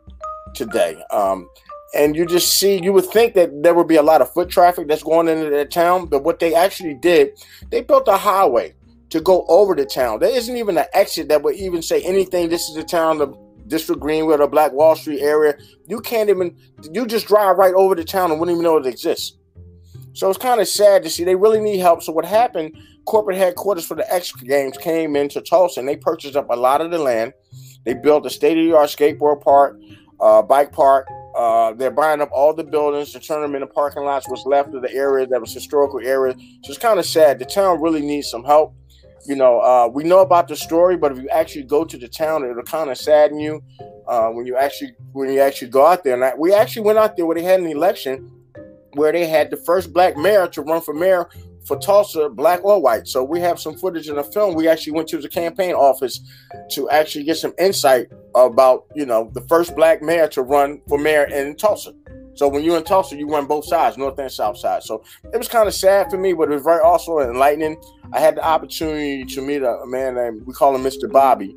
today. 0.55 0.97
Um, 1.11 1.47
and 1.95 2.15
you 2.15 2.25
just 2.25 2.59
see, 2.59 2.81
you 2.81 2.91
would 2.93 3.05
think 3.05 3.35
that 3.35 3.61
there 3.61 3.75
would 3.75 3.87
be 3.87 3.95
a 3.95 4.01
lot 4.01 4.21
of 4.21 4.33
foot 4.33 4.49
traffic 4.49 4.87
that's 4.87 5.03
going 5.03 5.27
into 5.27 5.51
that 5.51 5.69
town, 5.69 6.07
but 6.07 6.23
what 6.23 6.39
they 6.39 6.55
actually 6.55 6.95
did, 6.95 7.39
they 7.69 7.81
built 7.81 8.07
a 8.07 8.17
highway 8.17 8.73
to 9.11 9.21
go 9.21 9.45
over 9.47 9.75
the 9.75 9.85
town. 9.85 10.19
There 10.19 10.35
isn't 10.35 10.57
even 10.57 10.79
an 10.79 10.85
exit 10.93 11.29
that 11.29 11.43
would 11.43 11.55
even 11.55 11.83
say 11.83 12.01
anything. 12.01 12.49
This 12.49 12.67
is 12.67 12.75
the 12.75 12.83
town 12.83 13.21
of 13.21 13.37
District 13.67 14.01
Greenwood 14.01 14.41
or 14.41 14.47
Black 14.47 14.71
Wall 14.73 14.95
Street 14.95 15.21
area, 15.21 15.57
you 15.87 15.99
can't 15.99 16.29
even 16.29 16.55
you 16.91 17.05
just 17.05 17.27
drive 17.27 17.57
right 17.57 17.73
over 17.73 17.95
the 17.95 18.03
town 18.03 18.31
and 18.31 18.39
wouldn't 18.39 18.55
even 18.55 18.63
know 18.63 18.77
it 18.77 18.85
exists. 18.85 19.36
So 20.17 20.27
it's 20.29 20.39
kind 20.39 20.59
of 20.59 20.67
sad 20.67 21.03
to 21.03 21.11
see 21.11 21.23
they 21.23 21.35
really 21.35 21.59
need 21.59 21.77
help. 21.77 22.01
So 22.01 22.11
what 22.11 22.25
happened? 22.25 22.75
Corporate 23.05 23.37
headquarters 23.37 23.85
for 23.85 23.93
the 23.93 24.11
X 24.11 24.31
Games 24.31 24.75
came 24.75 25.15
into 25.15 25.41
Tulsa 25.41 25.79
and 25.79 25.87
they 25.87 25.95
purchased 25.95 26.35
up 26.35 26.47
a 26.49 26.55
lot 26.55 26.81
of 26.81 26.89
the 26.89 26.97
land. 26.97 27.33
They 27.85 27.93
built 27.93 28.25
a 28.25 28.31
state-of-the-art 28.31 28.89
skateboard 28.89 29.43
park, 29.43 29.79
uh, 30.19 30.41
bike 30.41 30.71
park. 30.71 31.07
Uh, 31.37 31.73
they're 31.73 31.91
buying 31.91 32.19
up 32.19 32.31
all 32.31 32.51
the 32.51 32.63
buildings 32.63 33.11
to 33.11 33.19
turn 33.19 33.43
them 33.43 33.53
into 33.53 33.67
parking 33.67 34.05
lots. 34.05 34.27
What's 34.27 34.43
left 34.47 34.73
of 34.73 34.81
the 34.81 34.91
area 34.91 35.27
that 35.27 35.39
was 35.39 35.53
historical 35.53 35.99
area. 36.03 36.33
So 36.63 36.71
it's 36.71 36.79
kind 36.79 36.97
of 36.97 37.05
sad. 37.05 37.37
The 37.37 37.45
town 37.45 37.79
really 37.79 38.01
needs 38.01 38.27
some 38.27 38.43
help 38.43 38.73
you 39.27 39.35
know, 39.35 39.59
uh, 39.59 39.89
we 39.93 40.05
know 40.05 40.19
about 40.19 40.47
the 40.47 40.55
story, 40.55 40.95
but 40.95 41.11
if 41.11 41.17
you 41.17 41.27
actually 41.29 41.63
go 41.63 41.83
to 41.83 41.97
the 41.97 42.07
town, 42.07 42.45
it'll 42.45 42.63
kind 42.63 42.89
of 42.89 42.97
sadden 42.97 43.39
you 43.39 43.61
uh, 44.07 44.29
when 44.29 44.45
you 44.45 44.55
actually 44.55 44.91
when 45.11 45.29
you 45.29 45.41
actually 45.41 45.69
go 45.69 45.85
out 45.85 46.05
there. 46.05 46.13
And 46.13 46.23
I, 46.23 46.33
we 46.37 46.53
actually 46.53 46.83
went 46.83 46.97
out 46.97 47.17
there 47.17 47.25
where 47.25 47.35
they 47.35 47.43
had 47.43 47.59
an 47.59 47.67
election 47.67 48.31
where 48.93 49.11
they 49.11 49.27
had 49.27 49.49
the 49.49 49.57
first 49.57 49.93
black 49.93 50.17
mayor 50.17 50.47
to 50.47 50.61
run 50.61 50.81
for 50.81 50.93
mayor 50.93 51.27
for 51.67 51.77
Tulsa, 51.77 52.29
black 52.29 52.63
or 52.63 52.81
white. 52.81 53.07
So 53.07 53.23
we 53.23 53.41
have 53.41 53.59
some 53.59 53.75
footage 53.75 54.07
in 54.07 54.15
the 54.15 54.23
film. 54.23 54.55
We 54.55 54.67
actually 54.69 54.93
went 54.93 55.09
to 55.09 55.17
the 55.17 55.27
campaign 55.27 55.73
office 55.73 56.21
to 56.71 56.89
actually 56.89 57.25
get 57.25 57.37
some 57.37 57.53
insight 57.59 58.07
about, 58.35 58.85
you 58.95 59.05
know, 59.05 59.29
the 59.33 59.41
first 59.41 59.75
black 59.75 60.01
mayor 60.01 60.27
to 60.29 60.41
run 60.41 60.81
for 60.87 60.97
mayor 60.97 61.25
in 61.25 61.55
Tulsa. 61.57 61.93
So 62.35 62.47
when 62.47 62.63
you're 62.63 62.77
in 62.77 62.83
Tulsa, 62.83 63.17
you 63.17 63.27
run 63.27 63.47
both 63.47 63.65
sides, 63.65 63.97
north 63.97 64.17
and 64.19 64.31
south 64.31 64.57
side. 64.57 64.83
So 64.83 65.03
it 65.33 65.37
was 65.37 65.47
kind 65.47 65.67
of 65.67 65.73
sad 65.73 66.09
for 66.09 66.17
me, 66.17 66.33
but 66.33 66.49
it 66.49 66.53
was 66.53 66.63
very 66.63 66.81
also 66.81 67.19
enlightening. 67.19 67.81
I 68.13 68.19
had 68.19 68.37
the 68.37 68.45
opportunity 68.45 69.25
to 69.25 69.41
meet 69.41 69.63
a, 69.63 69.81
man 69.85 70.15
named 70.15 70.45
we 70.45 70.53
call 70.53 70.75
him 70.75 70.83
Mr. 70.83 71.11
Bobby. 71.11 71.55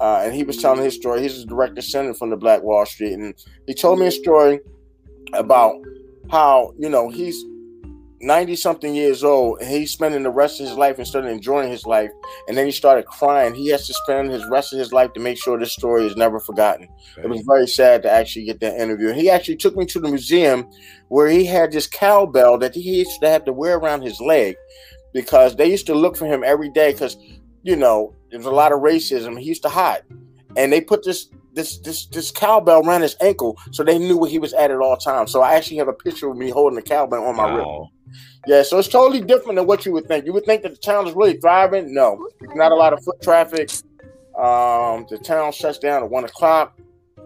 Uh, 0.00 0.22
and 0.24 0.34
he 0.34 0.42
was 0.42 0.56
telling 0.56 0.82
his 0.82 0.96
story. 0.96 1.22
He's 1.22 1.42
a 1.42 1.46
direct 1.46 1.76
descendant 1.76 2.18
from 2.18 2.30
the 2.30 2.36
Black 2.36 2.62
Wall 2.62 2.84
Street, 2.84 3.14
and 3.14 3.34
he 3.66 3.72
told 3.72 4.00
me 4.00 4.08
a 4.08 4.10
story 4.10 4.60
about 5.32 5.76
how 6.30 6.72
you 6.78 6.88
know 6.88 7.08
he's 7.08 7.44
90 8.20 8.56
something 8.56 8.94
years 8.94 9.22
old 9.22 9.60
and 9.60 9.70
he's 9.70 9.92
spending 9.92 10.22
the 10.22 10.30
rest 10.30 10.60
of 10.60 10.66
his 10.66 10.76
life 10.76 10.98
instead 10.98 11.24
of 11.24 11.30
enjoying 11.30 11.70
his 11.70 11.84
life. 11.84 12.10
And 12.48 12.56
then 12.56 12.66
he 12.66 12.72
started 12.72 13.06
crying. 13.06 13.54
He 13.54 13.68
has 13.68 13.86
to 13.86 13.94
spend 13.94 14.30
his 14.30 14.44
rest 14.46 14.72
of 14.72 14.78
his 14.78 14.92
life 14.92 15.12
to 15.12 15.20
make 15.20 15.38
sure 15.38 15.58
this 15.58 15.72
story 15.72 16.06
is 16.06 16.16
never 16.16 16.40
forgotten. 16.40 16.88
It 17.22 17.28
was 17.28 17.42
very 17.42 17.66
sad 17.66 18.02
to 18.02 18.10
actually 18.10 18.46
get 18.46 18.60
that 18.60 18.80
interview. 18.80 19.12
He 19.12 19.30
actually 19.30 19.56
took 19.56 19.76
me 19.76 19.84
to 19.86 20.00
the 20.00 20.08
museum 20.08 20.68
where 21.08 21.28
he 21.28 21.44
had 21.44 21.72
this 21.72 21.86
cowbell 21.86 22.58
that 22.58 22.74
he 22.74 22.98
used 22.98 23.20
to 23.20 23.28
have 23.28 23.44
to 23.44 23.52
wear 23.52 23.76
around 23.76 24.02
his 24.02 24.20
leg 24.20 24.56
because 25.12 25.56
they 25.56 25.70
used 25.70 25.86
to 25.86 25.94
look 25.94 26.16
for 26.16 26.26
him 26.26 26.42
every 26.44 26.70
day 26.70 26.92
because 26.92 27.16
you 27.62 27.76
know 27.76 28.14
there 28.30 28.38
was 28.38 28.46
a 28.46 28.50
lot 28.50 28.72
of 28.72 28.80
racism. 28.80 29.38
He 29.38 29.46
used 29.46 29.62
to 29.62 29.68
hide. 29.68 30.02
And 30.56 30.72
they 30.72 30.80
put 30.80 31.04
this 31.04 31.28
this 31.56 31.78
this 31.78 32.06
this 32.06 32.30
cowbell 32.30 32.86
around 32.86 33.00
his 33.00 33.16
ankle 33.20 33.58
so 33.72 33.82
they 33.82 33.98
knew 33.98 34.16
where 34.16 34.30
he 34.30 34.38
was 34.38 34.52
at 34.52 34.70
at 34.70 34.78
all 34.78 34.96
times 34.96 35.32
so 35.32 35.42
i 35.42 35.54
actually 35.54 35.76
have 35.76 35.88
a 35.88 35.92
picture 35.92 36.30
of 36.30 36.36
me 36.36 36.50
holding 36.50 36.76
the 36.76 36.82
cowbell 36.82 37.24
on 37.24 37.34
my 37.34 37.46
wow. 37.46 37.56
wrist 37.56 37.92
yeah, 38.46 38.62
so 38.62 38.78
it's 38.78 38.88
totally 38.88 39.20
different 39.20 39.56
than 39.56 39.66
what 39.66 39.84
you 39.84 39.92
would 39.92 40.06
think. 40.06 40.24
You 40.24 40.32
would 40.32 40.44
think 40.44 40.62
that 40.62 40.70
the 40.70 40.78
town 40.78 41.06
is 41.08 41.14
really 41.14 41.36
thriving. 41.36 41.92
No, 41.92 42.28
not 42.54 42.70
a 42.70 42.76
lot 42.76 42.92
of 42.92 43.02
foot 43.02 43.20
traffic. 43.20 43.70
Um, 44.38 45.04
the 45.10 45.18
town 45.22 45.50
shuts 45.52 45.78
down 45.78 46.04
at 46.04 46.10
one 46.10 46.24
o'clock. 46.24 46.78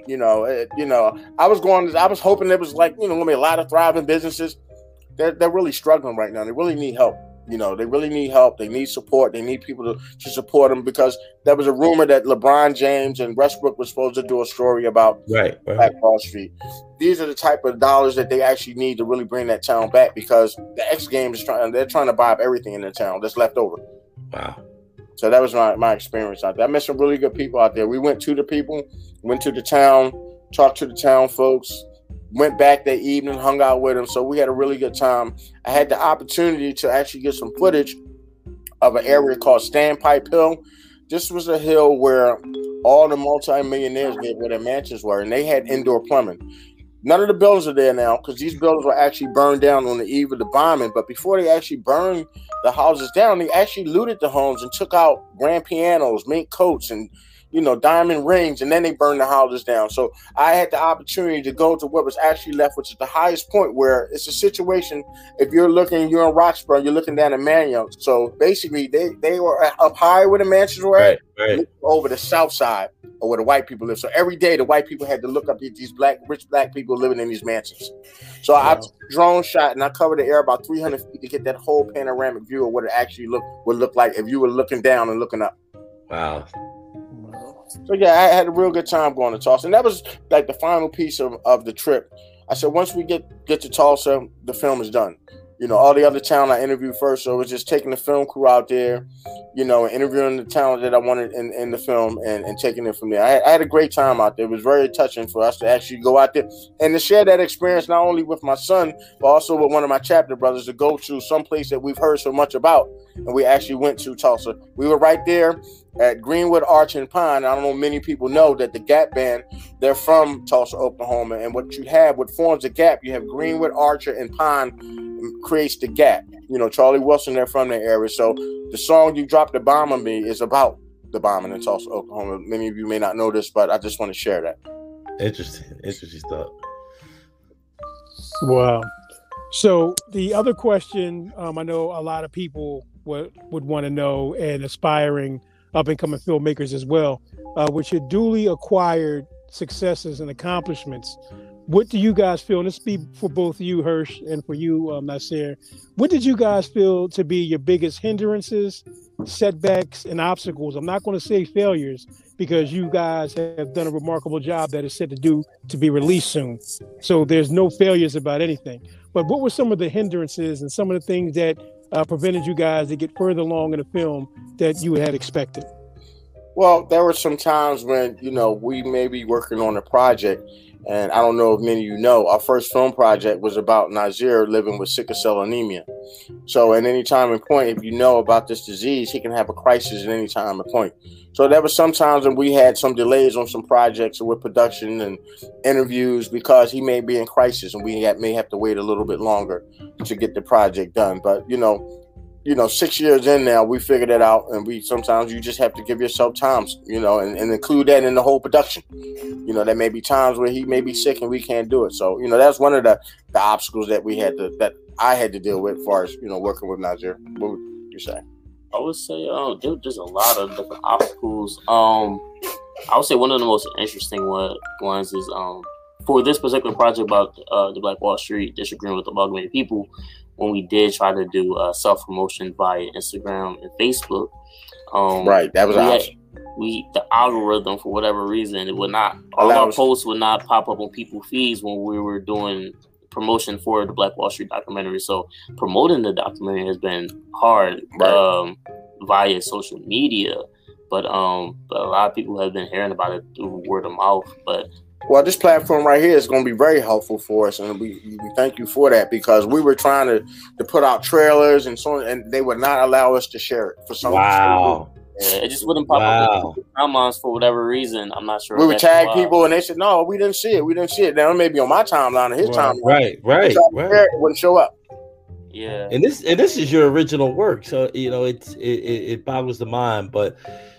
You 0.07 0.17
know, 0.17 0.45
it, 0.45 0.71
you 0.79 0.87
know, 0.87 1.19
I 1.39 1.47
was 1.47 1.61
going. 1.61 1.95
I 1.95 2.07
was 2.07 2.21
hoping 2.21 2.49
there 2.49 2.57
was 2.57 2.73
like 2.73 2.95
you 2.99 3.07
know, 3.07 3.15
gonna 3.15 3.27
be 3.27 3.33
a 3.33 3.39
lot 3.39 3.59
of 3.59 3.69
thriving 3.69 4.07
businesses. 4.07 4.57
They're 5.17 5.33
they're 5.33 5.51
really 5.51 5.73
struggling 5.73 6.17
right 6.17 6.33
now. 6.33 6.45
They 6.45 6.53
really 6.53 6.75
need 6.75 6.95
help. 6.95 7.17
You 7.51 7.59
know, 7.59 7.75
they 7.75 7.85
really 7.85 8.09
need 8.09 8.31
help. 8.31 8.59
They 8.59 8.69
need 8.69 8.87
support. 8.87 9.33
They 9.33 9.43
need 9.43 9.63
people 9.63 9.85
to, 9.85 10.01
to 10.21 10.31
support 10.31 10.71
them 10.71 10.83
because 10.83 11.19
there 11.45 11.57
was 11.57 11.67
a 11.67 11.73
rumor 11.73 12.07
that 12.07 12.25
LeBron 12.25 12.77
James 12.77 13.21
and 13.21 13.37
Westbrook 13.37 13.79
was 13.79 13.89
supposed 13.89 14.15
to 14.15 14.23
do 14.23 14.41
a 14.41 14.47
story 14.47 14.85
about 14.85 15.21
right, 15.29 15.57
right. 15.67 15.77
Black 15.77 16.03
Wall 16.03 16.19
Street. 16.19 16.53
These 16.99 17.21
are 17.21 17.27
the 17.27 17.35
type 17.35 17.65
of 17.65 17.81
dollars 17.81 18.15
that 18.17 18.31
they 18.31 18.41
actually 18.41 18.75
need 18.75 18.99
to 18.99 19.05
really 19.05 19.25
bring 19.25 19.47
that 19.49 19.65
town 19.65 19.91
back 19.91 20.15
because 20.15 20.55
the 20.55 20.85
X 20.91 21.09
Games 21.09 21.41
is 21.41 21.45
trying. 21.45 21.73
They're 21.73 21.87
trying 21.87 22.07
to 22.07 22.13
buy 22.13 22.31
up 22.33 22.41
everything 22.41 22.75
in 22.75 22.83
the 22.83 22.93
town 22.93 23.21
that's 23.21 23.37
left 23.37 23.57
over. 23.57 23.77
Wow. 24.33 24.63
So 25.17 25.29
that 25.29 25.43
was 25.43 25.53
my, 25.53 25.77
my 25.77 25.93
experience 25.93 26.43
out 26.45 26.57
there. 26.57 26.65
I 26.65 26.69
met 26.69 26.83
some 26.83 26.97
really 26.97 27.19
good 27.19 27.35
people 27.35 27.61
out 27.61 27.75
there. 27.75 27.87
We 27.87 27.99
went 27.99 28.23
to 28.23 28.35
the 28.35 28.43
people, 28.45 28.83
went 29.23 29.43
to 29.43 29.53
the 29.53 29.61
town, 29.61 30.13
talked 30.55 30.79
to 30.79 30.87
the 30.87 30.95
town 30.95 31.29
folks, 31.29 31.85
went 32.33 32.59
back 32.59 32.85
that 32.85 32.99
evening, 32.99 33.39
hung 33.39 33.61
out 33.61 33.81
with 33.81 33.97
him. 33.97 34.07
So 34.07 34.23
we 34.23 34.39
had 34.39 34.49
a 34.49 34.53
really 34.53 34.79
good 34.79 34.95
time. 34.95 35.35
I 35.65 35.71
had 35.71 35.89
the 35.89 36.01
opportunity 36.01 36.73
to 36.75 36.91
actually 36.91 37.23
get 37.23 37.35
some 37.35 37.53
footage 37.57 37.97
of 38.83 38.97
an 38.97 39.05
area 39.07 39.37
called 39.37 39.63
Standpipe 39.63 40.31
Hill. 40.31 40.63
This 41.09 41.31
was 41.31 41.49
a 41.49 41.59
hill 41.59 41.99
where 41.99 42.39
all 42.85 43.09
the 43.09 43.17
multimillionaires 43.17 44.17
get 44.23 44.37
where 44.37 44.49
their 44.49 44.61
mansions 44.61 45.03
were, 45.03 45.21
and 45.21 45.31
they 45.31 45.45
had 45.45 45.69
indoor 45.69 46.01
plumbing. 46.01 46.39
None 47.03 47.21
of 47.21 47.29
the 47.29 47.35
buildings 47.35 47.67
are 47.67 47.73
there 47.73 47.95
now 47.95 48.19
because 48.19 48.39
these 48.39 48.59
buildings 48.59 48.85
were 48.85 48.97
actually 48.97 49.33
burned 49.33 49.63
down 49.63 49.87
on 49.87 49.99
the 49.99 50.05
eve 50.05 50.33
of 50.33 50.39
the 50.39 50.45
bombing. 50.47 50.93
But 50.95 51.09
before 51.09 51.41
they 51.41 51.49
actually 51.49 51.79
burned 51.79 52.27
the 52.63 52.71
houses 52.71 53.11
down, 53.15 53.39
they 53.39 53.51
actually 53.51 53.87
looted 53.87 54.19
the 54.21 54.29
homes 54.29 54.63
and 54.63 54.71
took 54.73 54.93
out 54.93 55.25
grand 55.39 55.65
pianos, 55.65 56.25
mink 56.27 56.51
coats, 56.51 56.91
and 56.91 57.09
you 57.51 57.61
know, 57.61 57.77
diamond 57.77 58.27
rings, 58.27 58.63
and 58.63 58.71
then 58.71 58.83
they 58.83 58.93
burned 58.93 59.21
the 59.21 59.27
houses 59.27 59.65
down. 59.65 59.91
So 59.91 60.13
I 60.37 60.53
had 60.53 60.71
the 60.71 60.81
opportunity 60.81 61.43
to 61.43 61.53
go 61.53 61.77
to 61.77 61.87
what 61.87 62.05
was 62.05 62.17
actually 62.19 62.55
left, 62.55 62.77
which 62.77 62.91
is 62.91 62.97
the 62.99 63.07
highest 63.07 63.51
point 63.51 63.75
where 63.75 64.09
it's 64.13 64.29
a 64.29 64.33
situation. 64.33 65.03
If 65.39 65.53
you're 65.53 65.71
looking, 65.71 66.09
you're 66.09 66.29
in 66.29 66.35
Roxborough, 66.35 66.85
you're 66.85 66.93
looking 66.93 67.17
down 67.17 67.33
at 67.33 67.41
Manayunk. 67.41 68.01
So 68.01 68.35
basically, 68.39 68.87
they 68.87 69.11
they 69.21 69.41
were 69.41 69.65
up 69.65 69.97
high 69.97 70.27
where 70.27 70.39
the 70.39 70.45
mansions 70.45 70.85
were 70.85 70.99
right, 70.99 71.19
right. 71.39 71.67
over 71.83 72.09
the 72.09 72.17
south 72.17 72.53
side 72.53 72.91
or 73.21 73.29
where 73.29 73.37
the 73.37 73.43
white 73.43 73.67
people 73.67 73.87
live. 73.87 73.99
So 73.99 74.09
every 74.15 74.37
day, 74.37 74.57
the 74.57 74.65
white 74.65 74.87
people 74.87 75.07
had 75.07 75.21
to 75.23 75.29
look 75.29 75.49
up 75.49 75.63
at 75.63 75.75
these 75.75 75.93
black, 75.93 76.19
rich 76.29 76.49
black 76.49 76.75
people 76.75 76.97
living 76.97 77.21
in 77.21 77.29
these 77.29 77.45
mansions. 77.45 77.91
So 78.43 78.55
wow. 78.55 78.81
I 78.81 78.81
drone 79.11 79.43
shot 79.43 79.73
and 79.73 79.85
I 79.85 79.91
covered 79.91 80.19
the 80.19 80.25
air 80.25 80.41
about 80.41 80.67
300 80.67 81.01
feet 81.01 81.21
to 81.21 81.29
get 81.29 81.45
that 81.45 81.57
whole 81.57 81.91
panoramic 81.93 82.45
view 82.45 82.67
of 82.67 82.73
what 82.73 82.85
it 82.85 82.91
actually 82.95 83.27
look 83.27 83.43
would 83.67 83.77
look 83.77 83.95
like 83.95 84.15
if 84.17 84.27
you 84.27 84.41
were 84.41 84.51
looking 84.51 84.81
down 84.81 85.09
and 85.09 85.21
looking 85.21 85.43
up. 85.43 85.59
Wow. 86.09 86.47
So 87.71 87.95
yeah, 87.95 88.13
I 88.13 88.35
had 88.35 88.49
a 88.49 88.51
real 88.51 88.71
good 88.71 88.87
time 88.87 89.15
going 89.15 89.33
to 89.33 89.39
Tulsa, 89.39 89.67
and 89.67 89.75
that 89.75 89.85
was 89.85 90.03
like 90.31 90.47
the 90.47 90.55
final 90.55 90.89
piece 90.89 91.21
of, 91.21 91.37
of 91.45 91.65
the 91.65 91.73
trip. 91.73 92.13
I 92.49 92.55
said 92.55 92.69
once 92.69 92.95
we 92.95 93.05
get 93.05 93.47
get 93.47 93.61
to 93.63 93.69
Tulsa, 93.69 94.27
the 94.45 94.55
film 94.55 94.81
is 94.81 94.91
done 94.91 95.17
you 95.61 95.69
know, 95.69 95.77
all 95.77 95.93
the 95.93 96.05
other 96.05 96.19
talent 96.19 96.51
I 96.51 96.65
interviewed 96.65 96.97
first. 96.97 97.25
So 97.25 97.35
it 97.35 97.37
was 97.37 97.51
just 97.51 97.69
taking 97.69 97.91
the 97.91 97.97
film 97.97 98.27
crew 98.27 98.49
out 98.49 98.67
there, 98.69 99.07
you 99.55 99.63
know, 99.63 99.87
interviewing 99.87 100.39
the 100.39 100.45
talent 100.45 100.81
that 100.83 100.95
I 100.95 100.99
wanted 100.99 101.35
in, 101.35 101.53
in 101.53 101.71
the 101.71 101.77
film 101.77 102.19
and, 102.27 102.47
and 102.47 102.59
taking 102.59 102.87
it 102.87 102.97
from 102.97 103.11
there. 103.11 103.23
I, 103.23 103.41
I, 103.47 103.51
had 103.51 103.61
a 103.61 103.67
great 103.67 103.93
time 103.93 104.23
out 104.23 104.39
there. 104.39 104.47
It 104.47 104.51
was 104.51 104.63
very 104.63 104.89
touching 104.89 105.27
for 105.27 105.43
us 105.43 105.59
to 105.59 105.69
actually 105.69 105.99
go 106.01 106.17
out 106.17 106.33
there 106.33 106.49
and 106.81 106.95
to 106.95 106.99
share 106.99 107.27
that 107.27 107.41
experience 107.41 107.89
not 107.89 108.03
only 108.03 108.23
with 108.23 108.43
my 108.43 108.55
son, 108.55 108.95
but 109.21 109.27
also 109.27 109.55
with 109.55 109.71
one 109.71 109.85
of 109.85 109.91
my 109.91 109.99
chapter 109.99 110.35
brothers 110.35 110.65
to 110.65 110.73
go 110.73 110.97
to 110.97 111.21
some 111.21 111.45
place 111.45 111.69
that 111.69 111.83
we've 111.83 111.99
heard 111.99 112.21
so 112.21 112.33
much 112.33 112.55
about. 112.55 112.89
And 113.17 113.35
we 113.35 113.45
actually 113.45 113.75
went 113.75 113.99
to 114.01 114.15
Tulsa. 114.15 114.55
We 114.77 114.89
were 114.89 114.97
right 114.97 115.21
there 115.27 115.61
at 115.99 116.21
Greenwood 116.21 116.63
Archer 116.67 117.01
and 117.01 117.11
Pine. 117.11 117.45
I 117.45 117.55
don't 117.55 117.65
know 117.65 117.73
many 117.73 118.01
people 118.01 118.29
know 118.29 118.55
that 118.55 118.73
the 118.73 118.79
Gap 118.79 119.13
Band, 119.13 119.43
they're 119.81 119.95
from 119.95 120.47
Tulsa, 120.47 120.77
Oklahoma. 120.77 121.39
And 121.39 121.55
what 121.55 121.75
you 121.75 121.85
have, 121.85 122.17
what 122.17 122.31
forms 122.31 122.63
the 122.63 122.71
Gap, 122.71 123.01
you 123.03 123.13
have 123.13 123.27
Greenwood, 123.27 123.73
Archer, 123.75 124.13
and 124.13 124.31
Pine 124.37 125.11
creates 125.43 125.77
the 125.77 125.89
gap. 125.89 126.25
You 126.49 126.59
know, 126.59 126.69
Charlie 126.69 126.99
Wilson, 126.99 127.35
they're 127.35 127.47
from 127.47 127.69
the 127.69 127.77
area. 127.77 128.09
So 128.09 128.35
the 128.71 128.79
song 128.79 129.17
You 129.17 129.27
Dropped 129.27 129.53
the 129.53 129.61
Bomb 129.61 129.93
on 129.93 130.03
Me 130.03 130.19
is 130.19 130.41
about 130.41 130.79
the 131.11 131.21
bombing 131.21 131.53
in 131.53 131.61
Tulsa, 131.61 131.91
Oklahoma. 131.91 132.39
Many 132.41 132.69
of 132.69 132.77
you 132.77 132.87
may 132.87 132.99
not 132.99 133.17
know 133.17 133.31
this, 133.31 133.51
but 133.51 133.71
I 133.71 133.79
just 133.79 133.99
want 133.99 134.11
to 134.11 134.19
share 134.19 134.41
that. 134.43 134.59
Interesting. 135.21 135.79
Interesting 135.85 136.21
stuff. 136.21 136.49
Wow. 138.43 138.83
So 139.53 139.95
the 140.13 140.33
other 140.33 140.55
question, 140.55 141.33
um, 141.37 141.59
I 141.59 141.65
know 141.65 141.91
a 141.91 142.01
lot 142.01 142.25
of 142.25 142.31
people 142.31 142.87
would 143.05 143.33
would 143.51 143.65
want 143.65 143.85
to 143.85 143.91
know, 143.91 144.35
and 144.35 144.63
aspiring 144.63 145.41
up 145.75 145.89
and 145.89 145.99
coming 145.99 146.21
filmmakers 146.21 146.73
as 146.73 146.85
well, 146.85 147.23
uh, 147.57 147.69
with 147.73 147.93
your 147.93 148.07
duly 148.09 148.47
acquired 148.47 149.27
successes 149.51 150.21
and 150.21 150.31
accomplishments, 150.31 151.17
what 151.67 151.89
do 151.89 151.99
you 151.99 152.13
guys 152.13 152.43
feel? 152.43 152.65
This 152.65 152.81
be 152.81 152.99
for 153.15 153.31
both 153.31 153.61
you, 153.61 153.81
Hirsch, 153.81 154.21
and 154.23 154.45
for 154.45 154.55
you, 154.55 154.91
um, 154.91 155.07
Nasir. 155.07 155.57
What 155.95 156.11
did 156.11 156.25
you 156.25 156.37
guys 156.37 156.67
feel 156.67 157.09
to 157.11 157.23
be 157.23 157.37
your 157.37 157.61
biggest 157.61 158.01
hindrances, 158.01 158.83
setbacks, 159.25 160.05
and 160.05 160.21
obstacles? 160.21 160.75
I'm 160.75 160.85
not 160.85 161.05
going 161.05 161.17
to 161.17 161.25
say 161.25 161.45
failures 161.45 162.09
because 162.37 162.73
you 162.73 162.91
guys 162.91 163.35
have 163.35 163.73
done 163.73 163.87
a 163.87 163.91
remarkable 163.91 164.41
job 164.41 164.71
that 164.71 164.85
is 164.85 164.95
set 164.95 165.11
to 165.11 165.17
do 165.17 165.45
to 165.69 165.77
be 165.77 165.91
released 165.91 166.33
soon. 166.33 166.59
So 167.01 167.25
there's 167.25 167.53
no 167.53 167.71
failures 167.71 168.17
about 168.17 168.41
anything. 168.41 168.81
But 169.13 169.27
what 169.27 169.41
were 169.41 169.51
some 169.51 169.71
of 169.71 169.79
the 169.79 169.89
hindrances 169.89 170.63
and 170.63 170.73
some 170.73 170.91
of 170.91 171.01
the 171.01 171.07
things 171.07 171.35
that 171.37 171.57
uh, 171.93 172.05
prevented 172.05 172.47
you 172.47 172.55
guys 172.55 172.89
to 172.89 172.97
get 172.97 173.17
further 173.17 173.41
along 173.41 173.73
in 173.73 173.81
the 173.81 173.87
film 173.87 174.29
that 174.59 174.83
you 174.83 174.95
had 174.95 175.15
expected? 175.15 175.65
Well, 176.57 176.85
there 176.87 177.05
were 177.05 177.13
some 177.13 177.37
times 177.37 177.85
when 177.85 178.19
you 178.21 178.31
know 178.31 178.53
we 178.53 178.83
may 178.83 179.09
be 179.09 179.25
working 179.25 179.61
on 179.61 179.77
a 179.77 179.83
project 179.83 180.43
and 180.89 181.13
I 181.13 181.17
don't 181.17 181.37
know 181.37 181.53
if 181.55 181.61
many 181.61 181.81
of 181.81 181.85
you 181.85 181.99
know, 181.99 182.27
our 182.27 182.41
first 182.41 182.73
film 182.73 182.93
project 182.93 183.41
was 183.41 183.57
about 183.57 183.91
Nasir 183.91 184.47
living 184.47 184.79
with 184.79 184.89
sickle 184.89 185.15
cell 185.15 185.43
anemia. 185.43 185.85
So 186.47 186.73
at 186.73 186.85
any 186.85 187.03
time 187.03 187.33
and 187.33 187.45
point, 187.45 187.77
if 187.77 187.85
you 187.85 187.93
know 187.93 188.19
about 188.19 188.49
this 188.49 188.65
disease, 188.65 189.11
he 189.11 189.21
can 189.21 189.31
have 189.33 189.51
a 189.51 189.53
crisis 189.53 190.05
at 190.05 190.09
any 190.09 190.27
time 190.27 190.59
and 190.59 190.71
point. 190.71 190.95
So 191.33 191.47
there 191.47 191.63
were 191.63 191.69
some 191.69 191.93
times 191.93 192.27
when 192.27 192.35
we 192.35 192.53
had 192.53 192.77
some 192.77 192.95
delays 192.95 193.37
on 193.37 193.47
some 193.47 193.63
projects 193.63 194.21
with 194.21 194.41
production 194.41 195.01
and 195.01 195.19
interviews 195.65 196.29
because 196.29 196.73
he 196.73 196.81
may 196.81 197.01
be 197.01 197.19
in 197.19 197.27
crisis 197.27 197.75
and 197.75 197.85
we 197.85 198.01
may 198.19 198.33
have 198.33 198.49
to 198.49 198.57
wait 198.57 198.79
a 198.79 198.83
little 198.83 199.05
bit 199.05 199.21
longer 199.21 199.65
to 200.05 200.17
get 200.17 200.35
the 200.35 200.43
project 200.43 200.95
done. 200.95 201.21
But 201.23 201.49
you 201.49 201.57
know, 201.57 202.01
you 202.45 202.55
know, 202.55 202.69
six 202.69 202.99
years 202.99 203.27
in 203.27 203.45
now, 203.45 203.63
we 203.63 203.79
figured 203.79 204.09
it 204.09 204.23
out, 204.23 204.47
and 204.51 204.67
we 204.67 204.81
sometimes 204.81 205.31
you 205.31 205.41
just 205.41 205.59
have 205.59 205.75
to 205.75 205.85
give 205.85 206.01
yourself 206.01 206.35
times, 206.35 206.79
you 206.87 206.99
know, 206.99 207.19
and, 207.19 207.37
and 207.37 207.53
include 207.53 207.89
that 207.89 208.03
in 208.03 208.15
the 208.15 208.23
whole 208.23 208.41
production. 208.41 208.83
You 208.91 209.53
know, 209.53 209.63
there 209.63 209.75
may 209.75 209.91
be 209.91 210.01
times 210.01 210.39
where 210.39 210.51
he 210.51 210.65
may 210.65 210.81
be 210.81 210.95
sick 210.95 211.21
and 211.21 211.31
we 211.31 211.43
can't 211.43 211.69
do 211.69 211.85
it. 211.85 211.93
So, 211.93 212.19
you 212.19 212.29
know, 212.29 212.39
that's 212.39 212.59
one 212.59 212.75
of 212.75 212.85
the, 212.85 212.99
the 213.33 213.41
obstacles 213.41 213.89
that 213.89 214.05
we 214.05 214.17
had 214.17 214.39
to 214.39 214.57
that 214.59 214.73
I 214.99 215.15
had 215.17 215.33
to 215.33 215.39
deal 215.39 215.61
with 215.61 215.79
as 215.79 215.85
far 215.85 216.05
as 216.05 216.15
you 216.15 216.29
know 216.29 216.39
working 216.39 216.69
with 216.69 216.81
Nasir. 216.81 217.19
What 217.37 217.53
would 217.53 217.61
you 217.91 217.99
say? 217.99 218.21
I 218.75 218.79
would 218.79 218.97
say 218.97 219.29
um, 219.29 219.59
there, 219.63 219.75
there's 219.83 219.97
a 219.97 220.03
lot 220.05 220.39
of 220.39 220.51
different 220.51 220.81
obstacles. 220.85 221.61
Um, 221.69 222.21
I 222.91 222.97
would 222.97 223.05
say 223.05 223.15
one 223.15 223.31
of 223.31 223.41
the 223.41 223.47
most 223.47 223.69
interesting 223.79 224.27
one, 224.27 224.57
ones 224.81 225.13
is 225.13 225.29
um, 225.35 225.63
for 226.07 226.23
this 226.23 226.39
particular 226.39 226.75
project 226.75 227.09
about 227.09 227.39
uh, 227.51 227.73
the 227.73 227.81
Black 227.81 228.01
Wall 228.01 228.17
Street 228.17 228.55
disagreeing 228.57 228.97
with 228.97 229.05
the 229.05 229.11
Black 229.11 229.25
amalgamated 229.25 229.53
people 229.53 229.89
when 230.37 230.53
we 230.53 230.63
did 230.63 230.93
try 230.95 231.13
to 231.13 231.27
do 231.27 231.55
uh, 231.57 231.73
self 231.73 232.05
promotion 232.07 232.55
via 232.57 232.87
Instagram 232.97 233.61
and 233.63 233.71
Facebook. 233.79 234.31
Um, 234.95 235.27
right, 235.29 235.53
that 235.53 235.69
was 235.69 235.77
we, 235.77 235.83
had- 235.83 236.03
we 236.57 236.87
the 236.95 237.05
algorithm 237.13 237.79
for 237.79 237.93
whatever 237.93 238.27
reason 238.27 238.69
it 238.69 238.77
would 238.77 238.91
not 238.91 239.17
all 239.35 239.51
our 239.53 239.73
posts 239.73 240.05
would 240.07 240.19
not 240.19 240.45
pop 240.47 240.69
up 240.69 240.81
on 240.81 240.89
people 240.91 241.23
feeds 241.23 241.63
when 241.63 241.83
we 241.83 241.99
were 241.99 242.19
doing 242.21 242.73
promotion 243.11 243.59
for 243.59 243.85
the 243.87 243.93
Black 243.93 244.17
Wall 244.17 244.31
Street 244.31 244.49
documentary. 244.49 245.01
So 245.01 245.29
promoting 245.57 246.03
the 246.03 246.13
documentary 246.13 246.67
has 246.67 246.79
been 246.79 247.09
hard 247.35 247.83
Right. 247.99 248.11
um, 248.11 248.57
via 249.03 249.41
social 249.43 249.79
media. 249.81 250.37
But 250.91 251.07
um, 251.07 251.57
but 251.69 251.81
a 251.81 251.89
lot 251.89 252.09
of 252.11 252.15
people 252.17 252.41
have 252.41 252.53
been 252.53 252.67
hearing 252.69 252.91
about 252.91 253.13
it 253.13 253.25
through 253.37 253.63
word 253.69 253.87
of 253.87 253.93
mouth. 253.93 254.25
But 254.45 254.67
Well, 255.09 255.23
this 255.23 255.37
platform 255.37 255.87
right 255.87 256.03
here 256.03 256.17
is 256.17 256.27
going 256.27 256.45
to 256.45 256.51
be 256.51 256.57
very 256.57 256.81
helpful 256.81 257.17
for 257.19 257.47
us, 257.47 257.61
and 257.61 257.79
we, 257.79 258.01
we 258.05 258.31
thank 258.35 258.59
you 258.59 258.67
for 258.67 258.91
that 258.91 259.09
because 259.11 259.47
we 259.47 259.61
were 259.61 259.77
trying 259.77 260.09
to, 260.09 260.25
to 260.59 260.65
put 260.65 260.83
out 260.83 261.03
trailers 261.05 261.67
and 261.67 261.79
so 261.79 262.01
on, 262.01 262.07
and 262.09 262.31
they 262.33 262.43
would 262.43 262.59
not 262.59 262.81
allow 262.81 263.15
us 263.15 263.29
to 263.29 263.39
share 263.39 263.69
it 263.71 263.79
for 263.87 263.95
some 263.95 264.13
Wow. 264.13 264.91
Yeah, 265.21 265.37
it 265.45 265.49
just 265.49 265.67
wouldn't 265.67 265.87
pop 265.89 266.01
up 266.03 266.31
Wow. 266.45 266.55
in 266.57 266.65
timelines 266.77 267.21
for 267.21 267.33
whatever 267.33 267.67
reason. 267.67 268.11
I'm 268.17 268.27
not 268.27 268.43
sure. 268.43 268.57
We 268.59 268.67
would 268.67 268.77
exactly 268.77 269.07
tag 269.07 269.17
why. 269.17 269.23
people, 269.25 269.45
and 269.45 269.53
they 269.53 269.61
said, 269.61 269.77
"No, 269.77 270.03
we 270.03 270.17
didn't 270.19 270.37
see 270.37 270.53
it. 270.53 270.65
We 270.65 270.75
didn't 270.75 270.91
see 270.91 271.03
it." 271.05 271.15
Now 271.15 271.31
it 271.31 271.35
may 271.35 271.49
be 271.49 271.59
on 271.61 271.69
my 271.69 271.83
timeline 271.85 272.31
or 272.33 272.37
his 272.37 272.49
Right. 272.49 272.57
timeline. 272.57 272.81
Right, 272.85 273.19
right, 273.23 273.53
So 273.53 273.69
right. 273.73 273.91
It 274.13 274.21
wouldn't 274.21 274.39
show 274.39 274.57
up. 274.57 274.77
Yeah. 275.53 275.89
and 275.91 276.03
this 276.05 276.23
and 276.25 276.39
this 276.39 276.57
is 276.57 276.71
your 276.71 276.89
original 276.93 277.33
work 277.33 277.65
so 277.67 277.91
you 277.93 278.09
know 278.09 278.23
it's 278.23 278.55
it, 278.55 278.61
it, 278.61 279.11
it 279.11 279.25
boggles 279.25 279.59
the 279.59 279.67
mind 279.67 280.13
but 280.13 280.37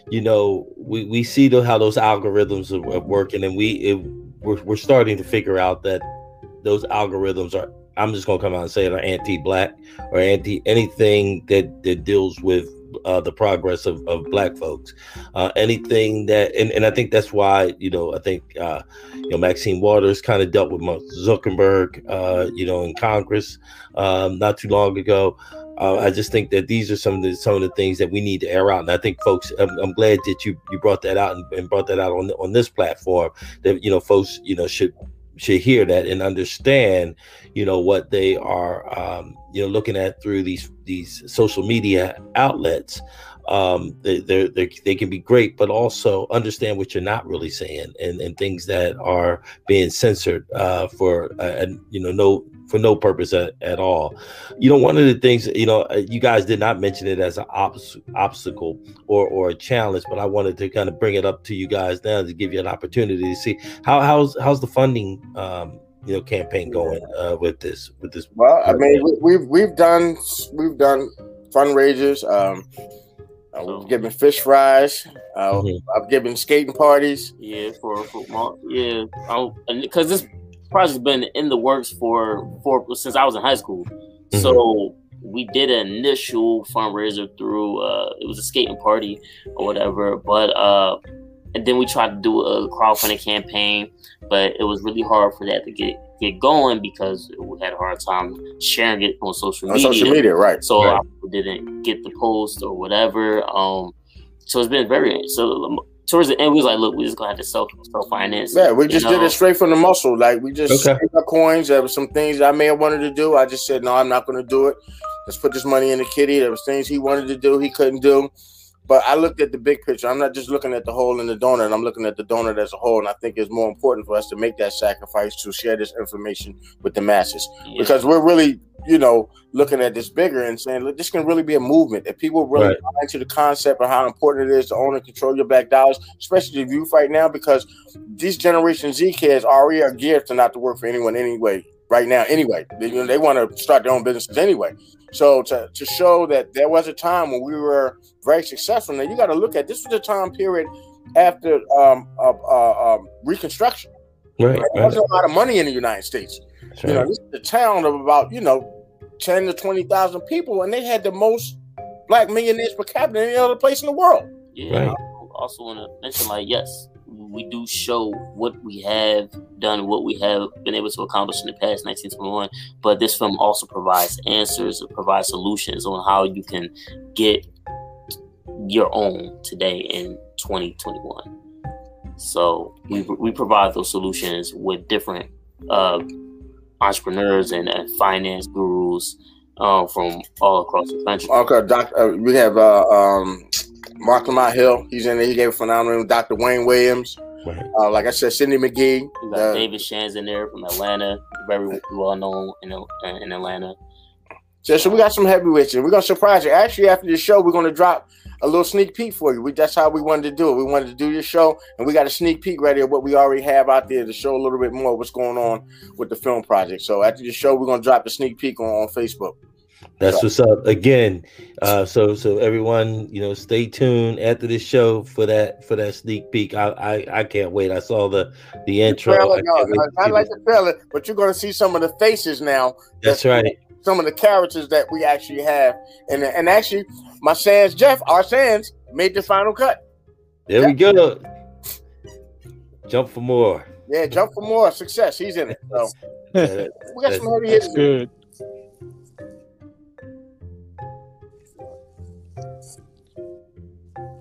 you 0.10 0.22
know 0.22 0.66
we 0.78 1.04
we 1.04 1.24
see 1.24 1.50
the, 1.50 1.62
how 1.62 1.78
those 1.78 1.98
algorithms 1.98 2.72
are, 2.72 2.96
are 2.96 3.02
working 3.02 3.44
and 3.44 3.58
we 3.58 3.72
it, 3.72 3.96
we're, 4.40 4.64
we're 4.64 4.78
starting 4.78 5.18
to 5.18 5.26
figure 5.26 5.58
out 5.58 5.84
that 5.84 6.02
those 6.64 6.86
algorithms 6.86 7.54
are 7.54 7.70
i'm 7.98 8.14
just 8.14 8.26
going 8.26 8.40
to 8.40 8.44
come 8.44 8.54
out 8.56 8.62
and 8.62 8.72
say 8.72 8.86
it 8.86 8.94
are 8.94 9.00
anti-black 9.00 9.76
or 10.14 10.20
anti 10.20 10.62
anything 10.66 11.46
that 11.48 11.84
that 11.84 12.06
deals 12.06 12.40
with 12.40 12.66
uh, 13.06 13.22
the 13.22 13.32
progress 13.32 13.86
of, 13.86 14.06
of 14.08 14.24
black 14.26 14.56
folks 14.58 14.94
uh, 15.36 15.52
anything 15.56 16.26
that 16.26 16.54
and, 16.56 16.72
and 16.72 16.86
i 16.86 16.92
think 16.92 17.12
that's 17.12 17.34
why 17.34 17.74
you 17.80 17.90
know 17.90 18.14
i 18.14 18.20
think 18.20 18.44
uh, 18.60 18.82
you 19.14 19.30
know 19.30 19.38
maxine 19.38 19.82
waters 19.82 20.22
kind 20.22 20.42
of 20.42 20.52
dealt 20.52 20.72
with 20.72 20.82
Mark 20.82 21.02
zuckerberg 21.20 22.04
uh, 22.10 22.50
you 22.54 22.66
know 22.66 22.84
in 22.84 22.94
congress 22.96 23.58
um, 23.96 24.40
not 24.40 24.58
too 24.58 24.70
long 24.70 24.98
ago. 24.98 25.38
Uh, 25.78 25.98
I 25.98 26.12
just 26.12 26.32
think 26.32 26.52
that 26.52 26.68
these 26.68 26.92
are 26.92 26.98
some 26.98 27.16
of 27.16 27.24
the 27.24 27.36
some 27.36 27.56
of 27.56 27.62
the 27.62 27.72
things 27.72 27.98
that 27.98 28.12
we 28.12 28.22
need 28.22 28.42
to 28.42 28.48
air 28.48 28.72
out, 28.72 28.82
and 28.82 28.92
I 28.92 28.98
think 28.98 29.22
folks. 29.24 29.52
I'm, 29.58 29.70
I'm 29.80 29.94
glad 29.94 30.20
that 30.26 30.46
you 30.46 30.60
you 30.70 30.80
brought 30.80 31.02
that 31.02 31.18
out 31.18 31.36
and, 31.36 31.52
and 31.54 31.70
brought 31.70 31.88
that 31.88 32.00
out 32.00 32.12
on 32.12 32.30
on 32.32 32.52
this 32.52 32.70
platform. 32.70 33.32
That 33.64 33.84
you 33.84 33.90
know, 33.90 34.00
folks, 34.00 34.40
you 34.44 34.56
know, 34.56 34.68
should 34.68 34.94
should 35.38 35.62
hear 35.62 35.86
that 35.86 36.06
and 36.06 36.22
understand, 36.22 37.16
you 37.56 37.66
know, 37.66 37.80
what 37.80 38.12
they 38.12 38.36
are, 38.38 39.00
um, 39.00 39.36
you 39.54 39.62
know, 39.62 39.68
looking 39.68 39.96
at 39.96 40.22
through 40.22 40.44
these 40.44 40.72
these 40.84 41.24
social 41.32 41.66
media 41.66 42.16
outlets. 42.36 43.02
Um, 43.48 43.96
they 44.02 44.20
they 44.20 44.70
they 44.86 44.96
can 44.96 45.10
be 45.10 45.20
great, 45.20 45.58
but 45.58 45.70
also 45.70 46.28
understand 46.32 46.78
what 46.78 46.94
you're 46.94 47.04
not 47.04 47.26
really 47.26 47.50
saying 47.50 47.94
and 48.00 48.22
and 48.22 48.38
things 48.38 48.66
that 48.68 48.98
are 48.98 49.42
being 49.68 49.90
censored 49.90 50.46
uh, 50.52 50.88
for 50.88 51.32
uh, 51.40 51.56
and 51.58 51.80
you 51.90 52.00
know 52.00 52.12
no 52.12 52.46
for 52.72 52.80
no 52.80 52.96
purpose 52.96 53.34
at, 53.34 53.54
at 53.62 53.80
all. 53.80 54.16
You 54.58 54.70
know, 54.70 54.78
one 54.78 54.98
of 54.98 55.06
the 55.06 55.16
things, 55.16 55.46
you 55.48 55.66
know, 55.66 55.82
uh, 55.84 56.02
you 56.08 56.22
guys 56.22 56.46
did 56.46 56.60
not 56.60 56.80
mention 56.80 57.06
it 57.06 57.20
as 57.20 57.38
an 57.38 57.46
obs- 57.50 57.98
obstacle 58.16 58.80
or, 59.08 59.28
or 59.28 59.50
a 59.50 59.54
challenge, 59.54 60.06
but 60.10 60.18
I 60.18 60.26
wanted 60.26 60.58
to 60.58 60.70
kind 60.70 60.88
of 60.88 60.98
bring 61.00 61.16
it 61.16 61.26
up 61.26 61.44
to 61.44 61.56
you 61.56 61.68
guys 61.68 62.02
now 62.04 62.24
to 62.24 62.34
give 62.34 62.54
you 62.54 62.60
an 62.62 62.68
opportunity 62.68 63.22
to 63.22 63.36
see 63.36 63.60
how 63.84 64.00
how's 64.00 64.38
how's 64.40 64.62
the 64.62 64.68
funding 64.68 65.22
um, 65.36 65.80
you 66.06 66.14
know 66.14 66.22
campaign 66.22 66.72
going 66.72 67.02
uh, 67.18 67.38
with 67.40 67.60
this 67.60 67.92
with 68.00 68.14
this. 68.14 68.28
Well, 68.34 68.64
I 68.66 68.74
mean, 68.74 69.04
we, 69.04 69.18
we've 69.22 69.48
we've 69.48 69.76
done 69.76 70.18
we've 70.54 70.78
done 70.78 71.10
fundraisers. 71.50 72.24
Um, 72.24 72.64
uh, 73.54 73.64
we've 73.66 73.88
given 73.90 74.12
fish 74.12 74.40
fries. 74.40 75.08
Uh, 75.36 75.54
Mhm. 75.62 75.82
I've 75.96 76.10
given 76.10 76.36
skating 76.36 76.74
parties. 76.74 77.34
Yeah, 77.40 77.72
for 77.82 78.04
for 78.06 78.26
Mar- 78.30 78.56
yeah, 78.68 79.06
because 79.82 80.10
this 80.10 80.26
project's 80.70 81.00
been 81.00 81.24
in 81.36 81.50
the 81.50 81.58
works 81.58 81.90
for 81.92 82.48
for 82.64 82.86
since 82.96 83.16
I 83.16 83.26
was 83.26 83.36
in 83.36 83.42
high 83.42 83.56
school. 83.56 83.86
So 84.34 84.96
we 85.24 85.46
did 85.54 85.70
an 85.70 85.88
initial 85.88 86.64
fundraiser 86.66 87.28
through 87.38 87.80
uh 87.80 88.10
it 88.22 88.28
was 88.28 88.40
a 88.40 88.44
skating 88.44 88.78
party 88.78 89.20
or 89.56 89.66
whatever, 89.68 90.18
but 90.18 90.50
uh 90.56 90.98
and 91.56 91.66
then 91.66 91.78
we 91.78 91.86
tried 91.86 92.10
to 92.10 92.16
do 92.22 92.42
a 92.42 92.70
crowdfunding 92.70 93.24
campaign, 93.24 93.90
but 94.30 94.54
it 94.60 94.64
was 94.64 94.82
really 94.84 95.02
hard 95.02 95.34
for 95.36 95.46
that 95.48 95.64
to 95.66 95.72
get 95.72 95.96
get 96.22 96.40
going 96.40 96.80
because 96.82 97.32
we 97.40 97.60
had 97.60 97.74
a 97.74 97.78
hard 97.78 98.00
time 98.00 98.38
sharing 98.62 99.02
it 99.02 99.16
on 99.22 99.34
social 99.34 99.68
media. 99.70 99.88
On 99.88 99.94
social 99.94 100.12
media, 100.12 100.36
right? 100.36 100.64
So 100.64 100.84
Right. 100.84 100.94
our 100.94 101.04
people 101.04 101.30
didn't 101.30 101.84
get 101.84 102.04
the 102.04 102.12
post 102.20 102.62
or 102.62 102.78
whatever. 102.78 103.44
Um, 103.50 103.92
so 104.46 104.60
it's 104.60 104.70
been 104.70 104.88
very 104.88 105.20
so 105.28 105.64
um, 105.66 105.80
towards 106.08 106.28
the 106.28 106.40
end 106.40 106.52
we 106.52 106.58
was 106.58 106.66
like, 106.66 106.78
look, 106.78 106.94
we 106.96 107.06
just 107.06 107.18
gonna 107.18 107.30
have 107.32 107.38
to 107.38 107.44
self 107.44 107.70
self 107.92 108.08
finance. 108.10 108.56
Yeah, 108.56 108.72
we 108.72 108.88
just 108.88 109.08
did 109.08 109.22
it 109.24 109.32
straight 109.32 109.58
from 109.58 109.72
the 109.72 109.76
muscle. 109.76 110.16
Like 110.18 110.42
we 110.42 110.52
just 110.52 110.86
Okay. 110.86 111.00
our 111.16 111.24
coins. 111.24 111.70
There 111.70 111.82
was 111.82 111.94
some 111.94 112.08
things 112.10 112.40
I 112.42 112.52
may 112.52 112.66
have 112.66 112.80
wanted 112.80 113.00
to 113.00 113.12
do. 113.12 113.36
I 113.36 113.46
just 113.46 113.66
said 113.66 113.84
no, 113.84 113.96
I'm 113.96 114.10
not 114.10 114.26
going 114.28 114.38
to 114.42 114.48
do 114.48 114.68
it. 114.68 114.76
Let's 115.28 115.38
put 115.38 115.54
this 115.54 115.66
money 115.66 115.92
in 115.92 116.00
the 116.00 116.06
kitty. 116.06 116.40
There 116.40 116.52
was 116.52 116.64
things 116.66 116.88
he 116.88 116.98
wanted 116.98 117.28
to 117.28 117.38
do, 117.38 117.60
he 117.60 117.70
couldn't 117.70 118.02
do. 118.02 118.30
But 118.92 119.04
I 119.06 119.16
looked 119.16 119.40
at 119.40 119.54
the 119.54 119.58
big 119.58 119.84
picture. 119.84 120.10
I'm 120.10 120.20
not 120.20 120.34
just 120.34 120.50
looking 120.50 120.74
at 120.74 120.84
the 120.84 120.92
hole 120.92 121.22
in 121.22 121.28
the 121.28 121.38
donut. 121.38 121.72
I'm 121.72 121.82
looking 121.82 122.06
at 122.06 122.18
the 122.18 122.26
donut 122.26 122.58
as 122.58 122.74
a 122.74 122.76
whole. 122.76 123.00
And 123.00 123.08
I 123.08 123.14
think 123.22 123.38
it's 123.38 123.50
more 123.50 123.70
important 123.70 124.06
for 124.06 124.18
us 124.18 124.28
to 124.28 124.36
make 124.36 124.58
that 124.58 124.74
sacrifice 124.74 125.34
to 125.44 125.54
share 125.54 125.78
this 125.78 125.94
information 125.98 126.60
with 126.82 126.94
the 126.94 127.00
masses 127.00 127.48
Yeah. 127.66 127.76
because 127.78 128.04
we're 128.04 128.20
really, 128.22 128.60
you 128.86 128.98
know, 128.98 129.30
looking 129.54 129.80
at 129.80 129.94
this 129.94 130.10
bigger 130.10 130.44
and 130.44 130.60
saying, 130.60 130.84
look, 130.84 130.98
this 130.98 131.10
can 131.10 131.26
really 131.26 131.42
be 131.42 131.56
a 131.56 131.60
movement. 131.62 132.06
If 132.06 132.18
people 132.18 132.46
really 132.48 132.68
Right. 132.68 132.82
buy 132.82 132.90
into 133.04 133.18
the 133.18 133.24
concept 133.24 133.80
of 133.82 133.90
how 133.90 134.06
important 134.06 134.52
it 134.52 134.58
is 134.58 134.68
to 134.68 134.76
own 134.76 134.94
and 134.96 135.06
control 135.06 135.38
your 135.38 135.46
black 135.46 135.70
dollars, 135.70 135.98
especially 136.20 136.66
the 136.66 136.70
youth 136.74 136.90
right 136.92 137.10
now, 137.10 137.30
because 137.30 137.66
these 138.18 138.36
Generation 138.36 138.92
Z 138.92 139.14
kids 139.14 139.46
already 139.46 139.82
are 139.82 139.94
geared 139.94 140.26
to 140.28 140.34
not 140.34 140.52
to 140.52 140.60
work 140.60 140.80
for 140.80 140.88
anyone 140.88 141.16
anyway. 141.16 141.64
Right 141.92 142.08
now, 142.08 142.24
anyway, 142.30 142.66
they, 142.80 142.88
you 142.88 142.96
know, 142.96 143.06
they 143.06 143.18
want 143.18 143.38
to 143.38 143.62
start 143.62 143.84
their 143.84 143.92
own 143.92 144.02
businesses 144.02 144.38
anyway. 144.38 144.74
So 145.12 145.44
to, 145.44 145.70
to 145.74 145.86
show 145.86 146.26
that 146.28 146.54
there 146.54 146.70
was 146.70 146.88
a 146.88 146.94
time 146.94 147.32
when 147.32 147.44
we 147.44 147.54
were 147.54 148.00
very 148.24 148.44
successful, 148.44 148.96
now 148.96 149.04
you 149.04 149.18
got 149.18 149.26
to 149.26 149.34
look 149.34 149.58
at 149.58 149.68
this 149.68 149.84
was 149.84 149.94
a 149.94 150.00
time 150.00 150.32
period 150.32 150.68
after 151.18 151.56
um, 151.78 152.08
uh, 152.18 152.32
uh, 152.32 152.96
um, 152.96 153.10
Reconstruction. 153.26 153.92
Right, 154.40 154.62
There 154.74 154.84
wasn't 154.84 155.06
a 155.10 155.14
lot 155.14 155.26
of 155.26 155.32
money 155.32 155.60
in 155.60 155.66
the 155.66 155.72
United 155.74 156.04
States. 156.04 156.40
that's 156.70 156.84
You 156.84 156.94
know, 156.94 157.06
this 157.06 157.20
is 157.20 157.34
a 157.34 157.40
town 157.40 157.84
of 157.84 157.94
about 157.96 158.32
you 158.32 158.40
know 158.40 158.74
ten 159.20 159.46
to 159.48 159.54
twenty 159.54 159.84
thousand 159.84 160.22
people, 160.22 160.62
and 160.62 160.72
they 160.72 160.86
had 160.86 161.04
the 161.04 161.12
most 161.12 161.58
black 162.08 162.30
millionaires 162.30 162.74
per 162.74 162.86
capita 162.86 163.20
than 163.20 163.30
any 163.30 163.38
other 163.38 163.58
place 163.58 163.82
in 163.82 163.88
the 163.88 163.92
world. 163.92 164.24
Yeah. 164.54 164.86
Right. 164.86 164.88
I 164.88 165.34
also 165.34 165.64
want 165.64 165.80
to 165.80 165.88
mention, 166.02 166.30
like, 166.30 166.48
yes, 166.48 166.88
we 167.32 167.50
do 167.50 167.66
show 167.66 168.12
what 168.36 168.62
we 168.64 168.82
have 168.82 169.30
done, 169.60 169.88
what 169.88 170.04
we 170.04 170.20
have 170.20 170.50
been 170.64 170.76
able 170.76 170.90
to 170.90 171.02
accomplish 171.02 171.40
in 171.42 171.48
the 171.48 171.54
past 171.54 171.86
1921. 171.86 172.50
But 172.82 173.00
this 173.00 173.16
film 173.18 173.40
also 173.40 173.66
provides 173.66 174.20
answers, 174.28 174.84
provides 174.94 175.30
solutions 175.30 175.86
on 175.86 176.06
how 176.06 176.26
you 176.26 176.44
can 176.44 176.74
get 177.16 177.48
your 178.68 178.90
own 178.94 179.42
today 179.44 179.80
in 179.80 180.18
2021. 180.38 181.40
So 182.18 182.76
we, 182.90 183.02
we 183.02 183.32
provide 183.32 183.74
those 183.74 183.90
solutions 183.90 184.54
with 184.54 184.88
different 184.88 185.32
uh, 185.70 186.00
entrepreneurs 186.82 187.52
and, 187.52 187.68
and 187.68 187.90
finance 187.98 188.48
gurus 188.48 189.18
uh, 189.58 189.88
from 189.88 190.22
all 190.42 190.62
across 190.62 190.88
the 190.88 191.04
country. 191.06 191.30
Okay, 191.30 191.68
doc, 191.68 191.92
uh, 191.98 192.10
we 192.10 192.36
have 192.36 192.58
uh, 192.58 192.84
um, 192.88 193.50
Marc 194.02 194.28
Lamont 194.28 194.54
Hill. 194.54 194.86
He's 194.90 195.06
in 195.06 195.18
there. 195.18 195.28
He 195.28 195.36
gave 195.36 195.50
a 195.50 195.52
phenomenal. 195.52 196.04
Dr. 196.04 196.36
Wayne 196.36 196.66
Williams. 196.66 197.18
right. 197.46 197.64
Uh, 197.80 197.90
like 197.90 198.06
I 198.06 198.12
said, 198.12 198.34
Cindy 198.34 198.58
McGee. 198.58 199.02
We 199.24 199.30
got 199.32 199.40
Uh, 199.40 199.54
David 199.54 199.82
Shands 199.82 200.16
in 200.16 200.26
there 200.26 200.48
from 200.50 200.64
Atlanta, 200.66 201.20
very 201.48 201.80
well 201.94 202.16
known 202.16 202.54
in 202.64 202.72
in 203.22 203.32
Atlanta. 203.32 203.74
So, 204.64 204.78
so 204.78 204.92
we 204.92 204.98
got 204.98 205.12
some 205.12 205.26
heavyweights, 205.26 205.74
and 205.74 205.84
we're 205.84 205.90
gonna 205.90 206.04
surprise 206.04 206.44
you. 206.46 206.52
Actually, 206.52 206.90
after 206.90 207.08
the 207.08 207.18
show, 207.18 207.42
we're 207.42 207.52
gonna 207.52 207.72
drop 207.72 208.10
a 208.44 208.48
little 208.48 208.64
sneak 208.64 208.94
peek 208.94 209.12
for 209.14 209.34
you. 209.34 209.42
We, 209.42 209.54
that's 209.54 209.74
how 209.74 209.90
we 209.90 210.02
wanted 210.02 210.24
to 210.30 210.32
do 210.36 210.52
it. 210.52 210.56
We 210.56 210.64
wanted 210.64 210.90
to 210.90 210.94
do 210.96 211.10
your 211.12 211.24
show, 211.24 211.60
and 211.78 211.88
we 211.88 211.94
got 211.94 212.06
a 212.06 212.12
sneak 212.12 212.42
peek 212.42 212.62
ready 212.62 212.82
of 212.82 212.92
what 212.92 213.02
we 213.04 213.16
already 213.16 213.42
have 213.42 213.70
out 213.70 213.88
there 213.90 214.06
to 214.06 214.14
show 214.14 214.36
a 214.36 214.42
little 214.42 214.60
bit 214.60 214.72
more 214.72 214.96
what's 214.96 215.10
going 215.10 215.38
on 215.38 215.68
with 215.98 216.10
the 216.10 216.16
film 216.16 216.44
project. 216.44 216.84
So 216.84 217.02
after 217.04 217.24
the 217.24 217.32
show, 217.32 217.56
we're 217.56 217.66
gonna 217.66 217.82
drop 217.82 218.04
the 218.04 218.12
sneak 218.12 218.38
peek 218.38 218.60
on, 218.60 218.68
on 218.68 218.88
Facebook. 218.90 219.34
That's 220.02 220.22
what's 220.24 220.40
up. 220.40 220.66
Again, 220.66 221.24
uh, 221.62 221.86
so 221.86 222.16
so 222.16 222.40
everyone, 222.40 223.08
you 223.14 223.22
know, 223.22 223.34
stay 223.34 223.68
tuned 223.68 224.20
after 224.20 224.48
this 224.48 224.62
show 224.64 225.04
for 225.04 225.26
that 225.28 225.64
for 225.66 225.76
that 225.78 225.94
sneak 225.96 226.32
peek. 226.32 226.54
I 226.54 226.70
I, 226.70 227.20
I 227.20 227.24
can't 227.24 227.52
wait. 227.52 227.72
I 227.72 227.80
saw 227.80 228.10
the 228.10 228.34
the 228.66 228.82
intro. 228.82 229.14
I 229.14 229.18
to 229.18 229.24
I 230.00 230.06
see 230.06 230.12
like 230.12 230.28
the- 230.28 230.36
the 230.38 230.44
trailer, 230.46 230.82
but 230.92 231.08
you're 231.08 231.16
gonna 231.16 231.34
see 231.34 231.52
some 231.52 231.76
of 231.76 231.82
the 231.82 231.90
faces 232.00 232.42
now. 232.42 232.76
That's 233.04 233.24
right. 233.26 233.58
Some 233.84 234.00
of 234.00 234.06
the 234.06 234.12
characters 234.12 234.68
that 234.70 234.86
we 234.92 235.04
actually 235.04 235.42
have, 235.44 235.76
and 236.10 236.24
and 236.24 236.50
actually, 236.50 236.86
my 237.22 237.34
Sands 237.34 237.74
Jeff, 237.76 238.02
our 238.08 238.24
Sands, 238.24 238.74
made 238.94 239.14
the 239.14 239.22
final 239.24 239.54
cut. 239.54 239.88
There 240.48 240.66
we 240.68 240.74
go. 240.74 241.20
Jump 242.88 243.10
for 243.10 243.22
more. 243.22 243.66
Yeah, 243.88 244.06
jump 244.08 244.34
for 244.34 244.42
more 244.42 244.72
success. 244.72 245.18
He's 245.18 245.38
in 245.38 245.52
it. 245.52 245.60
So 245.70 245.88
Uh, 246.34 246.68
we 246.96 247.04
got 247.04 247.10
That's- 247.10 247.18
some 247.22 247.34
heavy 247.34 247.50
That's 247.50 247.66
hitters. 247.68 247.76
good. 247.76 248.10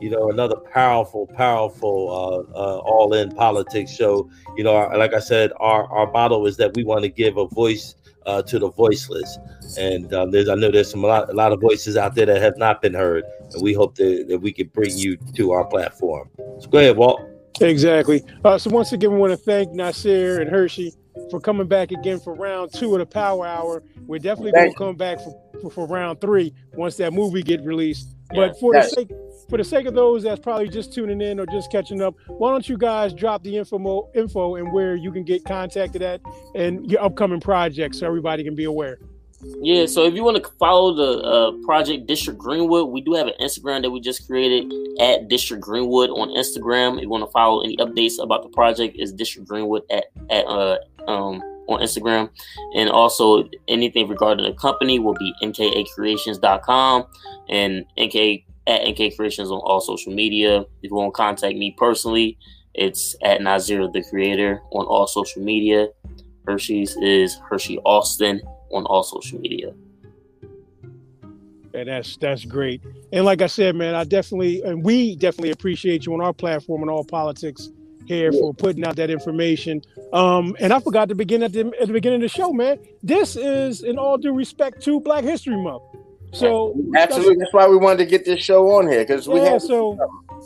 you 0.00 0.10
know, 0.10 0.30
another 0.30 0.56
powerful, 0.56 1.26
powerful 1.26 2.46
uh, 2.54 2.56
uh, 2.56 2.78
all-in 2.78 3.32
politics 3.32 3.92
show. 3.92 4.30
You 4.56 4.64
know, 4.64 4.76
our, 4.76 4.96
like 4.96 5.12
I 5.12 5.18
said, 5.18 5.52
our 5.58 5.90
our 5.90 6.10
motto 6.12 6.46
is 6.46 6.56
that 6.58 6.76
we 6.76 6.84
want 6.84 7.02
to 7.02 7.08
give 7.08 7.36
a 7.36 7.46
voice 7.48 7.96
uh, 8.26 8.42
to 8.42 8.60
the 8.60 8.70
voiceless, 8.70 9.38
and 9.76 10.12
um, 10.14 10.30
there's 10.30 10.48
I 10.48 10.54
know 10.54 10.70
there's 10.70 10.90
some 10.90 11.02
a 11.02 11.08
lot, 11.08 11.28
a 11.28 11.32
lot 11.34 11.52
of 11.52 11.60
voices 11.60 11.96
out 11.96 12.14
there 12.14 12.26
that 12.26 12.40
have 12.40 12.58
not 12.58 12.80
been 12.80 12.94
heard, 12.94 13.24
and 13.52 13.60
we 13.60 13.72
hope 13.72 13.96
that, 13.96 14.26
that 14.28 14.38
we 14.38 14.52
can 14.52 14.68
bring 14.68 14.96
you 14.96 15.16
to 15.34 15.50
our 15.50 15.64
platform. 15.64 16.30
So 16.60 16.68
go 16.68 16.78
ahead, 16.78 16.96
Walt. 16.96 17.20
Exactly. 17.60 18.22
Uh, 18.44 18.56
so 18.56 18.70
once 18.70 18.92
again, 18.92 19.12
we 19.12 19.18
want 19.18 19.32
to 19.32 19.36
thank 19.36 19.72
Nasir 19.72 20.40
and 20.40 20.50
Hershey 20.50 20.92
for 21.30 21.40
coming 21.40 21.66
back 21.66 21.92
again 21.92 22.20
for 22.20 22.34
round 22.34 22.72
two 22.72 22.92
of 22.94 22.98
the 22.98 23.06
Power 23.06 23.46
Hour. 23.46 23.82
We're 24.06 24.18
definitely 24.18 24.52
going 24.52 24.72
to 24.72 24.78
come 24.78 24.96
back 24.96 25.18
for, 25.18 25.40
for, 25.62 25.70
for, 25.70 25.86
round 25.86 26.20
three 26.20 26.52
once 26.74 26.96
that 26.96 27.12
movie 27.12 27.42
get 27.42 27.62
released. 27.64 28.08
Yeah, 28.32 28.48
but 28.48 28.60
for 28.60 28.74
the 28.74 28.82
sake 28.82 29.10
for 29.48 29.58
the 29.58 29.64
sake 29.64 29.86
of 29.86 29.94
those 29.94 30.22
that's 30.22 30.40
probably 30.40 30.68
just 30.68 30.92
tuning 30.92 31.20
in 31.20 31.38
or 31.38 31.46
just 31.46 31.70
catching 31.70 32.00
up, 32.00 32.14
why 32.26 32.50
don't 32.50 32.68
you 32.68 32.78
guys 32.78 33.12
drop 33.12 33.42
the 33.42 33.56
info 33.56 34.10
info 34.14 34.56
and 34.56 34.72
where 34.72 34.94
you 34.94 35.12
can 35.12 35.24
get 35.24 35.44
contacted 35.44 36.02
at 36.02 36.20
and 36.54 36.90
your 36.90 37.02
upcoming 37.02 37.40
projects 37.40 37.98
so 37.98 38.06
everybody 38.06 38.42
can 38.42 38.54
be 38.54 38.64
aware. 38.64 38.98
Yeah, 39.60 39.86
so 39.86 40.04
if 40.04 40.14
you 40.14 40.24
want 40.24 40.42
to 40.42 40.50
follow 40.58 40.94
the 40.94 41.22
uh, 41.22 41.52
project 41.64 42.06
District 42.06 42.38
Greenwood, 42.38 42.88
we 42.88 43.00
do 43.00 43.14
have 43.14 43.26
an 43.26 43.34
Instagram 43.40 43.82
that 43.82 43.90
we 43.90 44.00
just 44.00 44.26
created 44.26 44.72
at 45.00 45.28
District 45.28 45.62
Greenwood 45.62 46.10
on 46.10 46.28
Instagram. 46.30 46.96
If 46.96 47.02
you 47.02 47.08
want 47.08 47.24
to 47.24 47.30
follow 47.30 47.62
any 47.62 47.76
updates 47.78 48.22
about 48.22 48.42
the 48.42 48.48
project, 48.50 48.96
is 48.98 49.12
District 49.12 49.48
Greenwood 49.48 49.82
at 49.90 50.04
at 50.30 50.44
uh, 50.46 50.78
um, 51.08 51.42
on 51.68 51.80
Instagram. 51.80 52.30
And 52.74 52.90
also 52.90 53.48
anything 53.68 54.08
regarding 54.08 54.44
the 54.44 54.52
company 54.52 54.98
will 54.98 55.14
be 55.14 55.32
nkacreations.com 55.42 57.06
and 57.48 57.84
nk 57.98 58.44
at 58.66 58.88
NK 58.88 59.16
Creations 59.16 59.50
on 59.50 59.58
all 59.58 59.80
social 59.80 60.12
media. 60.12 60.60
If 60.82 60.90
you 60.90 60.94
want 60.94 61.14
to 61.14 61.16
contact 61.16 61.56
me 61.56 61.74
personally, 61.76 62.38
it's 62.72 63.14
at 63.22 63.42
Nazir 63.42 63.88
the 63.88 64.02
Creator 64.02 64.62
on 64.72 64.86
all 64.86 65.06
social 65.06 65.42
media. 65.42 65.88
Hershey's 66.46 66.96
is 66.96 67.38
Hershey 67.48 67.78
Alston 67.78 68.40
on 68.74 68.84
all 68.86 69.02
social 69.02 69.40
media. 69.40 69.72
And 71.72 71.88
that's 71.88 72.16
that's 72.18 72.44
great. 72.44 72.82
And 73.12 73.24
like 73.24 73.42
I 73.42 73.46
said, 73.46 73.74
man, 73.74 73.94
I 73.94 74.04
definitely 74.04 74.62
and 74.62 74.84
we 74.84 75.16
definitely 75.16 75.50
appreciate 75.50 76.06
you 76.06 76.14
on 76.14 76.20
our 76.20 76.32
platform 76.32 76.82
and 76.82 76.90
all 76.90 77.04
politics 77.04 77.70
here 78.06 78.30
yeah. 78.32 78.40
for 78.40 78.54
putting 78.54 78.84
out 78.84 78.96
that 78.96 79.10
information. 79.10 79.82
Um, 80.12 80.56
and 80.60 80.72
I 80.72 80.78
forgot 80.78 81.08
to 81.08 81.14
begin 81.14 81.42
at 81.42 81.52
the 81.52 81.72
at 81.80 81.88
the 81.88 81.92
beginning 81.92 82.22
of 82.22 82.22
the 82.22 82.28
show, 82.28 82.52
man. 82.52 82.78
This 83.02 83.36
is 83.36 83.82
in 83.82 83.98
all 83.98 84.18
due 84.18 84.32
respect 84.32 84.82
to 84.82 85.00
Black 85.00 85.24
History 85.24 85.56
Month. 85.56 85.82
So 86.32 86.74
absolutely, 86.96 87.36
that's 87.36 87.52
why 87.52 87.68
we 87.68 87.76
wanted 87.76 87.98
to 87.98 88.06
get 88.06 88.24
this 88.24 88.42
show 88.42 88.68
on 88.72 88.88
here 88.88 89.04
because 89.04 89.28
we 89.28 89.40
yeah, 89.40 89.50
have 89.50 89.62
so 89.62 89.96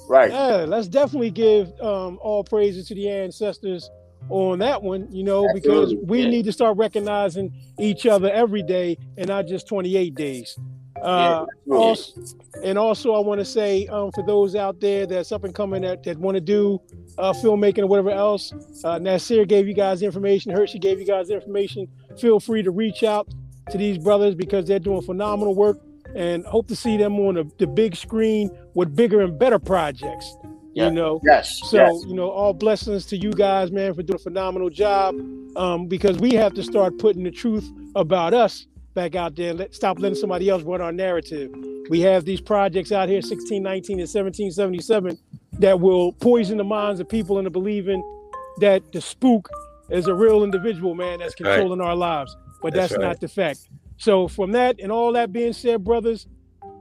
right. 0.09 0.31
Yeah, 0.31 0.67
let's 0.67 0.87
definitely 0.87 1.31
give 1.31 1.69
um, 1.81 2.19
all 2.21 2.45
praises 2.45 2.89
to 2.89 2.95
the 2.95 3.09
ancestors 3.09 3.91
on 4.29 4.59
that 4.59 4.83
one, 4.83 5.09
you 5.11 5.25
know, 5.25 5.49
absolutely. 5.49 5.97
because 5.97 6.09
we 6.09 6.23
yeah. 6.23 6.29
need 6.29 6.45
to 6.45 6.53
start 6.53 6.77
recognizing 6.77 7.53
each 7.79 8.07
other 8.07 8.31
every 8.31 8.63
day 8.63 8.97
and 9.17 9.29
not 9.29 9.47
just 9.47 9.67
28 9.67 10.15
days. 10.15 10.59
Uh, 11.03 11.47
yeah, 11.67 11.75
also, 11.77 12.21
and 12.65 12.77
also, 12.77 13.15
I 13.15 13.21
want 13.21 13.41
to 13.41 13.45
say 13.45 13.87
um, 13.87 14.11
for 14.13 14.25
those 14.27 14.57
out 14.57 14.81
there 14.81 15.07
that's 15.07 15.31
up 15.31 15.45
and 15.45 15.55
coming 15.55 15.83
that, 15.83 16.03
that 16.03 16.19
want 16.19 16.35
to 16.35 16.41
do 16.41 16.81
uh, 17.19 17.33
filmmaking 17.33 17.81
or 17.81 17.87
whatever 17.87 18.11
else, 18.11 18.53
uh, 18.85 18.99
Nasir 18.99 19.45
gave 19.45 19.69
you 19.69 19.75
guys 19.75 20.03
information, 20.03 20.53
Hershey 20.53 20.79
gave 20.79 20.99
you 20.99 21.07
guys 21.07 21.31
information. 21.31 21.87
Feel 22.19 22.41
free 22.41 22.63
to 22.63 22.71
reach 22.71 23.05
out 23.05 23.29
to 23.71 23.79
these 23.79 23.99
brothers 23.99 24.35
because 24.35 24.67
they're 24.67 24.79
doing 24.79 25.03
phenomenal 25.03 25.55
work 25.55 25.79
and 26.15 26.45
hope 26.47 26.67
to 26.69 26.77
see 26.77 26.97
them 26.97 27.19
on 27.21 27.35
the, 27.35 27.51
the 27.59 27.67
big 27.67 27.95
screen 27.95 28.51
with 28.75 28.95
bigger 28.97 29.21
and 29.21 29.39
better 29.39 29.59
projects. 29.59 30.37
Yeah. 30.79 30.87
You 30.87 30.93
know, 30.93 31.21
yes. 31.25 31.61
So 31.65 31.77
yes. 31.77 32.05
you 32.07 32.15
know, 32.15 32.31
all 32.31 32.53
blessings 32.53 33.07
to 33.07 33.17
you 33.17 33.33
guys, 33.33 33.71
man, 33.71 33.95
for 33.95 34.03
doing 34.03 34.17
a 34.17 34.23
phenomenal 34.23 34.71
job. 34.71 35.15
Um, 35.57 35.87
because 35.87 36.19
we 36.19 36.33
have 36.33 36.55
to 36.55 36.63
start 36.63 36.99
putting 36.99 37.25
the 37.25 37.31
truth 37.31 37.69
about 37.97 38.33
us 38.33 38.67
back 38.95 39.17
out 39.17 39.35
there. 39.35 39.55
Let 39.55 39.75
stop 39.75 39.99
letting 39.99 40.17
somebody 40.17 40.49
else 40.49 40.63
run 40.63 40.81
our 40.81 40.93
narrative. 40.93 41.51
We 41.91 42.01
have 42.01 42.25
these 42.25 42.41
projects 42.41 42.93
out 42.93 43.09
here, 43.09 43.17
1619 43.17 43.99
and 43.99 44.09
1777, 44.09 45.19
that 45.55 45.81
will 45.81 46.13
poison 46.13 46.59
the 46.59 46.65
minds 46.65 47.01
of 47.01 47.09
people 47.09 47.39
into 47.39 47.51
believing 47.51 48.03
that 48.59 48.93
the 48.93 49.01
spook 49.01 49.49
is 49.89 50.07
a 50.07 50.15
real 50.15 50.45
individual, 50.45 50.95
man, 50.95 51.21
that's 51.21 51.35
controlling 51.35 51.79
right. 51.79 51.89
our 51.89 51.97
lives 51.97 52.37
but 52.61 52.75
that's, 52.75 52.91
that's 52.91 52.99
right. 53.01 53.09
not 53.09 53.21
the 53.21 53.29
fact. 53.29 53.69
So 53.97 54.29
from 54.29 54.53
that 54.53 54.81
and 54.81 54.93
all 54.93 55.13
that 55.13 55.33
being 55.33 55.53
said, 55.53 55.85
brothers, 55.85 56.27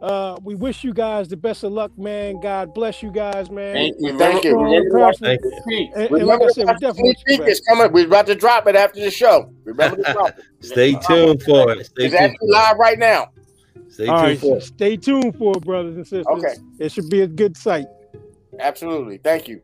Uh, 0.02 0.38
we 0.44 0.54
wish 0.54 0.84
you 0.84 0.94
guys 0.94 1.28
the 1.28 1.38
best 1.38 1.64
of 1.64 1.72
luck, 1.72 1.92
man. 1.98 2.40
God 2.40 2.74
bless 2.74 3.02
you 3.02 3.12
guys, 3.12 3.50
man. 3.50 3.74
Thank 3.74 3.96
you. 4.00 4.18
Thank 4.18 4.44
you. 4.44 4.52
Strong. 4.90 5.14
Thank 5.20 5.42
you. 5.42 5.90
And, 5.96 6.04
and 6.04 6.12
Remember 6.12 6.26
like 6.28 6.42
I 6.44 6.52
said, 6.52 6.68
we 6.68 6.74
definitely 6.80 7.52
is 7.52 7.60
coming. 7.62 7.92
We're 7.92 8.06
about 8.06 8.28
to 8.28 8.36
drop 8.36 8.68
it 8.68 8.76
after 8.76 9.00
the 9.00 9.10
show. 9.10 9.52
Remember 9.64 10.04
to 10.04 10.14
drop 10.14 10.38
it. 10.38 10.46
Stay 10.66 10.94
tuned 11.08 11.42
for 11.42 11.72
it. 11.72 11.86
Stay 11.88 12.06
It's 12.06 12.14
tuned. 12.16 12.32
actually 12.32 12.50
live 12.50 12.78
right 12.78 13.00
now. 13.00 13.32
Stay 13.90 14.08
All 14.08 14.18
tuned 14.18 14.28
right, 14.28 14.40
for 14.40 14.58
it. 14.58 14.64
stay 14.64 14.98
tuned 14.98 15.36
for 15.36 15.58
it, 15.58 15.64
brothers 15.66 15.96
and 15.96 16.06
sisters. 16.06 16.28
Okay. 16.28 16.56
It 16.80 16.92
should 16.92 17.10
be 17.10 17.22
a 17.22 17.28
good 17.28 17.58
sight. 17.58 17.88
Absolutely. 18.60 19.18
Thank 19.18 19.48
you. 19.48 19.62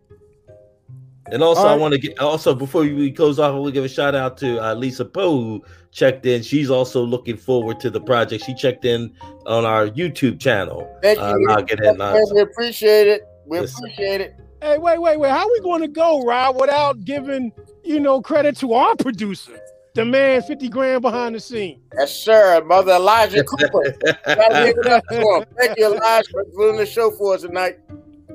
And 1.31 1.41
also, 1.41 1.61
All 1.61 1.67
I 1.69 1.75
want 1.75 1.93
to 1.93 1.99
get 1.99 2.19
also 2.19 2.53
before 2.53 2.81
we 2.81 3.11
close 3.11 3.39
off, 3.39 3.53
I 3.53 3.57
will 3.57 3.71
give 3.71 3.85
a 3.85 3.89
shout 3.89 4.13
out 4.13 4.37
to 4.39 4.61
uh, 4.63 4.73
Lisa 4.75 5.05
Poe 5.05 5.39
who 5.41 5.63
checked 5.91 6.25
in. 6.25 6.41
She's 6.43 6.69
also 6.69 7.01
looking 7.01 7.37
forward 7.37 7.79
to 7.79 7.89
the 7.89 8.01
project. 8.01 8.43
She 8.43 8.53
checked 8.53 8.83
in 8.83 9.13
on 9.45 9.63
our 9.65 9.87
YouTube 9.87 10.39
channel. 10.39 10.85
Thank 11.01 11.19
Uh, 11.19 11.33
you. 11.37 11.47
log 11.47 11.71
it 11.71 11.79
in, 11.81 12.01
uh, 12.01 12.17
we 12.33 12.41
appreciate 12.41 13.07
it. 13.07 13.23
We 13.45 13.59
Listen. 13.61 13.85
appreciate 13.85 14.21
it. 14.21 14.35
Hey, 14.61 14.77
wait, 14.77 14.99
wait, 15.01 15.19
wait. 15.19 15.29
How 15.31 15.49
we 15.49 15.59
going 15.61 15.81
to 15.81 15.87
go, 15.87 16.23
Rob, 16.23 16.59
without 16.59 17.03
giving 17.05 17.51
you 17.83 17.99
know 17.99 18.21
credit 18.21 18.55
to 18.57 18.73
our 18.73 18.95
producer, 18.95 19.59
the 19.93 20.05
man 20.05 20.41
fifty 20.41 20.67
grand 20.69 21.01
behind 21.01 21.35
the 21.35 21.39
scene? 21.39 21.81
Yes, 21.97 22.13
sir. 22.13 22.61
Mother 22.65 22.93
Elijah 22.93 23.43
Cooper. 23.43 23.95
Gotta 24.25 24.65
give 24.65 24.77
it 24.77 24.87
up 24.87 25.03
to 25.09 25.15
him. 25.15 25.45
Thank 25.57 25.77
you, 25.77 25.93
Elijah, 25.93 26.29
for 26.31 26.43
doing 26.55 26.77
the 26.77 26.85
show 26.85 27.11
for 27.11 27.33
us 27.35 27.41
tonight. 27.41 27.79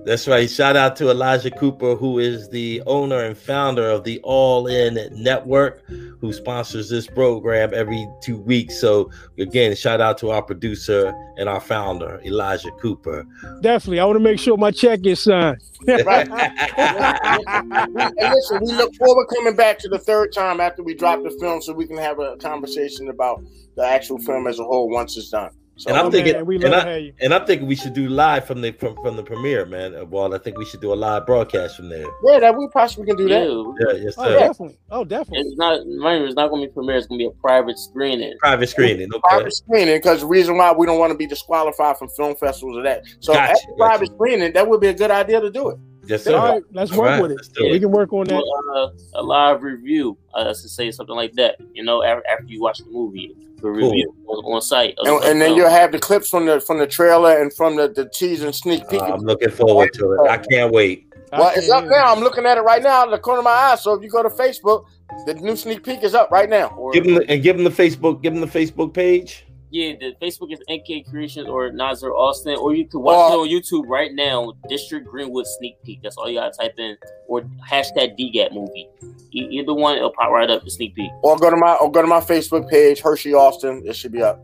That's 0.08 0.26
right. 0.26 0.48
Shout 0.48 0.74
out 0.74 0.96
to 0.96 1.10
Elijah 1.10 1.50
Cooper, 1.50 1.94
who 1.94 2.18
is 2.18 2.48
the 2.48 2.82
owner 2.86 3.24
and 3.24 3.36
founder 3.36 3.90
of 3.90 4.04
the 4.04 4.18
All 4.22 4.66
In 4.66 4.98
Network, 5.12 5.86
who 5.86 6.32
sponsors 6.32 6.88
this 6.88 7.06
program 7.06 7.74
every 7.74 8.08
two 8.22 8.38
weeks. 8.38 8.80
So, 8.80 9.10
again, 9.38 9.76
shout 9.76 10.00
out 10.00 10.16
to 10.18 10.30
our 10.30 10.40
producer 10.40 11.12
and 11.36 11.46
our 11.46 11.60
founder, 11.60 12.22
Elijah 12.24 12.70
Cooper. 12.80 13.26
Definitely. 13.60 14.00
I 14.00 14.06
want 14.06 14.16
to 14.16 14.24
make 14.24 14.38
sure 14.38 14.56
my 14.56 14.70
check 14.70 15.04
is 15.04 15.20
signed. 15.20 15.60
Right. 15.86 16.26
and 16.78 18.34
listen, 18.34 18.60
we 18.62 18.72
look 18.72 18.94
forward 18.94 19.26
coming 19.26 19.56
back 19.56 19.78
to 19.80 19.88
the 19.88 19.98
third 19.98 20.32
time 20.32 20.58
after 20.58 20.82
we 20.82 20.94
drop 20.94 21.22
the 21.22 21.36
film 21.38 21.60
so 21.60 21.74
we 21.74 21.86
can 21.86 21.98
have 21.98 22.18
a 22.18 22.38
conversation 22.38 23.10
about 23.10 23.44
the 23.76 23.84
actual 23.84 24.16
film 24.16 24.46
as 24.46 24.58
a 24.58 24.64
whole 24.64 24.88
once 24.88 25.18
it's 25.18 25.28
done. 25.28 25.50
So 25.78 25.90
And 25.90 25.98
I'm 25.98 26.06
Oh, 26.06 26.10
thinking- 26.10 26.32
man, 26.34 26.46
we 26.46 26.56
and 26.56 26.74
I, 26.74 26.96
you. 26.96 27.12
and 27.20 27.32
I'm 27.32 27.46
thinking 27.46 27.68
we 27.68 27.76
should 27.76 27.94
do 27.94 28.08
live 28.08 28.44
from 28.46 28.60
the 28.62 28.72
from, 28.72 28.96
from 28.96 29.14
the 29.16 29.22
premiere, 29.22 29.64
man. 29.64 29.94
Uh, 29.94 30.04
Well, 30.04 30.34
I 30.34 30.38
think 30.38 30.58
we 30.58 30.64
should 30.64 30.80
do 30.80 30.92
a 30.92 30.94
live 30.96 31.24
broadcast 31.24 31.76
from 31.76 31.88
there. 31.88 32.04
yeah, 32.24 32.40
that 32.40 32.56
we 32.58 32.66
possibly 32.72 33.06
can 33.06 33.16
do 33.16 33.28
that. 33.28 33.46
Yeah, 33.46 33.92
Yeah, 33.94 34.04
yes, 34.04 34.14
Oh, 34.18 34.28
definitely. 34.28 34.78
Oh, 34.90 35.04
definitely. 35.04 35.46
it's 35.48 35.56
not. 35.56 35.80
Remember, 35.86 36.26
it's 36.26 36.34
not 36.34 36.48
going 36.50 36.62
to 36.62 36.68
be 36.68 36.72
premiere. 36.74 36.96
It's 36.96 37.06
going 37.06 37.20
to 37.20 37.22
be 37.22 37.28
a 37.28 37.40
private 37.40 37.78
screening. 37.78 38.34
Private 38.40 38.68
screening. 38.68 39.08
Okay. 39.14 39.20
Private 39.28 39.54
screening, 39.54 39.96
because 39.98 40.20
the 40.20 40.26
reason 40.26 40.56
why 40.56 40.72
we 40.72 40.84
don't 40.84 40.98
want 40.98 41.12
to 41.12 41.16
be 41.18 41.26
disqualified 41.28 41.96
from 41.96 42.08
film 42.10 42.34
festivals 42.34 42.76
or 42.76 42.82
that. 42.82 43.04
So 43.20 43.32
Gotcha, 43.32 43.52
at 43.52 43.58
the 43.68 43.74
private 43.76 44.06
gotcha. 44.06 44.14
screening, 44.16 44.52
that 44.54 44.68
would 44.68 44.80
be 44.80 44.88
a 44.88 44.94
good 44.94 45.12
idea 45.12 45.40
to 45.40 45.50
do 45.50 45.68
it. 45.70 45.78
Yes, 46.06 46.24
sir. 46.24 46.36
All 46.36 46.54
right, 46.54 46.62
let's 46.72 46.90
All 46.90 46.98
work 47.00 47.06
right, 47.08 47.22
with 47.22 47.30
it. 47.32 47.36
let's 47.36 47.50
it. 47.54 47.70
We 47.70 47.78
can 47.78 47.90
work 47.90 48.12
on 48.14 48.26
that. 48.28 48.42
uh, 48.74 48.88
a 49.14 49.22
live 49.22 49.62
review, 49.62 50.16
uh, 50.34 50.44
to 50.48 50.54
say 50.54 50.90
something 50.90 51.14
like 51.14 51.34
that. 51.34 51.56
You 51.74 51.84
know, 51.84 52.02
after, 52.02 52.26
after 52.26 52.46
you 52.46 52.62
watch 52.62 52.78
the 52.78 52.86
movie, 52.90 53.36
the 53.60 53.70
review 53.70 54.14
on, 54.26 54.54
on 54.54 54.62
site. 54.62 54.94
And, 54.98 55.08
of 55.08 55.22
and 55.22 55.40
then 55.40 55.48
film. 55.48 55.58
you'll 55.58 55.70
have 55.70 55.92
the 55.92 55.98
clips 55.98 56.28
from 56.28 56.46
the 56.46 56.60
from 56.60 56.78
the 56.78 56.86
trailer 56.86 57.40
and 57.40 57.52
from 57.52 57.76
the, 57.76 57.88
the 57.88 58.08
teaser 58.08 58.46
and 58.46 58.54
sneak 58.54 58.88
peek. 58.88 59.02
Uh, 59.02 59.06
I'm 59.06 59.20
looking 59.20 59.50
forward 59.50 59.92
to 59.94 60.12
it. 60.12 60.28
I 60.28 60.38
can't 60.38 60.72
wait. 60.72 61.06
Well, 61.32 61.52
it's 61.54 61.68
up 61.70 61.84
now. 61.84 62.12
I'm 62.12 62.20
looking 62.20 62.46
at 62.46 62.56
it 62.56 62.62
right 62.62 62.82
now 62.82 63.04
in 63.04 63.10
the 63.10 63.18
corner 63.18 63.40
of 63.40 63.44
my 63.44 63.50
eye. 63.50 63.76
So 63.76 63.92
if 63.92 64.02
you 64.02 64.08
go 64.08 64.22
to 64.22 64.30
Facebook, 64.30 64.86
the 65.26 65.34
new 65.34 65.56
sneak 65.56 65.84
peek 65.84 66.02
is 66.02 66.14
up 66.14 66.30
right 66.30 66.48
now. 66.48 66.68
Or- 66.68 66.92
Give 66.92 67.04
them 67.04 67.16
the, 67.16 67.30
and 67.30 67.42
give 67.42 67.56
them 67.56 67.64
the 67.64 67.70
Facebook. 67.70 68.22
Give 68.22 68.32
them 68.32 68.40
the 68.40 68.46
Facebook 68.46 68.94
page. 68.94 69.44
Yeah, 69.70 69.92
the 70.00 70.14
Facebook 70.22 70.52
is 70.52 70.60
NK 70.70 71.10
Creations 71.10 71.46
or 71.46 71.70
Nasir 71.70 72.12
Alston, 72.14 72.56
or 72.58 72.74
you 72.74 72.86
can 72.86 73.00
watch 73.02 73.32
Or- 73.32 73.36
it 73.36 73.40
on 73.40 73.48
YouTube 73.48 73.84
right 73.86 74.12
now. 74.14 74.52
District 74.68 75.06
Greenwood 75.06 75.46
sneak 75.46 75.82
peek. 75.84 76.00
That's 76.02 76.16
all 76.16 76.28
you 76.28 76.38
gotta 76.38 76.56
type 76.56 76.78
in, 76.78 76.96
or 77.26 77.42
hashtag 77.70 78.16
DGAT 78.18 78.52
movie. 78.54 78.88
E- 79.34 79.46
either 79.50 79.74
one, 79.74 79.96
it'll 79.96 80.10
pop 80.12 80.30
right 80.30 80.48
up 80.48 80.64
the 80.64 80.70
sneak 80.70 80.94
peek. 80.94 81.10
or 81.22 81.36
go 81.36 81.50
to 81.50 81.56
my 81.56 81.74
or 81.74 81.90
go 81.92 82.00
to 82.00 82.08
my 82.08 82.20
Facebook 82.20 82.68
page, 82.70 83.00
Hershey 83.00 83.34
Alston. 83.34 83.82
It 83.86 83.94
should 83.94 84.12
be 84.12 84.22
up. 84.22 84.40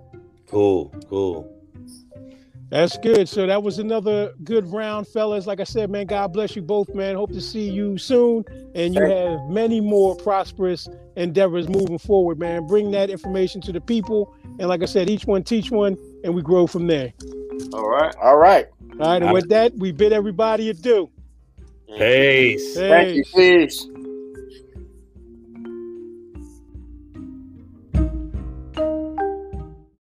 Cool, 0.46 0.92
cool. 1.08 1.50
That's 2.74 2.98
good. 2.98 3.28
So 3.28 3.46
that 3.46 3.62
was 3.62 3.78
another 3.78 4.32
good 4.42 4.66
round, 4.72 5.06
fellas. 5.06 5.46
Like 5.46 5.60
I 5.60 5.64
said, 5.64 5.90
man, 5.90 6.06
God 6.06 6.32
bless 6.32 6.56
you 6.56 6.62
both, 6.62 6.92
man. 6.92 7.14
Hope 7.14 7.30
to 7.30 7.40
see 7.40 7.70
you 7.70 7.96
soon. 7.98 8.44
And 8.74 8.96
you 8.96 9.02
have 9.02 9.48
many 9.48 9.80
more 9.80 10.16
prosperous 10.16 10.88
endeavors 11.14 11.68
moving 11.68 11.98
forward, 11.98 12.40
man. 12.40 12.66
Bring 12.66 12.90
that 12.90 13.10
information 13.10 13.60
to 13.60 13.70
the 13.70 13.80
people. 13.80 14.34
And 14.58 14.66
like 14.66 14.82
I 14.82 14.86
said, 14.86 15.08
each 15.08 15.24
one 15.24 15.44
teach 15.44 15.70
one, 15.70 15.96
and 16.24 16.34
we 16.34 16.42
grow 16.42 16.66
from 16.66 16.88
there. 16.88 17.12
All 17.72 17.88
right. 17.88 18.12
All 18.20 18.38
right. 18.38 18.66
All 18.98 18.98
right. 18.98 19.22
And 19.22 19.32
with 19.32 19.48
that, 19.50 19.72
we 19.76 19.92
bid 19.92 20.12
everybody 20.12 20.70
adieu. 20.70 21.08
Peace. 21.96 22.74
Thank 22.74 23.14
you. 23.14 23.22
Peace. 23.22 23.84
Peace. 23.86 23.93